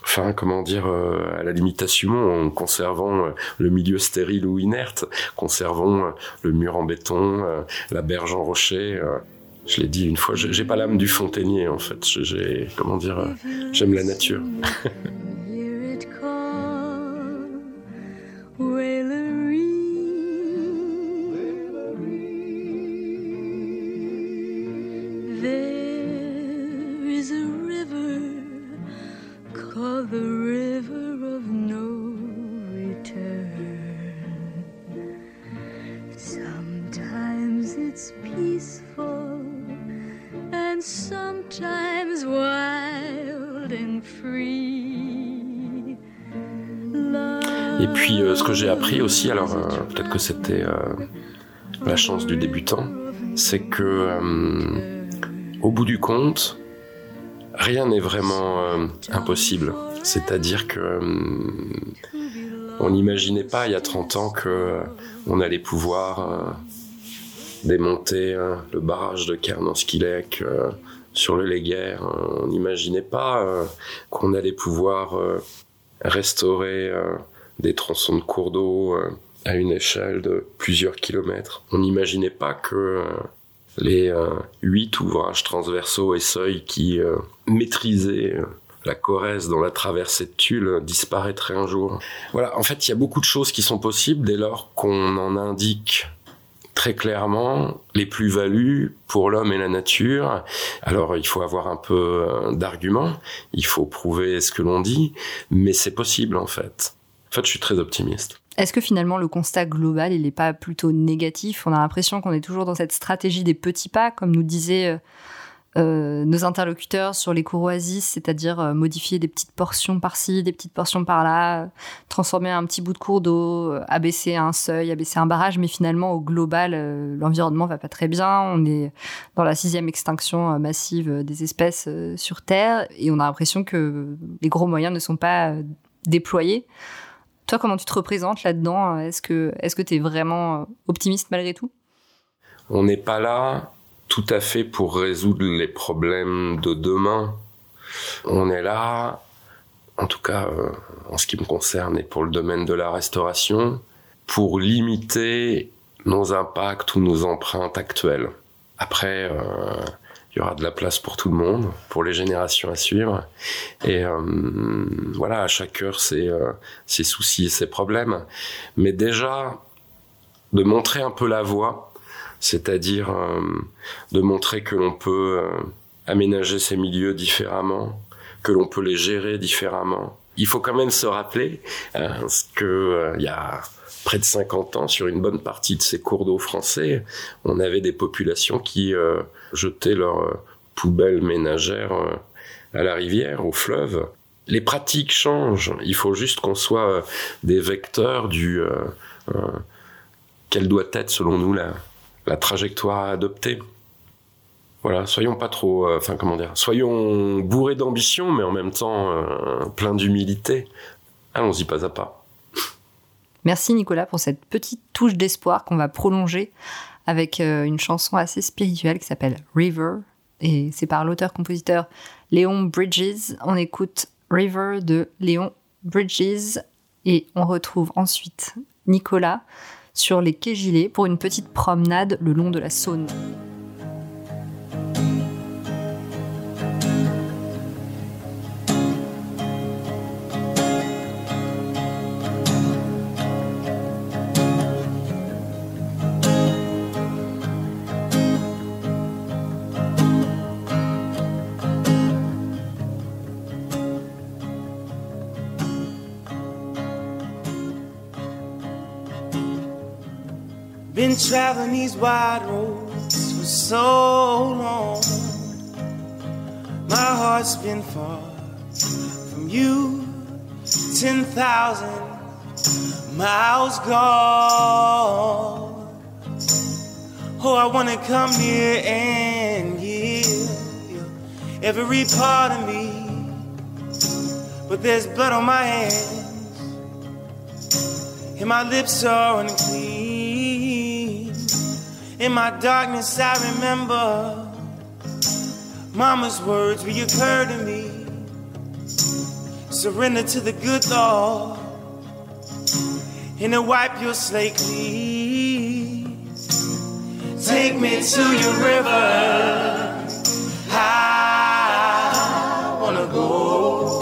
enfin 0.05 0.32
comment 0.32 0.62
dire 0.62 0.86
euh, 0.86 1.38
à 1.38 1.42
la 1.42 1.52
limitation 1.52 2.12
en 2.12 2.50
conservant 2.50 3.26
euh, 3.26 3.30
le 3.59 3.70
milieu 3.70 3.98
stérile 3.98 4.46
ou 4.46 4.59
inerte, 4.59 5.05
conservons 5.36 6.05
euh, 6.05 6.11
le 6.42 6.52
mur 6.52 6.76
en 6.76 6.84
béton, 6.84 7.44
la 7.90 8.02
berge 8.02 8.34
en 8.34 8.44
rocher. 8.44 9.00
je 9.66 9.80
l'ai 9.80 9.88
dit 9.88 10.07
une 10.07 10.16
fois, 10.16 10.34
j'ai 10.34 10.64
pas 10.64 10.76
l'âme 10.76 10.98
du 10.98 11.09
fontainier 11.09 11.68
en 11.68 11.78
fait. 11.78 12.05
J'ai 12.05 12.68
comment 12.76 12.96
dire, 12.96 13.28
j'aime 13.72 13.94
la 13.94 14.05
nature. 14.05 14.42
appris 48.85 49.01
aussi, 49.01 49.30
alors 49.30 49.55
euh, 49.55 49.78
peut-être 49.89 50.11
que 50.11 50.18
c'était 50.18 50.62
euh, 50.62 50.74
la 51.87 51.97
chance 51.97 52.26
du 52.26 52.37
débutant, 52.37 52.85
c'est 53.35 53.61
que 53.61 54.11
au 55.62 55.70
bout 55.70 55.87
du 55.87 55.99
compte, 55.99 56.59
rien 57.55 57.87
n'est 57.87 58.01
vraiment 58.01 58.87
impossible. 59.11 59.74
C'est-à-dire 60.03 60.68
que 60.68 61.01
on 62.78 62.91
n'imaginait 62.91 63.45
pas 63.45 63.66
il 63.66 63.72
y 63.72 63.74
a 63.74 63.80
30 63.80 64.16
ans 64.16 64.30
que 64.30 64.80
on 65.26 65.41
allait 65.41 65.59
pouvoir 65.59 66.59
démonter 67.64 68.35
le 68.72 68.80
barrage 68.80 69.26
de 69.26 69.35
Kernanskilek 69.35 70.45
sur 71.14 71.37
le 71.37 71.45
Léguer. 71.45 71.97
On 72.43 72.49
n'imaginait 72.49 73.03
pas 73.03 73.45
qu'on 74.11 74.35
allait 74.35 74.53
pouvoir 74.53 75.18
restaurer 76.03 76.93
des 77.59 77.74
tronçons 77.74 78.16
de 78.16 78.22
cours 78.22 78.50
d'eau 78.50 78.94
euh, 78.94 79.11
à 79.44 79.55
une 79.57 79.72
échelle 79.72 80.22
de 80.22 80.46
plusieurs 80.59 80.96
kilomètres. 80.96 81.62
On 81.72 81.78
n'imaginait 81.78 82.30
pas 82.30 82.55
que 82.55 82.74
euh, 82.74 83.05
les 83.78 84.09
euh, 84.09 84.30
huit 84.62 84.98
ouvrages 85.00 85.44
transversaux 85.44 86.14
et 86.14 86.20
seuils 86.20 86.64
qui 86.64 87.00
maîtrisaient 87.46 88.36
la 88.84 88.94
Corrèze 88.94 89.48
dans 89.48 89.61
la 89.61 89.70
traversée 89.70 90.26
de 90.26 90.32
Tulle 90.36 90.80
disparaîtraient 90.82 91.57
un 91.57 91.66
jour. 91.66 91.98
Voilà, 92.32 92.57
en 92.57 92.62
fait, 92.62 92.86
il 92.86 92.90
y 92.90 92.92
a 92.92 92.96
beaucoup 92.96 93.20
de 93.20 93.24
choses 93.24 93.50
qui 93.50 93.62
sont 93.62 93.78
possibles 93.78 94.26
dès 94.26 94.36
lors 94.36 94.72
qu'on 94.74 95.16
en 95.16 95.36
indique 95.36 96.07
très 96.74 96.94
clairement 96.94 97.80
les 97.94 98.07
plus-values 98.07 98.96
pour 99.09 99.30
l'homme 99.30 99.52
et 99.52 99.59
la 99.59 99.68
nature. 99.68 100.44
Alors 100.82 101.16
il 101.16 101.26
faut 101.26 101.42
avoir 101.42 101.68
un 101.68 101.76
peu 101.76 102.26
d'arguments, 102.52 103.14
il 103.52 103.64
faut 103.64 103.86
prouver 103.86 104.40
ce 104.40 104.52
que 104.52 104.62
l'on 104.62 104.80
dit, 104.80 105.14
mais 105.50 105.72
c'est 105.72 105.94
possible 105.94 106.36
en 106.36 106.46
fait. 106.46 106.94
Fait, 107.35 107.45
je 107.45 107.51
suis 107.51 107.59
très 107.59 107.80
optimiste. 107.80 108.41
Est-ce 108.57 108.72
que 108.72 108.80
finalement 108.80 109.18
le 109.18 109.26
constat 109.26 109.66
global, 109.66 110.12
il 110.12 110.22
n'est 110.22 110.30
pas 110.30 110.53
plutôt 110.53 110.93
négatif? 110.93 111.66
On 111.66 111.72
a 111.72 111.78
l'impression 111.78 112.20
qu'on 112.20 112.32
est 112.32 112.41
toujours 112.41 112.64
dans 112.64 112.76
cette 112.76 112.93
stratégie 112.93 113.43
des 113.43 113.55
petits 113.55 113.89
pas, 113.89 114.12
comme 114.12 114.30
nous 114.30 114.45
disait 114.45 115.01
euh, 115.76 116.24
nos 116.24 116.45
interlocuteurs 116.45 117.16
sur 117.16 117.35
les 117.35 117.43
cours 117.43 117.72
c'est-à-dire 117.72 118.61
euh, 118.61 118.74
modifier 118.74 119.18
des 119.18 119.26
petites 119.26 119.51
portions 119.51 119.99
par-ci, 119.99 120.45
des 120.45 120.53
petites 120.53 120.72
portions 120.72 121.05
par-là, 121.05 121.70
transformer 122.09 122.51
un 122.51 122.64
petit 122.66 122.80
bout 122.80 122.93
de 122.93 122.99
cours 122.99 123.20
d'eau, 123.20 123.72
euh, 123.72 123.85
abaisser 123.89 124.37
un 124.37 124.53
seuil, 124.53 124.93
abaisser 124.93 125.18
un 125.18 125.26
barrage, 125.26 125.59
mais 125.59 125.66
finalement 125.66 126.12
au 126.12 126.20
global, 126.20 126.70
euh, 126.72 127.16
l'environnement 127.18 127.66
va 127.66 127.78
pas 127.78 127.89
très 127.89 128.07
bien. 128.07 128.43
On 128.43 128.64
est 128.64 128.93
dans 129.35 129.43
la 129.43 129.57
sixième 129.57 129.89
extinction 129.89 130.53
euh, 130.53 130.59
massive 130.59 131.24
des 131.24 131.43
espèces 131.43 131.87
euh, 131.89 132.16
sur 132.16 132.43
Terre 132.43 132.87
et 132.97 133.11
on 133.11 133.18
a 133.18 133.24
l'impression 133.24 133.64
que 133.64 134.16
les 134.41 134.49
gros 134.49 134.68
moyens 134.68 134.95
ne 134.95 135.01
sont 135.01 135.16
pas 135.16 135.51
euh, 135.51 135.62
déployés. 136.07 136.68
Toi, 137.47 137.59
comment 137.59 137.76
tu 137.76 137.84
te 137.84 137.92
représentes 137.92 138.42
là-dedans? 138.42 138.99
Est-ce 138.99 139.20
que 139.20 139.53
que 139.76 139.82
tu 139.82 139.97
es 139.97 139.99
vraiment 139.99 140.62
euh, 140.62 140.64
optimiste 140.88 141.30
malgré 141.30 141.55
tout? 141.55 141.70
On 142.70 142.84
n'est 142.84 142.97
pas 142.97 143.20
là 143.20 143.72
tout 144.09 144.24
à 144.30 144.40
fait 144.40 144.64
pour 144.64 144.97
résoudre 144.97 145.45
les 145.45 145.68
problèmes 145.68 146.61
de 146.61 146.72
demain. 146.74 147.34
On 148.24 148.51
est 148.51 148.62
là, 148.62 149.22
en 149.99 150.07
tout 150.07 150.20
cas 150.20 150.47
euh, 150.47 150.70
en 151.11 151.18
ce 151.18 151.26
qui 151.26 151.38
me 151.38 151.45
concerne 151.45 151.99
et 151.99 152.03
pour 152.03 152.24
le 152.24 152.30
domaine 152.30 152.64
de 152.64 152.74
la 152.74 152.90
restauration, 152.90 153.80
pour 154.26 154.59
limiter 154.59 155.70
nos 156.07 156.32
impacts 156.32 156.95
ou 156.95 157.01
nos 157.01 157.24
empreintes 157.24 157.78
actuelles. 157.78 158.30
Après, 158.78 159.28
euh, 159.30 159.84
il 160.35 160.41
y 160.41 160.43
aura 160.43 160.55
de 160.55 160.62
la 160.62 160.72
place 160.72 160.99
pour 160.99 161.16
tout 161.16 161.28
le 161.28 161.37
monde, 161.37 161.70
pour 161.89 162.03
les 162.03 162.12
générations 162.12 162.70
à 162.70 162.74
suivre. 162.74 163.24
Et 163.85 164.05
euh, 164.05 164.20
voilà, 165.14 165.43
à 165.43 165.49
chaque 165.49 165.80
heure, 165.82 166.01
ses, 166.01 166.28
euh, 166.28 166.53
ses 166.87 167.05
soucis 167.05 167.47
et 167.47 167.51
ses 167.51 167.68
problèmes. 167.68 168.24
Mais 168.76 168.93
déjà, 168.93 169.61
de 170.53 170.62
montrer 170.62 171.03
un 171.03 171.11
peu 171.11 171.28
la 171.28 171.43
voie, 171.43 171.93
c'est-à-dire 172.41 173.11
euh, 173.11 173.41
de 174.12 174.20
montrer 174.20 174.62
que 174.62 174.76
l'on 174.76 174.93
peut 174.93 175.41
euh, 175.43 175.62
aménager 176.07 176.59
ces 176.59 176.76
milieux 176.76 177.14
différemment, 177.14 178.01
que 178.43 178.53
l'on 178.53 178.66
peut 178.66 178.82
les 178.82 178.97
gérer 178.97 179.39
différemment. 179.39 180.18
Il 180.37 180.47
faut 180.47 180.61
quand 180.61 180.74
même 180.74 180.91
se 180.91 181.07
rappeler 181.07 181.61
euh, 181.97 182.26
que 182.55 182.64
euh, 182.64 183.14
il 183.18 183.22
y 183.22 183.28
a 183.28 183.62
près 184.05 184.18
de 184.18 184.24
50 184.24 184.76
ans, 184.76 184.89
sur 184.89 185.07
une 185.07 185.20
bonne 185.20 185.41
partie 185.41 185.76
de 185.76 185.82
ces 185.82 186.01
cours 186.01 186.24
d'eau 186.24 186.39
français, 186.39 187.05
on 187.45 187.59
avait 187.59 187.80
des 187.80 187.93
populations 187.93 188.59
qui 188.59 188.95
euh, 188.95 189.22
jetaient 189.53 189.95
leurs 189.95 190.22
euh, 190.22 190.35
poubelles 190.74 191.22
ménagères 191.22 191.93
à 192.74 192.82
la 192.82 192.95
rivière, 192.95 193.47
au 193.47 193.53
fleuve. 193.53 194.07
Les 194.47 194.61
pratiques 194.61 195.12
changent. 195.12 195.72
Il 195.85 195.95
faut 195.95 196.14
juste 196.14 196.41
qu'on 196.41 196.57
soit 196.57 197.05
des 197.45 197.61
vecteurs 197.61 198.28
du 198.28 198.61
quelle 200.51 200.66
doit 200.66 200.89
être, 200.93 201.11
selon 201.11 201.39
nous, 201.39 201.55
la 201.55 202.37
trajectoire 202.37 203.05
à 203.05 203.11
adopter. 203.11 203.61
Voilà, 204.85 205.07
soyons 205.07 205.35
pas 205.35 205.49
trop, 205.49 205.89
euh, 205.89 205.97
enfin 205.97 206.14
comment 206.16 206.37
dire, 206.37 206.51
soyons 206.53 207.39
bourrés 207.41 207.74
d'ambition, 207.74 208.30
mais 208.30 208.43
en 208.43 208.53
même 208.53 208.70
temps 208.70 209.11
euh, 209.12 209.64
plein 209.74 209.95
d'humilité. 209.95 210.68
Allons-y 211.32 211.64
pas 211.64 211.87
à 211.87 211.89
pas. 211.89 212.22
Merci 213.45 213.72
Nicolas 213.72 214.05
pour 214.05 214.20
cette 214.20 214.45
petite 214.45 214.82
touche 214.93 215.14
d'espoir 215.14 215.64
qu'on 215.64 215.76
va 215.76 215.89
prolonger 215.89 216.53
avec 217.07 217.41
euh, 217.41 217.64
une 217.64 217.80
chanson 217.80 218.18
assez 218.18 218.43
spirituelle 218.43 218.99
qui 218.99 219.07
s'appelle 219.07 219.37
River 219.55 220.01
et 220.43 220.68
c'est 220.70 220.87
par 220.87 221.07
l'auteur-compositeur 221.07 221.87
Léon 222.30 222.64
Bridges. 222.64 223.37
On 223.43 223.57
écoute 223.57 224.09
River 224.30 224.80
de 224.82 225.09
Léon 225.18 225.55
Bridges 225.82 226.59
et 227.07 227.26
on 227.35 227.47
retrouve 227.47 227.91
ensuite 227.97 228.55
Nicolas 228.87 229.41
sur 229.95 230.20
les 230.20 230.35
quais 230.35 230.55
Gilets 230.55 230.91
pour 230.91 231.07
une 231.07 231.16
petite 231.16 231.49
promenade 231.49 232.18
le 232.20 232.35
long 232.35 232.51
de 232.51 232.59
la 232.59 232.68
Saône. 232.68 233.07
Been 261.14 261.28
traveling 261.28 261.70
these 261.70 261.94
wide 261.96 262.42
roads 262.44 263.38
for 263.38 263.44
so 263.44 264.50
long. 264.50 265.00
My 266.88 266.96
heart's 266.96 267.54
been 267.54 267.82
far 267.82 268.20
from 269.30 269.48
you, 269.48 270.08
10,000 270.98 271.88
miles 273.16 273.78
gone. 273.78 275.86
Oh, 277.44 277.54
I 277.54 277.66
wanna 277.66 277.96
come 278.08 278.32
near 278.36 278.82
and 278.84 279.78
give 279.78 280.50
every 281.62 282.06
part 282.18 282.50
of 282.50 282.66
me. 282.66 282.90
But 284.68 284.82
there's 284.82 285.06
blood 285.06 285.32
on 285.32 285.44
my 285.44 285.62
hands, 285.62 286.08
and 288.40 288.48
my 288.48 288.68
lips 288.68 289.04
are 289.04 289.42
unclean. 289.42 290.13
In 292.18 292.32
my 292.32 292.50
darkness, 292.60 293.18
I 293.18 293.34
remember 293.54 294.48
Mama's 295.92 296.40
words 296.42 296.84
reoccur 296.84 297.48
to 297.48 297.64
me. 297.64 297.90
Surrender 299.70 300.22
to 300.22 300.40
the 300.40 300.52
good 300.52 300.86
Lord, 300.88 301.58
and 303.40 303.52
to 303.52 303.60
wipe 303.60 304.00
your 304.00 304.14
slate 304.14 304.54
clean. 304.54 306.28
Take 307.44 307.80
me 307.80 308.00
to 308.00 308.22
your 308.22 308.54
river. 308.62 310.06
I 310.70 312.78
wanna 312.80 313.06
go. 313.06 314.00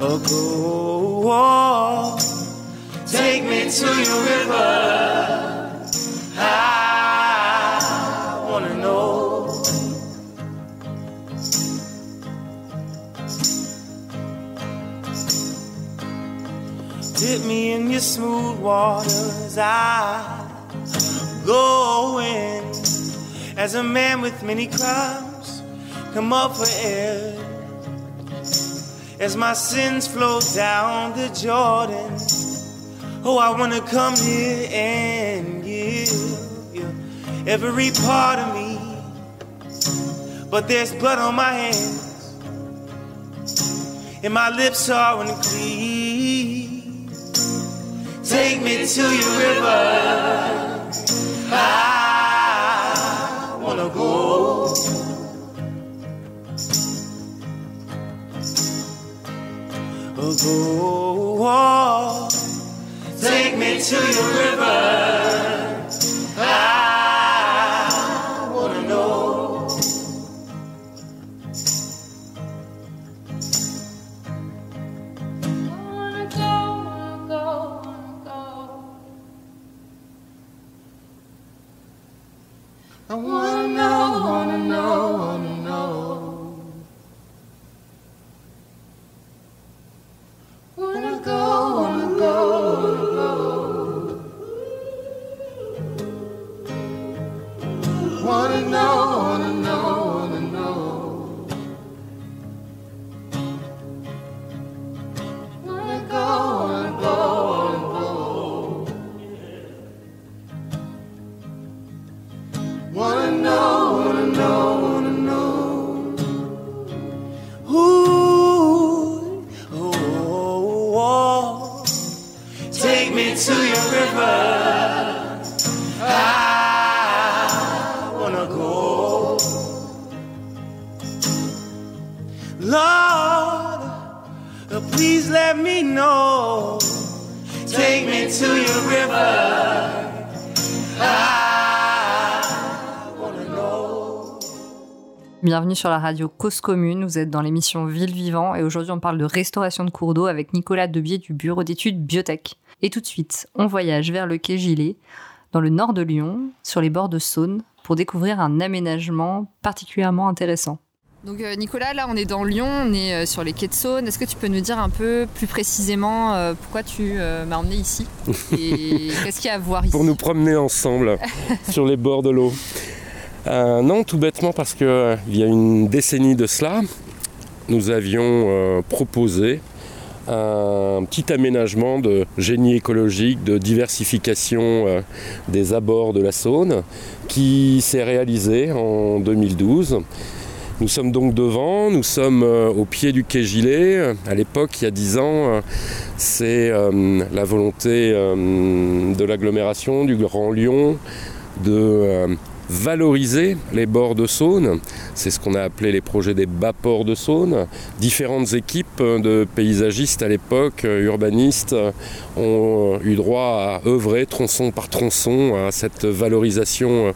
Oh, 0.00 0.18
go. 0.28 2.17
Take 3.18 3.42
me 3.42 3.68
to 3.68 3.86
your 4.06 4.20
river. 4.22 4.68
I 6.36 6.40
wanna 8.48 8.74
know. 8.74 9.60
Dip 17.18 17.44
me 17.44 17.72
in 17.72 17.90
your 17.90 17.98
smooth 17.98 18.60
waters. 18.60 19.58
I 19.58 20.48
go 21.44 22.20
in 22.20 22.62
as 23.58 23.74
a 23.74 23.82
man 23.82 24.20
with 24.20 24.44
many 24.44 24.68
crimes. 24.68 25.62
Come 26.14 26.32
up 26.32 26.54
for 26.54 26.68
air 26.82 27.34
as 29.18 29.36
my 29.36 29.54
sins 29.54 30.06
flow 30.06 30.38
down 30.54 31.16
the 31.16 31.28
Jordan. 31.30 32.37
Oh, 33.30 33.36
I 33.36 33.50
wanna 33.50 33.82
come 33.82 34.16
here 34.16 34.66
and 34.72 35.62
give 35.62 36.08
you 36.72 36.88
every 37.46 37.90
part 37.90 38.38
of 38.38 38.54
me. 38.54 38.78
But 40.50 40.66
there's 40.66 40.94
blood 40.94 41.18
on 41.18 41.34
my 41.34 41.52
hands, 41.52 42.38
and 44.24 44.32
my 44.32 44.48
lips 44.48 44.88
are 44.88 45.20
unclean. 45.20 47.10
Take 48.24 48.62
me 48.62 48.86
to 48.86 49.02
your 49.02 49.38
river. 49.44 50.90
I 51.52 53.58
wanna 53.60 53.90
go. 53.90 54.72
Oh, 60.16 60.34
go. 60.42 62.27
Take 63.20 63.58
me 63.58 63.80
to 63.80 63.96
your 63.96 64.28
river. 64.38 65.88
I 66.38 66.97
sur 145.78 145.90
la 145.90 146.00
radio 146.00 146.28
Cause 146.28 146.60
Commune, 146.60 147.04
vous 147.04 147.18
êtes 147.18 147.30
dans 147.30 147.40
l'émission 147.40 147.86
Ville 147.86 148.12
Vivant 148.12 148.56
et 148.56 148.64
aujourd'hui 148.64 148.90
on 148.90 148.98
parle 148.98 149.16
de 149.16 149.24
restauration 149.24 149.84
de 149.84 149.90
cours 149.90 150.12
d'eau 150.12 150.26
avec 150.26 150.52
Nicolas 150.52 150.88
Debier 150.88 151.18
du 151.18 151.34
bureau 151.34 151.62
d'études 151.62 152.04
Biotech. 152.04 152.56
Et 152.82 152.90
tout 152.90 153.00
de 153.00 153.06
suite, 153.06 153.46
on 153.54 153.68
voyage 153.68 154.10
vers 154.10 154.26
le 154.26 154.38
quai 154.38 154.58
Gilet, 154.58 154.96
dans 155.52 155.60
le 155.60 155.68
nord 155.68 155.92
de 155.92 156.02
Lyon, 156.02 156.50
sur 156.64 156.80
les 156.80 156.90
bords 156.90 157.08
de 157.08 157.20
Saône, 157.20 157.62
pour 157.84 157.94
découvrir 157.94 158.40
un 158.40 158.58
aménagement 158.58 159.54
particulièrement 159.62 160.26
intéressant. 160.26 160.80
Donc 161.24 161.40
euh, 161.40 161.54
Nicolas, 161.56 161.94
là 161.94 162.06
on 162.08 162.14
est 162.14 162.24
dans 162.24 162.44
Lyon, 162.44 162.68
on 162.68 162.92
est 162.92 163.12
euh, 163.12 163.26
sur 163.26 163.42
les 163.42 163.52
quais 163.52 163.66
de 163.66 163.74
Saône. 163.74 164.06
Est-ce 164.06 164.18
que 164.18 164.24
tu 164.24 164.36
peux 164.36 164.46
nous 164.46 164.60
dire 164.60 164.78
un 164.78 164.88
peu 164.88 165.26
plus 165.34 165.48
précisément 165.48 166.34
euh, 166.34 166.54
pourquoi 166.54 166.84
tu 166.84 167.14
euh, 167.18 167.44
m'as 167.44 167.56
emmené 167.56 167.74
ici? 167.74 168.06
Et 168.52 169.10
qu'est-ce 169.24 169.40
qu'il 169.40 169.48
y 169.48 169.50
a 169.50 169.54
à 169.54 169.58
voir 169.58 169.84
ici? 169.84 169.90
Pour 169.90 170.04
nous 170.04 170.14
promener 170.14 170.54
ensemble 170.54 171.18
sur 171.70 171.86
les 171.86 171.96
bords 171.96 172.22
de 172.22 172.30
l'eau. 172.30 172.52
Euh, 173.46 173.82
non, 173.82 174.02
tout 174.02 174.18
bêtement 174.18 174.52
parce 174.52 174.74
que 174.74 174.84
euh, 174.84 175.16
il 175.28 175.38
y 175.38 175.42
a 175.42 175.46
une 175.46 175.88
décennie 175.88 176.34
de 176.34 176.46
cela, 176.46 176.80
nous 177.68 177.90
avions 177.90 178.22
euh, 178.22 178.82
proposé 178.88 179.60
un 180.26 181.04
petit 181.08 181.32
aménagement 181.32 182.00
de 182.00 182.26
génie 182.36 182.74
écologique, 182.74 183.42
de 183.44 183.56
diversification 183.56 185.02
des 185.48 185.72
abords 185.72 186.12
de 186.12 186.20
la 186.20 186.32
Saône, 186.32 186.82
qui 187.28 187.80
s'est 187.80 188.04
réalisé 188.04 188.70
en 188.70 189.20
2012. 189.20 190.00
Nous 190.82 190.88
sommes 190.88 191.12
donc 191.12 191.32
devant, 191.32 191.90
nous 191.90 192.02
sommes 192.02 192.42
au 192.42 192.84
pied 192.84 193.12
du 193.12 193.24
quai 193.24 193.42
Gilet. 193.42 194.14
À 194.26 194.34
l'époque, 194.34 194.82
il 194.82 194.84
y 194.84 194.88
a 194.88 194.90
10 194.90 195.16
ans, 195.16 195.62
c'est 196.18 196.70
la 196.70 197.44
volonté 197.44 198.12
de 198.12 199.24
l'agglomération 199.24 200.04
du 200.04 200.16
Grand 200.16 200.50
Lyon 200.50 200.98
de 201.64 202.36
valoriser 202.68 203.56
les 203.72 203.86
bords 203.86 204.14
de 204.14 204.26
Saône. 204.26 204.80
C'est 205.14 205.30
ce 205.30 205.40
qu'on 205.40 205.54
a 205.54 205.62
appelé 205.62 205.92
les 205.92 206.00
projets 206.00 206.34
des 206.34 206.46
bas 206.46 206.72
ports 206.72 207.04
de 207.04 207.14
Saône. 207.14 207.66
Différentes 207.98 208.52
équipes 208.52 209.02
de 209.02 209.46
paysagistes 209.54 210.22
à 210.22 210.28
l'époque, 210.28 210.84
euh, 210.84 211.04
urbanistes, 211.04 211.74
ont 212.36 212.94
euh, 212.94 212.98
eu 213.04 213.16
droit 213.16 213.80
à 213.84 213.88
œuvrer 213.88 214.26
tronçon 214.26 214.70
par 214.70 214.88
tronçon 214.88 215.54
à 215.66 215.72
cette 215.72 216.04
valorisation 216.04 217.08
euh, 217.08 217.12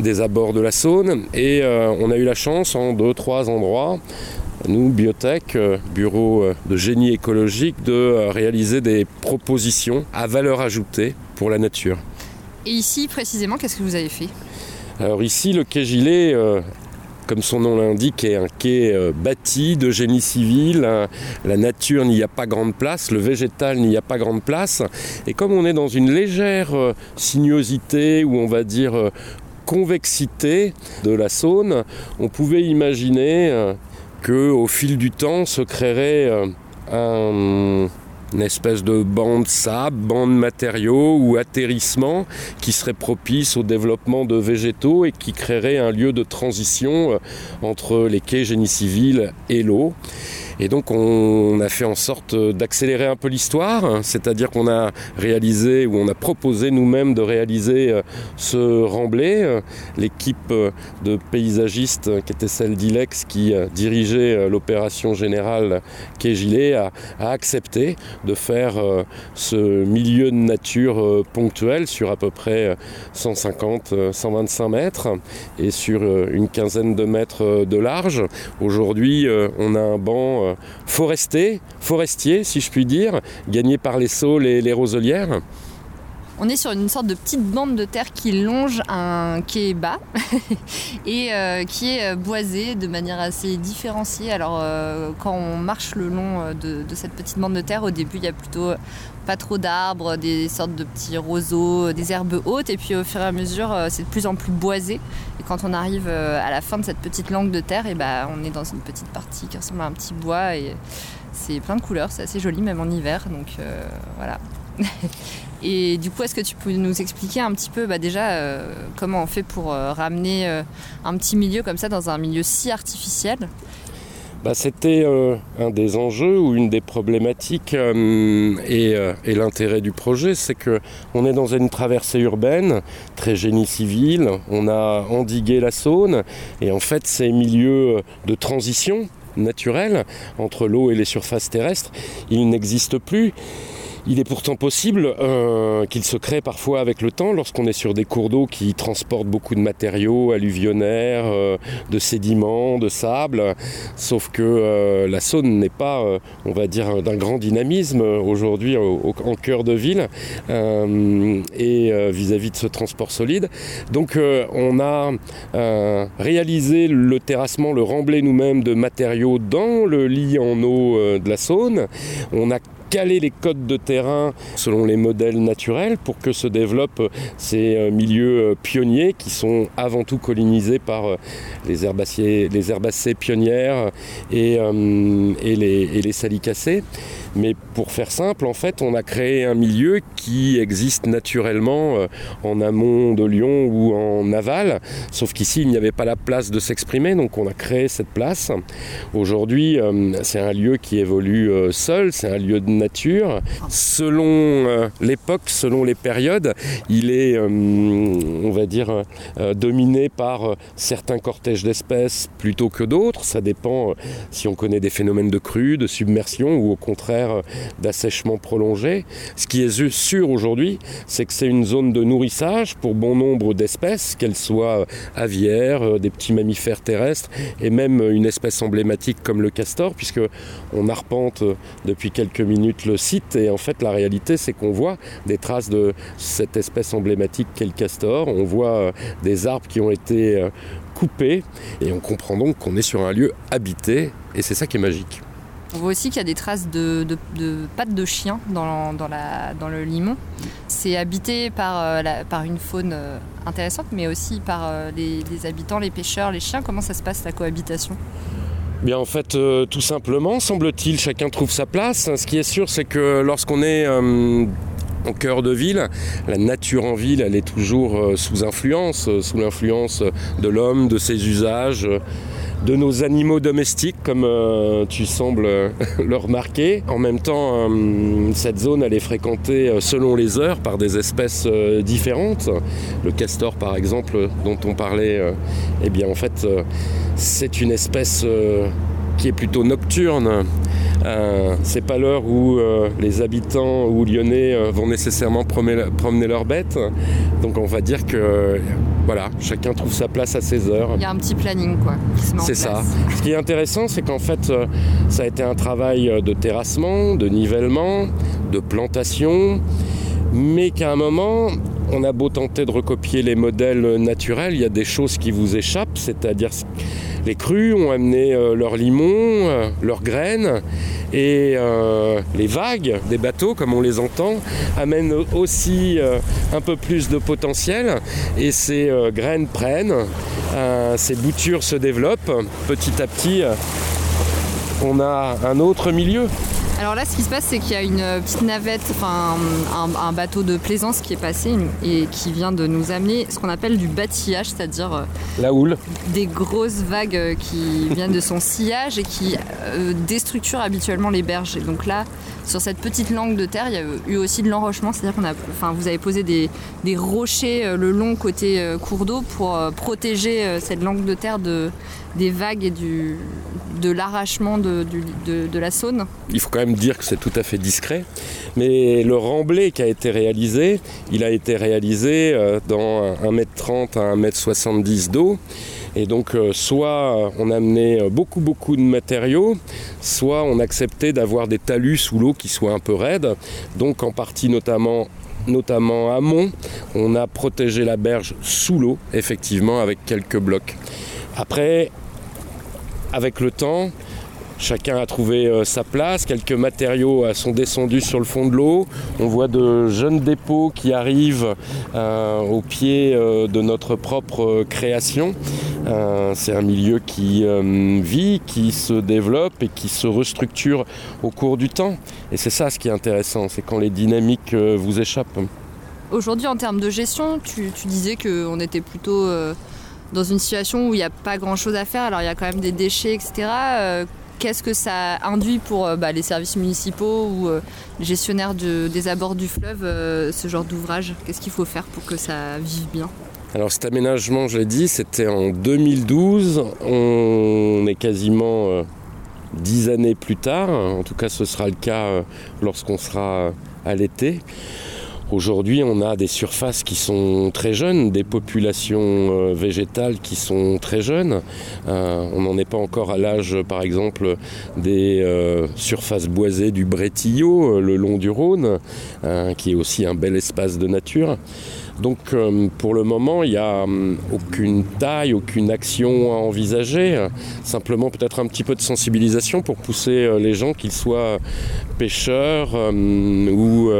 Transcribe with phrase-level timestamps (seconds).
[0.00, 1.24] des abords de la Saône.
[1.34, 3.98] Et on a eu la chance en deux, trois endroits
[4.66, 5.56] nous, Biotech,
[5.94, 11.96] bureau de génie écologique, de réaliser des propositions à valeur ajoutée pour la nature.
[12.66, 14.28] Et ici précisément, qu'est-ce que vous avez fait?
[15.00, 16.60] Alors ici, le quai Gilet, euh,
[17.28, 20.82] comme son nom l'indique, est un quai euh, bâti de génie civil.
[20.84, 21.06] Euh,
[21.44, 24.82] La nature n'y a pas grande place, le végétal n'y a pas grande place.
[25.28, 29.10] Et comme on est dans une légère euh, sinuosité, ou on va dire
[29.66, 30.72] convexité
[31.04, 31.84] de la Saône,
[32.18, 33.74] on pouvait imaginer
[34.22, 36.30] que au fil du temps se créerait
[36.90, 37.88] un-
[38.32, 42.26] une espèce de bande sable, bande matériaux ou atterrissement
[42.60, 47.18] qui serait propice au développement de végétaux et qui créerait un lieu de transition euh,
[47.62, 49.92] entre les quais génie civil et l'eau.
[50.60, 55.86] Et donc on a fait en sorte d'accélérer un peu l'histoire, c'est-à-dire qu'on a réalisé
[55.86, 58.02] ou on a proposé nous-mêmes de réaliser euh,
[58.36, 59.42] ce remblai.
[59.42, 59.60] Euh,
[59.96, 60.70] L'équipe euh,
[61.04, 65.82] de paysagistes euh, qui était celle d'Ilex qui euh, dirigeait euh, l'opération générale
[66.18, 69.04] Quai Gilet a, a accepté de faire euh,
[69.34, 72.74] ce milieu de nature euh, ponctuel sur à peu près euh,
[73.12, 75.08] 150, euh, 125 mètres
[75.58, 78.24] et sur euh, une quinzaine de mètres euh, de large.
[78.60, 80.47] Aujourd'hui, euh, on a un banc
[80.86, 85.40] foresté, forestier si je puis dire, gagné par les saules et les roselières.
[86.40, 89.98] On est sur une sorte de petite bande de terre qui longe un quai bas
[91.06, 94.30] et euh, qui est euh, boisée de manière assez différenciée.
[94.30, 98.18] Alors euh, quand on marche le long de, cette petite bande de terre, au début
[98.18, 98.70] il y a plutôt
[99.26, 103.20] pas trop d'arbres, des sortes de petits roseaux, des herbes hautes et puis au fur
[103.20, 105.00] et à mesure c'est de plus en plus boisé.
[105.40, 108.28] Et quand on arrive à la fin de cette petite langue de terre, et ben
[108.32, 110.76] on est dans une petite partie qui ressemble à un petit bois et
[111.32, 113.24] c'est plein de couleurs, c'est assez joli même en hiver.
[113.28, 113.56] Donc
[114.16, 114.38] voilà.
[115.62, 118.72] Et du coup, est-ce que tu peux nous expliquer un petit peu bah, déjà euh,
[118.96, 120.62] comment on fait pour euh, ramener euh,
[121.04, 123.38] un petit milieu comme ça dans un milieu si artificiel?
[124.44, 125.04] Bah, C'était
[125.58, 128.94] un des enjeux ou une des problématiques et,
[129.24, 130.78] et l'intérêt du projet, c'est que
[131.12, 132.82] on est dans une traversée urbaine,
[133.16, 136.22] très génie civil, on a endigué la Saône
[136.60, 140.04] et en fait ces milieux de transition naturelle
[140.38, 141.90] entre l'eau et les surfaces terrestres,
[142.30, 143.34] ils n'existent plus.
[144.10, 147.92] Il est pourtant possible euh, qu'il se crée parfois avec le temps lorsqu'on est sur
[147.92, 151.58] des cours d'eau qui transportent beaucoup de matériaux alluvionnaires, euh,
[151.90, 153.54] de sédiments, de sable.
[153.96, 156.02] Sauf que euh, la Saône n'est pas,
[156.46, 160.08] on va dire, d'un grand dynamisme aujourd'hui au- au- en cœur de ville
[160.48, 163.50] et vis-à-vis de ce transport solide.
[163.92, 164.18] Donc
[164.52, 165.12] on a
[166.18, 171.36] réalisé le terrassement, le remblai nous-mêmes de matériaux dans le lit en eau de la
[171.36, 171.88] Saône.
[172.32, 172.58] On a
[172.90, 177.90] caler les codes de terrain selon les modèles naturels pour que se développent ces euh,
[177.90, 181.16] milieux euh, pionniers qui sont avant tout colonisés par euh,
[181.66, 182.48] les herbacées,
[183.14, 183.90] pionnières
[184.30, 184.58] et
[185.56, 186.82] les salicacées.
[187.38, 192.06] Mais pour faire simple, en fait, on a créé un milieu qui existe naturellement euh,
[192.42, 194.80] en amont de Lyon ou en aval,
[195.12, 198.08] sauf qu'ici, il n'y avait pas la place de s'exprimer, donc on a créé cette
[198.08, 198.50] place.
[199.14, 203.40] Aujourd'hui, euh, c'est un lieu qui évolue euh, seul, c'est un lieu de nature.
[203.68, 206.54] Selon l'époque, selon les périodes,
[206.88, 209.04] il est, on va dire,
[209.54, 213.24] dominé par certains cortèges d'espèces plutôt que d'autres.
[213.24, 213.94] Ça dépend
[214.30, 217.27] si on connaît des phénomènes de crue, de submersion ou au contraire
[217.78, 219.04] d'assèchement prolongé.
[219.36, 223.54] Ce qui est sûr aujourd'hui, c'est que c'est une zone de nourrissage pour bon nombre
[223.54, 229.42] d'espèces, qu'elles soient aviaires, euh, des petits mammifères terrestres et même une espèce emblématique comme
[229.42, 230.20] le castor, puisque
[230.72, 231.42] on arpente
[231.84, 235.70] depuis quelques minutes le site et en fait la réalité c'est qu'on voit des traces
[235.70, 240.36] de cette espèce emblématique qu'est le castor, on voit euh, des arbres qui ont été
[240.36, 240.50] euh,
[240.94, 241.42] coupés
[241.80, 244.80] et on comprend donc qu'on est sur un lieu habité et c'est ça qui est
[244.80, 245.20] magique.
[245.74, 247.06] On voit aussi qu'il y a des traces de,
[247.76, 248.96] pattes de chien dans,
[249.68, 250.16] le limon.
[250.66, 252.02] C'est habité par, euh,
[252.44, 256.62] une faune euh, intéressante, mais aussi par euh, les, habitants, les pêcheurs, les chiens.
[256.62, 257.96] Comment ça se passe la cohabitation?
[258.82, 259.36] Bien en fait,
[259.70, 262.14] tout simplement, semble-t-il, chacun trouve sa place.
[262.14, 265.88] Ce qui est sûr, c'est que lorsqu'on est en cœur de ville,
[266.28, 270.04] la nature en ville, elle est toujours sous influence, sous l'influence
[270.40, 271.88] de l'homme, de ses usages
[272.64, 275.70] de nos animaux domestiques, comme euh, tu sembles euh,
[276.04, 276.82] le remarquer.
[276.88, 281.46] En même temps, euh, cette zone, elle est fréquentée selon les heures par des espèces
[281.82, 282.50] différentes.
[283.04, 285.20] Le castor, par exemple, dont on parlait,
[285.82, 286.46] eh bien, en fait,
[287.16, 288.26] c'est une espèce
[289.16, 290.44] qui est plutôt nocturne.
[291.04, 296.44] Euh, c'est pas l'heure où euh, les habitants ou lyonnais euh, vont nécessairement promener, leurs
[296.44, 296.78] bêtes.
[297.42, 298.60] Donc on va dire que
[299.06, 300.90] voilà, chacun trouve sa place à ses heures.
[300.96, 301.94] Il y a un petit planning quoi.
[302.40, 302.82] C'est ça.
[303.16, 304.52] Ce qui est intéressant, c'est qu'en fait,
[305.08, 308.06] ça a été un travail de terrassement, de nivellement,
[308.52, 309.60] de plantation,
[310.32, 311.48] mais qu'à un moment,
[311.92, 315.30] on a beau tenter de recopier les modèles naturels, il y a des choses qui
[315.30, 316.50] vous échappent, c'est-à-dire
[317.26, 319.04] les crues ont amené euh, leurs limons,
[319.48, 320.62] euh, leurs graines,
[321.12, 324.34] et euh, les vagues des bateaux, comme on les entend,
[324.76, 325.98] amènent aussi
[326.52, 327.96] un peu plus de potentiel,
[328.36, 329.94] et ces graines prennent,
[330.96, 332.30] ces boutures se développent,
[332.66, 333.42] petit à petit,
[334.84, 336.26] on a un autre milieu.
[336.78, 339.36] Alors là, ce qui se passe, c'est qu'il y a une petite navette, enfin
[339.74, 343.48] un, bateau de plaisance qui est passé et qui vient de nous amener ce qu'on
[343.48, 345.02] appelle du bâtillage, c'est-à-dire euh,
[345.40, 345.76] la houle,
[346.14, 351.22] des grosses vagues euh, qui viennent de son sillage et qui euh, déstructurent habituellement les
[351.22, 351.56] berges.
[351.56, 352.04] Et donc là,
[352.48, 355.28] sur cette petite langue de terre, il y a eu aussi de l'enrochement, c'est-à-dire qu'on
[355.28, 356.48] a, enfin, vous avez posé des,
[356.96, 361.70] rochers le long côté cours d'eau pour protéger cette langue de terre de,
[362.16, 364.84] des vagues et de l'arrachement de,
[365.58, 366.06] la Saône.
[366.30, 368.04] Il faut quand même dire que c'est tout à fait discret,
[368.56, 370.80] mais le remblai qui a été réalisé,
[371.12, 375.38] il a été réalisé euh, dans 1m30 à 1m70 d'eau.
[375.96, 379.56] Et donc, euh, soit on amenait beaucoup, beaucoup de matériaux,
[380.00, 383.34] soit on acceptait d'avoir des talus sous l'eau qui soient un peu raides.
[383.76, 385.08] Donc, en partie, notamment
[385.46, 386.50] notamment amont,
[386.94, 390.76] on a protégé la berge sous l'eau, effectivement, avec quelques blocs.
[391.36, 391.90] Après,
[393.12, 393.90] avec le temps,
[394.58, 398.54] chacun a trouvé euh, sa place, quelques matériaux euh, sont descendus sur le fond de
[398.54, 398.86] l'eau.
[399.20, 401.54] On voit de jeunes dépôts qui arrivent
[401.94, 405.34] euh, au pied de notre propre création.
[406.34, 407.44] c'est un milieu qui
[408.00, 410.84] vit, qui se développe et qui se restructure
[411.22, 411.96] au cours du temps.
[412.32, 415.38] Et c'est ça ce qui est intéressant, c'est quand les dynamiques vous échappent.
[416.10, 419.26] Aujourd'hui, en termes de gestion, tu, disais qu'on était plutôt
[420.12, 422.28] dans une situation où il n'y a pas grand chose à faire, alors il y
[422.28, 424.06] a quand même des déchets, etc.
[424.38, 427.60] qu'est-ce que ça induit pour euh, bah, les services municipaux ou euh,
[427.98, 429.80] les gestionnaires des abords du fleuve,
[430.32, 431.14] ce genre d'ouvrage?
[431.24, 433.08] Qu'est-ce qu'il faut faire pour que ça vive bien?
[433.54, 436.64] Alors cet aménagement, je l'ai dit, c'était en 2012.
[436.82, 438.84] On est quasiment
[439.54, 440.68] dix années plus tard.
[440.68, 442.22] En tout cas, ce sera le cas
[442.60, 443.52] lorsqu'on sera
[443.84, 444.40] à l'été.
[445.30, 450.78] Aujourd'hui, on a des surfaces qui sont très jeunes, des populations euh, végétales qui sont
[450.80, 451.42] très jeunes.
[451.86, 454.36] Euh, on n'en est pas encore à l'âge, par exemple,
[454.78, 458.78] des euh, surfaces boisées du Brétillot, le long du Rhône,
[459.58, 461.36] qui est aussi un bel espace de nature.
[462.00, 462.34] Donc
[462.78, 463.84] pour le moment, il n'y a
[464.32, 467.26] aucune taille, aucune action à envisager.
[467.64, 471.38] Simplement peut-être un petit peu de sensibilisation pour pousser les gens, qu'ils soient
[471.98, 473.90] pêcheurs ou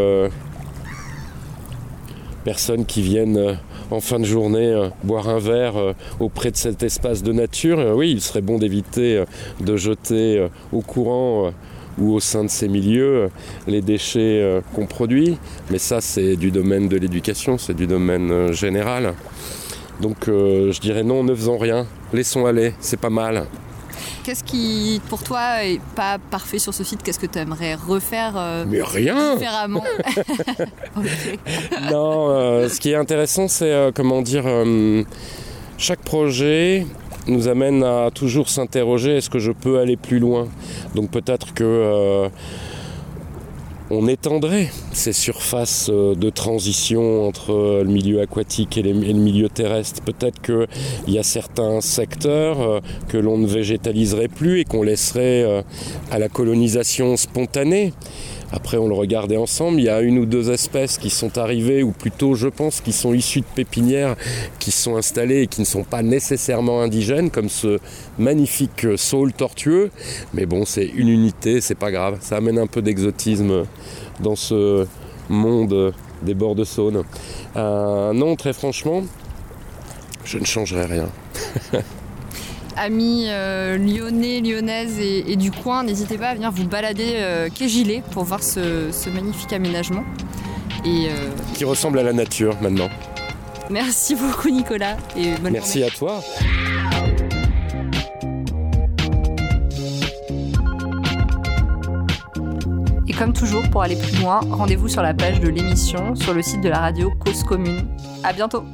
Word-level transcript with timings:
personnes 2.44 2.86
qui 2.86 3.02
viennent 3.02 3.36
euh, 3.36 3.54
en 3.90 4.00
fin 4.00 4.18
de 4.18 4.24
journée 4.24 4.72
euh, 4.72 4.88
boire 5.04 5.28
un 5.28 5.38
verre 5.38 5.76
euh, 5.76 5.92
auprès 6.20 6.50
de 6.50 6.56
cet 6.56 6.82
espace 6.82 7.22
de 7.22 7.32
nature. 7.32 7.94
oui, 7.96 8.10
il 8.10 8.20
serait 8.20 8.40
bon 8.40 8.58
d'éviter 8.58 9.24
de 9.60 9.76
jeter 9.76 10.46
au 10.72 10.80
courant 10.80 11.52
ou 11.98 12.14
au 12.14 12.20
sein 12.20 12.44
de 12.44 12.48
ces 12.48 12.68
milieux 12.68 13.28
les 13.66 13.82
déchets 13.82 14.60
qu'on 14.74 14.86
produit. 14.86 15.36
Mais 15.70 15.78
ça, 15.78 16.00
c'est 16.00 16.36
du 16.36 16.50
domaine 16.50 16.88
de 16.88 16.96
l'éducation, 16.96 17.58
c'est 17.58 17.74
du 17.74 17.86
domaine 17.86 18.52
général. 18.52 19.14
Donc 20.00 20.26
je 20.26 20.80
dirais 20.80 21.02
non, 21.02 21.24
ne 21.24 21.34
faisons 21.34 21.58
rien, 21.58 21.86
laissons 22.12 22.46
aller, 22.46 22.74
c'est 22.80 23.00
pas 23.00 23.10
mal. 23.10 23.46
Qu'est-ce 24.28 24.44
qui, 24.44 25.00
pour 25.08 25.22
toi, 25.22 25.64
est 25.64 25.80
pas 25.96 26.18
parfait 26.18 26.58
sur 26.58 26.74
ce 26.74 26.84
site 26.84 27.02
Qu'est-ce 27.02 27.18
que 27.18 27.24
tu 27.24 27.38
aimerais 27.38 27.74
refaire 27.74 28.34
euh, 28.36 28.66
Mais 28.68 28.82
rien 28.82 29.36
différemment. 29.36 29.82
Non, 31.90 32.28
euh, 32.28 32.68
ce 32.68 32.78
qui 32.78 32.90
est 32.90 32.94
intéressant, 32.94 33.48
c'est 33.48 33.72
euh, 33.72 33.90
comment 33.90 34.20
dire, 34.20 34.44
chaque 35.78 36.00
projet 36.00 36.86
nous 37.26 37.48
amène 37.48 37.82
à 37.82 38.10
toujours 38.14 38.50
s'interroger 38.50 39.16
est-ce 39.16 39.30
que 39.30 39.38
je 39.38 39.50
peux 39.50 39.78
aller 39.78 39.96
plus 39.96 40.18
loin? 40.18 40.48
Donc 40.94 41.10
peut-être 41.10 41.54
que 41.54 42.28
on 43.90 44.06
étendrait 44.06 44.68
ces 44.92 45.12
surfaces 45.12 45.88
euh, 45.90 46.14
de 46.14 46.30
transition 46.30 47.26
entre 47.26 47.52
euh, 47.52 47.82
le 47.82 47.90
milieu 47.90 48.20
aquatique 48.20 48.76
et, 48.76 48.82
le 48.82 48.92
milieu 48.92 49.48
terrestre. 49.48 50.02
Peut-être 50.02 50.40
qu'il 50.42 51.14
y 51.14 51.18
a 51.18 51.22
certains 51.22 51.80
secteurs 51.80 52.60
euh, 52.60 52.80
que 53.08 53.16
l'on 53.16 53.38
ne 53.38 53.46
végétaliserait 53.46 54.28
plus 54.28 54.60
et 54.60 54.64
qu'on 54.64 54.82
laisserait 54.82 55.64
à 56.10 56.18
la 56.18 56.28
colonisation 56.28 57.16
spontanée. 57.16 57.92
Après, 58.52 58.76
on 58.76 58.88
le 58.88 58.94
regardait 58.94 59.36
ensemble. 59.36 59.80
Il 59.80 59.84
y 59.84 59.88
a 59.88 60.00
une 60.00 60.18
ou 60.18 60.26
deux 60.26 60.50
espèces 60.50 60.98
qui 60.98 61.10
sont 61.10 61.38
arrivées, 61.38 61.82
ou 61.82 61.92
plutôt, 61.92 62.34
je 62.34 62.48
pense, 62.48 62.80
qui 62.80 62.92
sont 62.92 63.12
issues 63.12 63.40
de 63.40 63.46
pépinières, 63.54 64.16
qui 64.58 64.70
sont 64.70 64.96
installées 64.96 65.42
et 65.42 65.46
qui 65.46 65.60
ne 65.60 65.66
sont 65.66 65.84
pas 65.84 66.02
nécessairement 66.02 66.80
indigènes, 66.80 67.30
comme 67.30 67.48
ce 67.48 67.78
magnifique 68.18 68.86
saule 68.96 69.32
tortueux. 69.32 69.90
Mais 70.34 70.46
bon, 70.46 70.64
c'est 70.64 70.86
une 70.86 71.08
unité, 71.08 71.60
c'est 71.60 71.74
pas 71.74 71.90
grave. 71.90 72.18
Ça 72.20 72.36
amène 72.36 72.58
un 72.58 72.66
peu 72.66 72.82
d'exotisme 72.82 73.64
dans 74.20 74.36
ce 74.36 74.86
monde 75.28 75.92
des 76.22 76.34
bords 76.34 76.54
de 76.54 76.64
Saône. 76.64 77.04
Euh, 77.56 78.12
non, 78.12 78.36
très 78.36 78.52
franchement, 78.52 79.02
je 80.24 80.38
ne 80.38 80.44
changerai 80.44 80.86
rien. 80.86 81.08
Amis 82.78 83.24
euh, 83.26 83.76
lyonnais, 83.76 84.40
lyonnaises 84.40 84.98
et, 85.00 85.32
et 85.32 85.36
du 85.36 85.50
coin, 85.50 85.82
n'hésitez 85.82 86.16
pas 86.16 86.28
à 86.28 86.34
venir 86.34 86.50
vous 86.52 86.64
balader 86.66 87.14
euh, 87.16 87.48
quai 87.52 87.68
Gilet 87.68 88.02
pour 88.12 88.22
voir 88.24 88.42
ce, 88.42 88.90
ce 88.92 89.10
magnifique 89.10 89.52
aménagement. 89.52 90.04
Et 90.84 91.08
euh, 91.08 91.28
Qui 91.54 91.64
ressemble 91.64 91.98
à 91.98 92.02
la 92.04 92.12
nature 92.12 92.56
maintenant. 92.62 92.88
merci 93.68 94.14
beaucoup 94.14 94.48
Nicolas 94.48 94.96
et 95.16 95.32
bonne 95.42 95.52
Merci 95.52 95.80
journée. 95.80 95.92
à 95.92 95.96
toi. 95.98 96.22
Et 103.06 103.12
comme 103.12 103.32
toujours, 103.32 103.62
pour 103.70 103.82
aller 103.82 103.96
plus 103.96 104.20
loin, 104.20 104.40
rendez-vous 104.50 104.88
sur 104.88 105.02
la 105.02 105.14
page 105.14 105.40
de 105.40 105.48
l'émission 105.48 106.14
sur 106.14 106.34
le 106.34 106.42
site 106.42 106.60
de 106.60 106.68
la 106.68 106.78
radio 106.78 107.10
Cause 107.24 107.42
Commune. 107.42 107.86
À 108.22 108.32
bientôt 108.32 108.64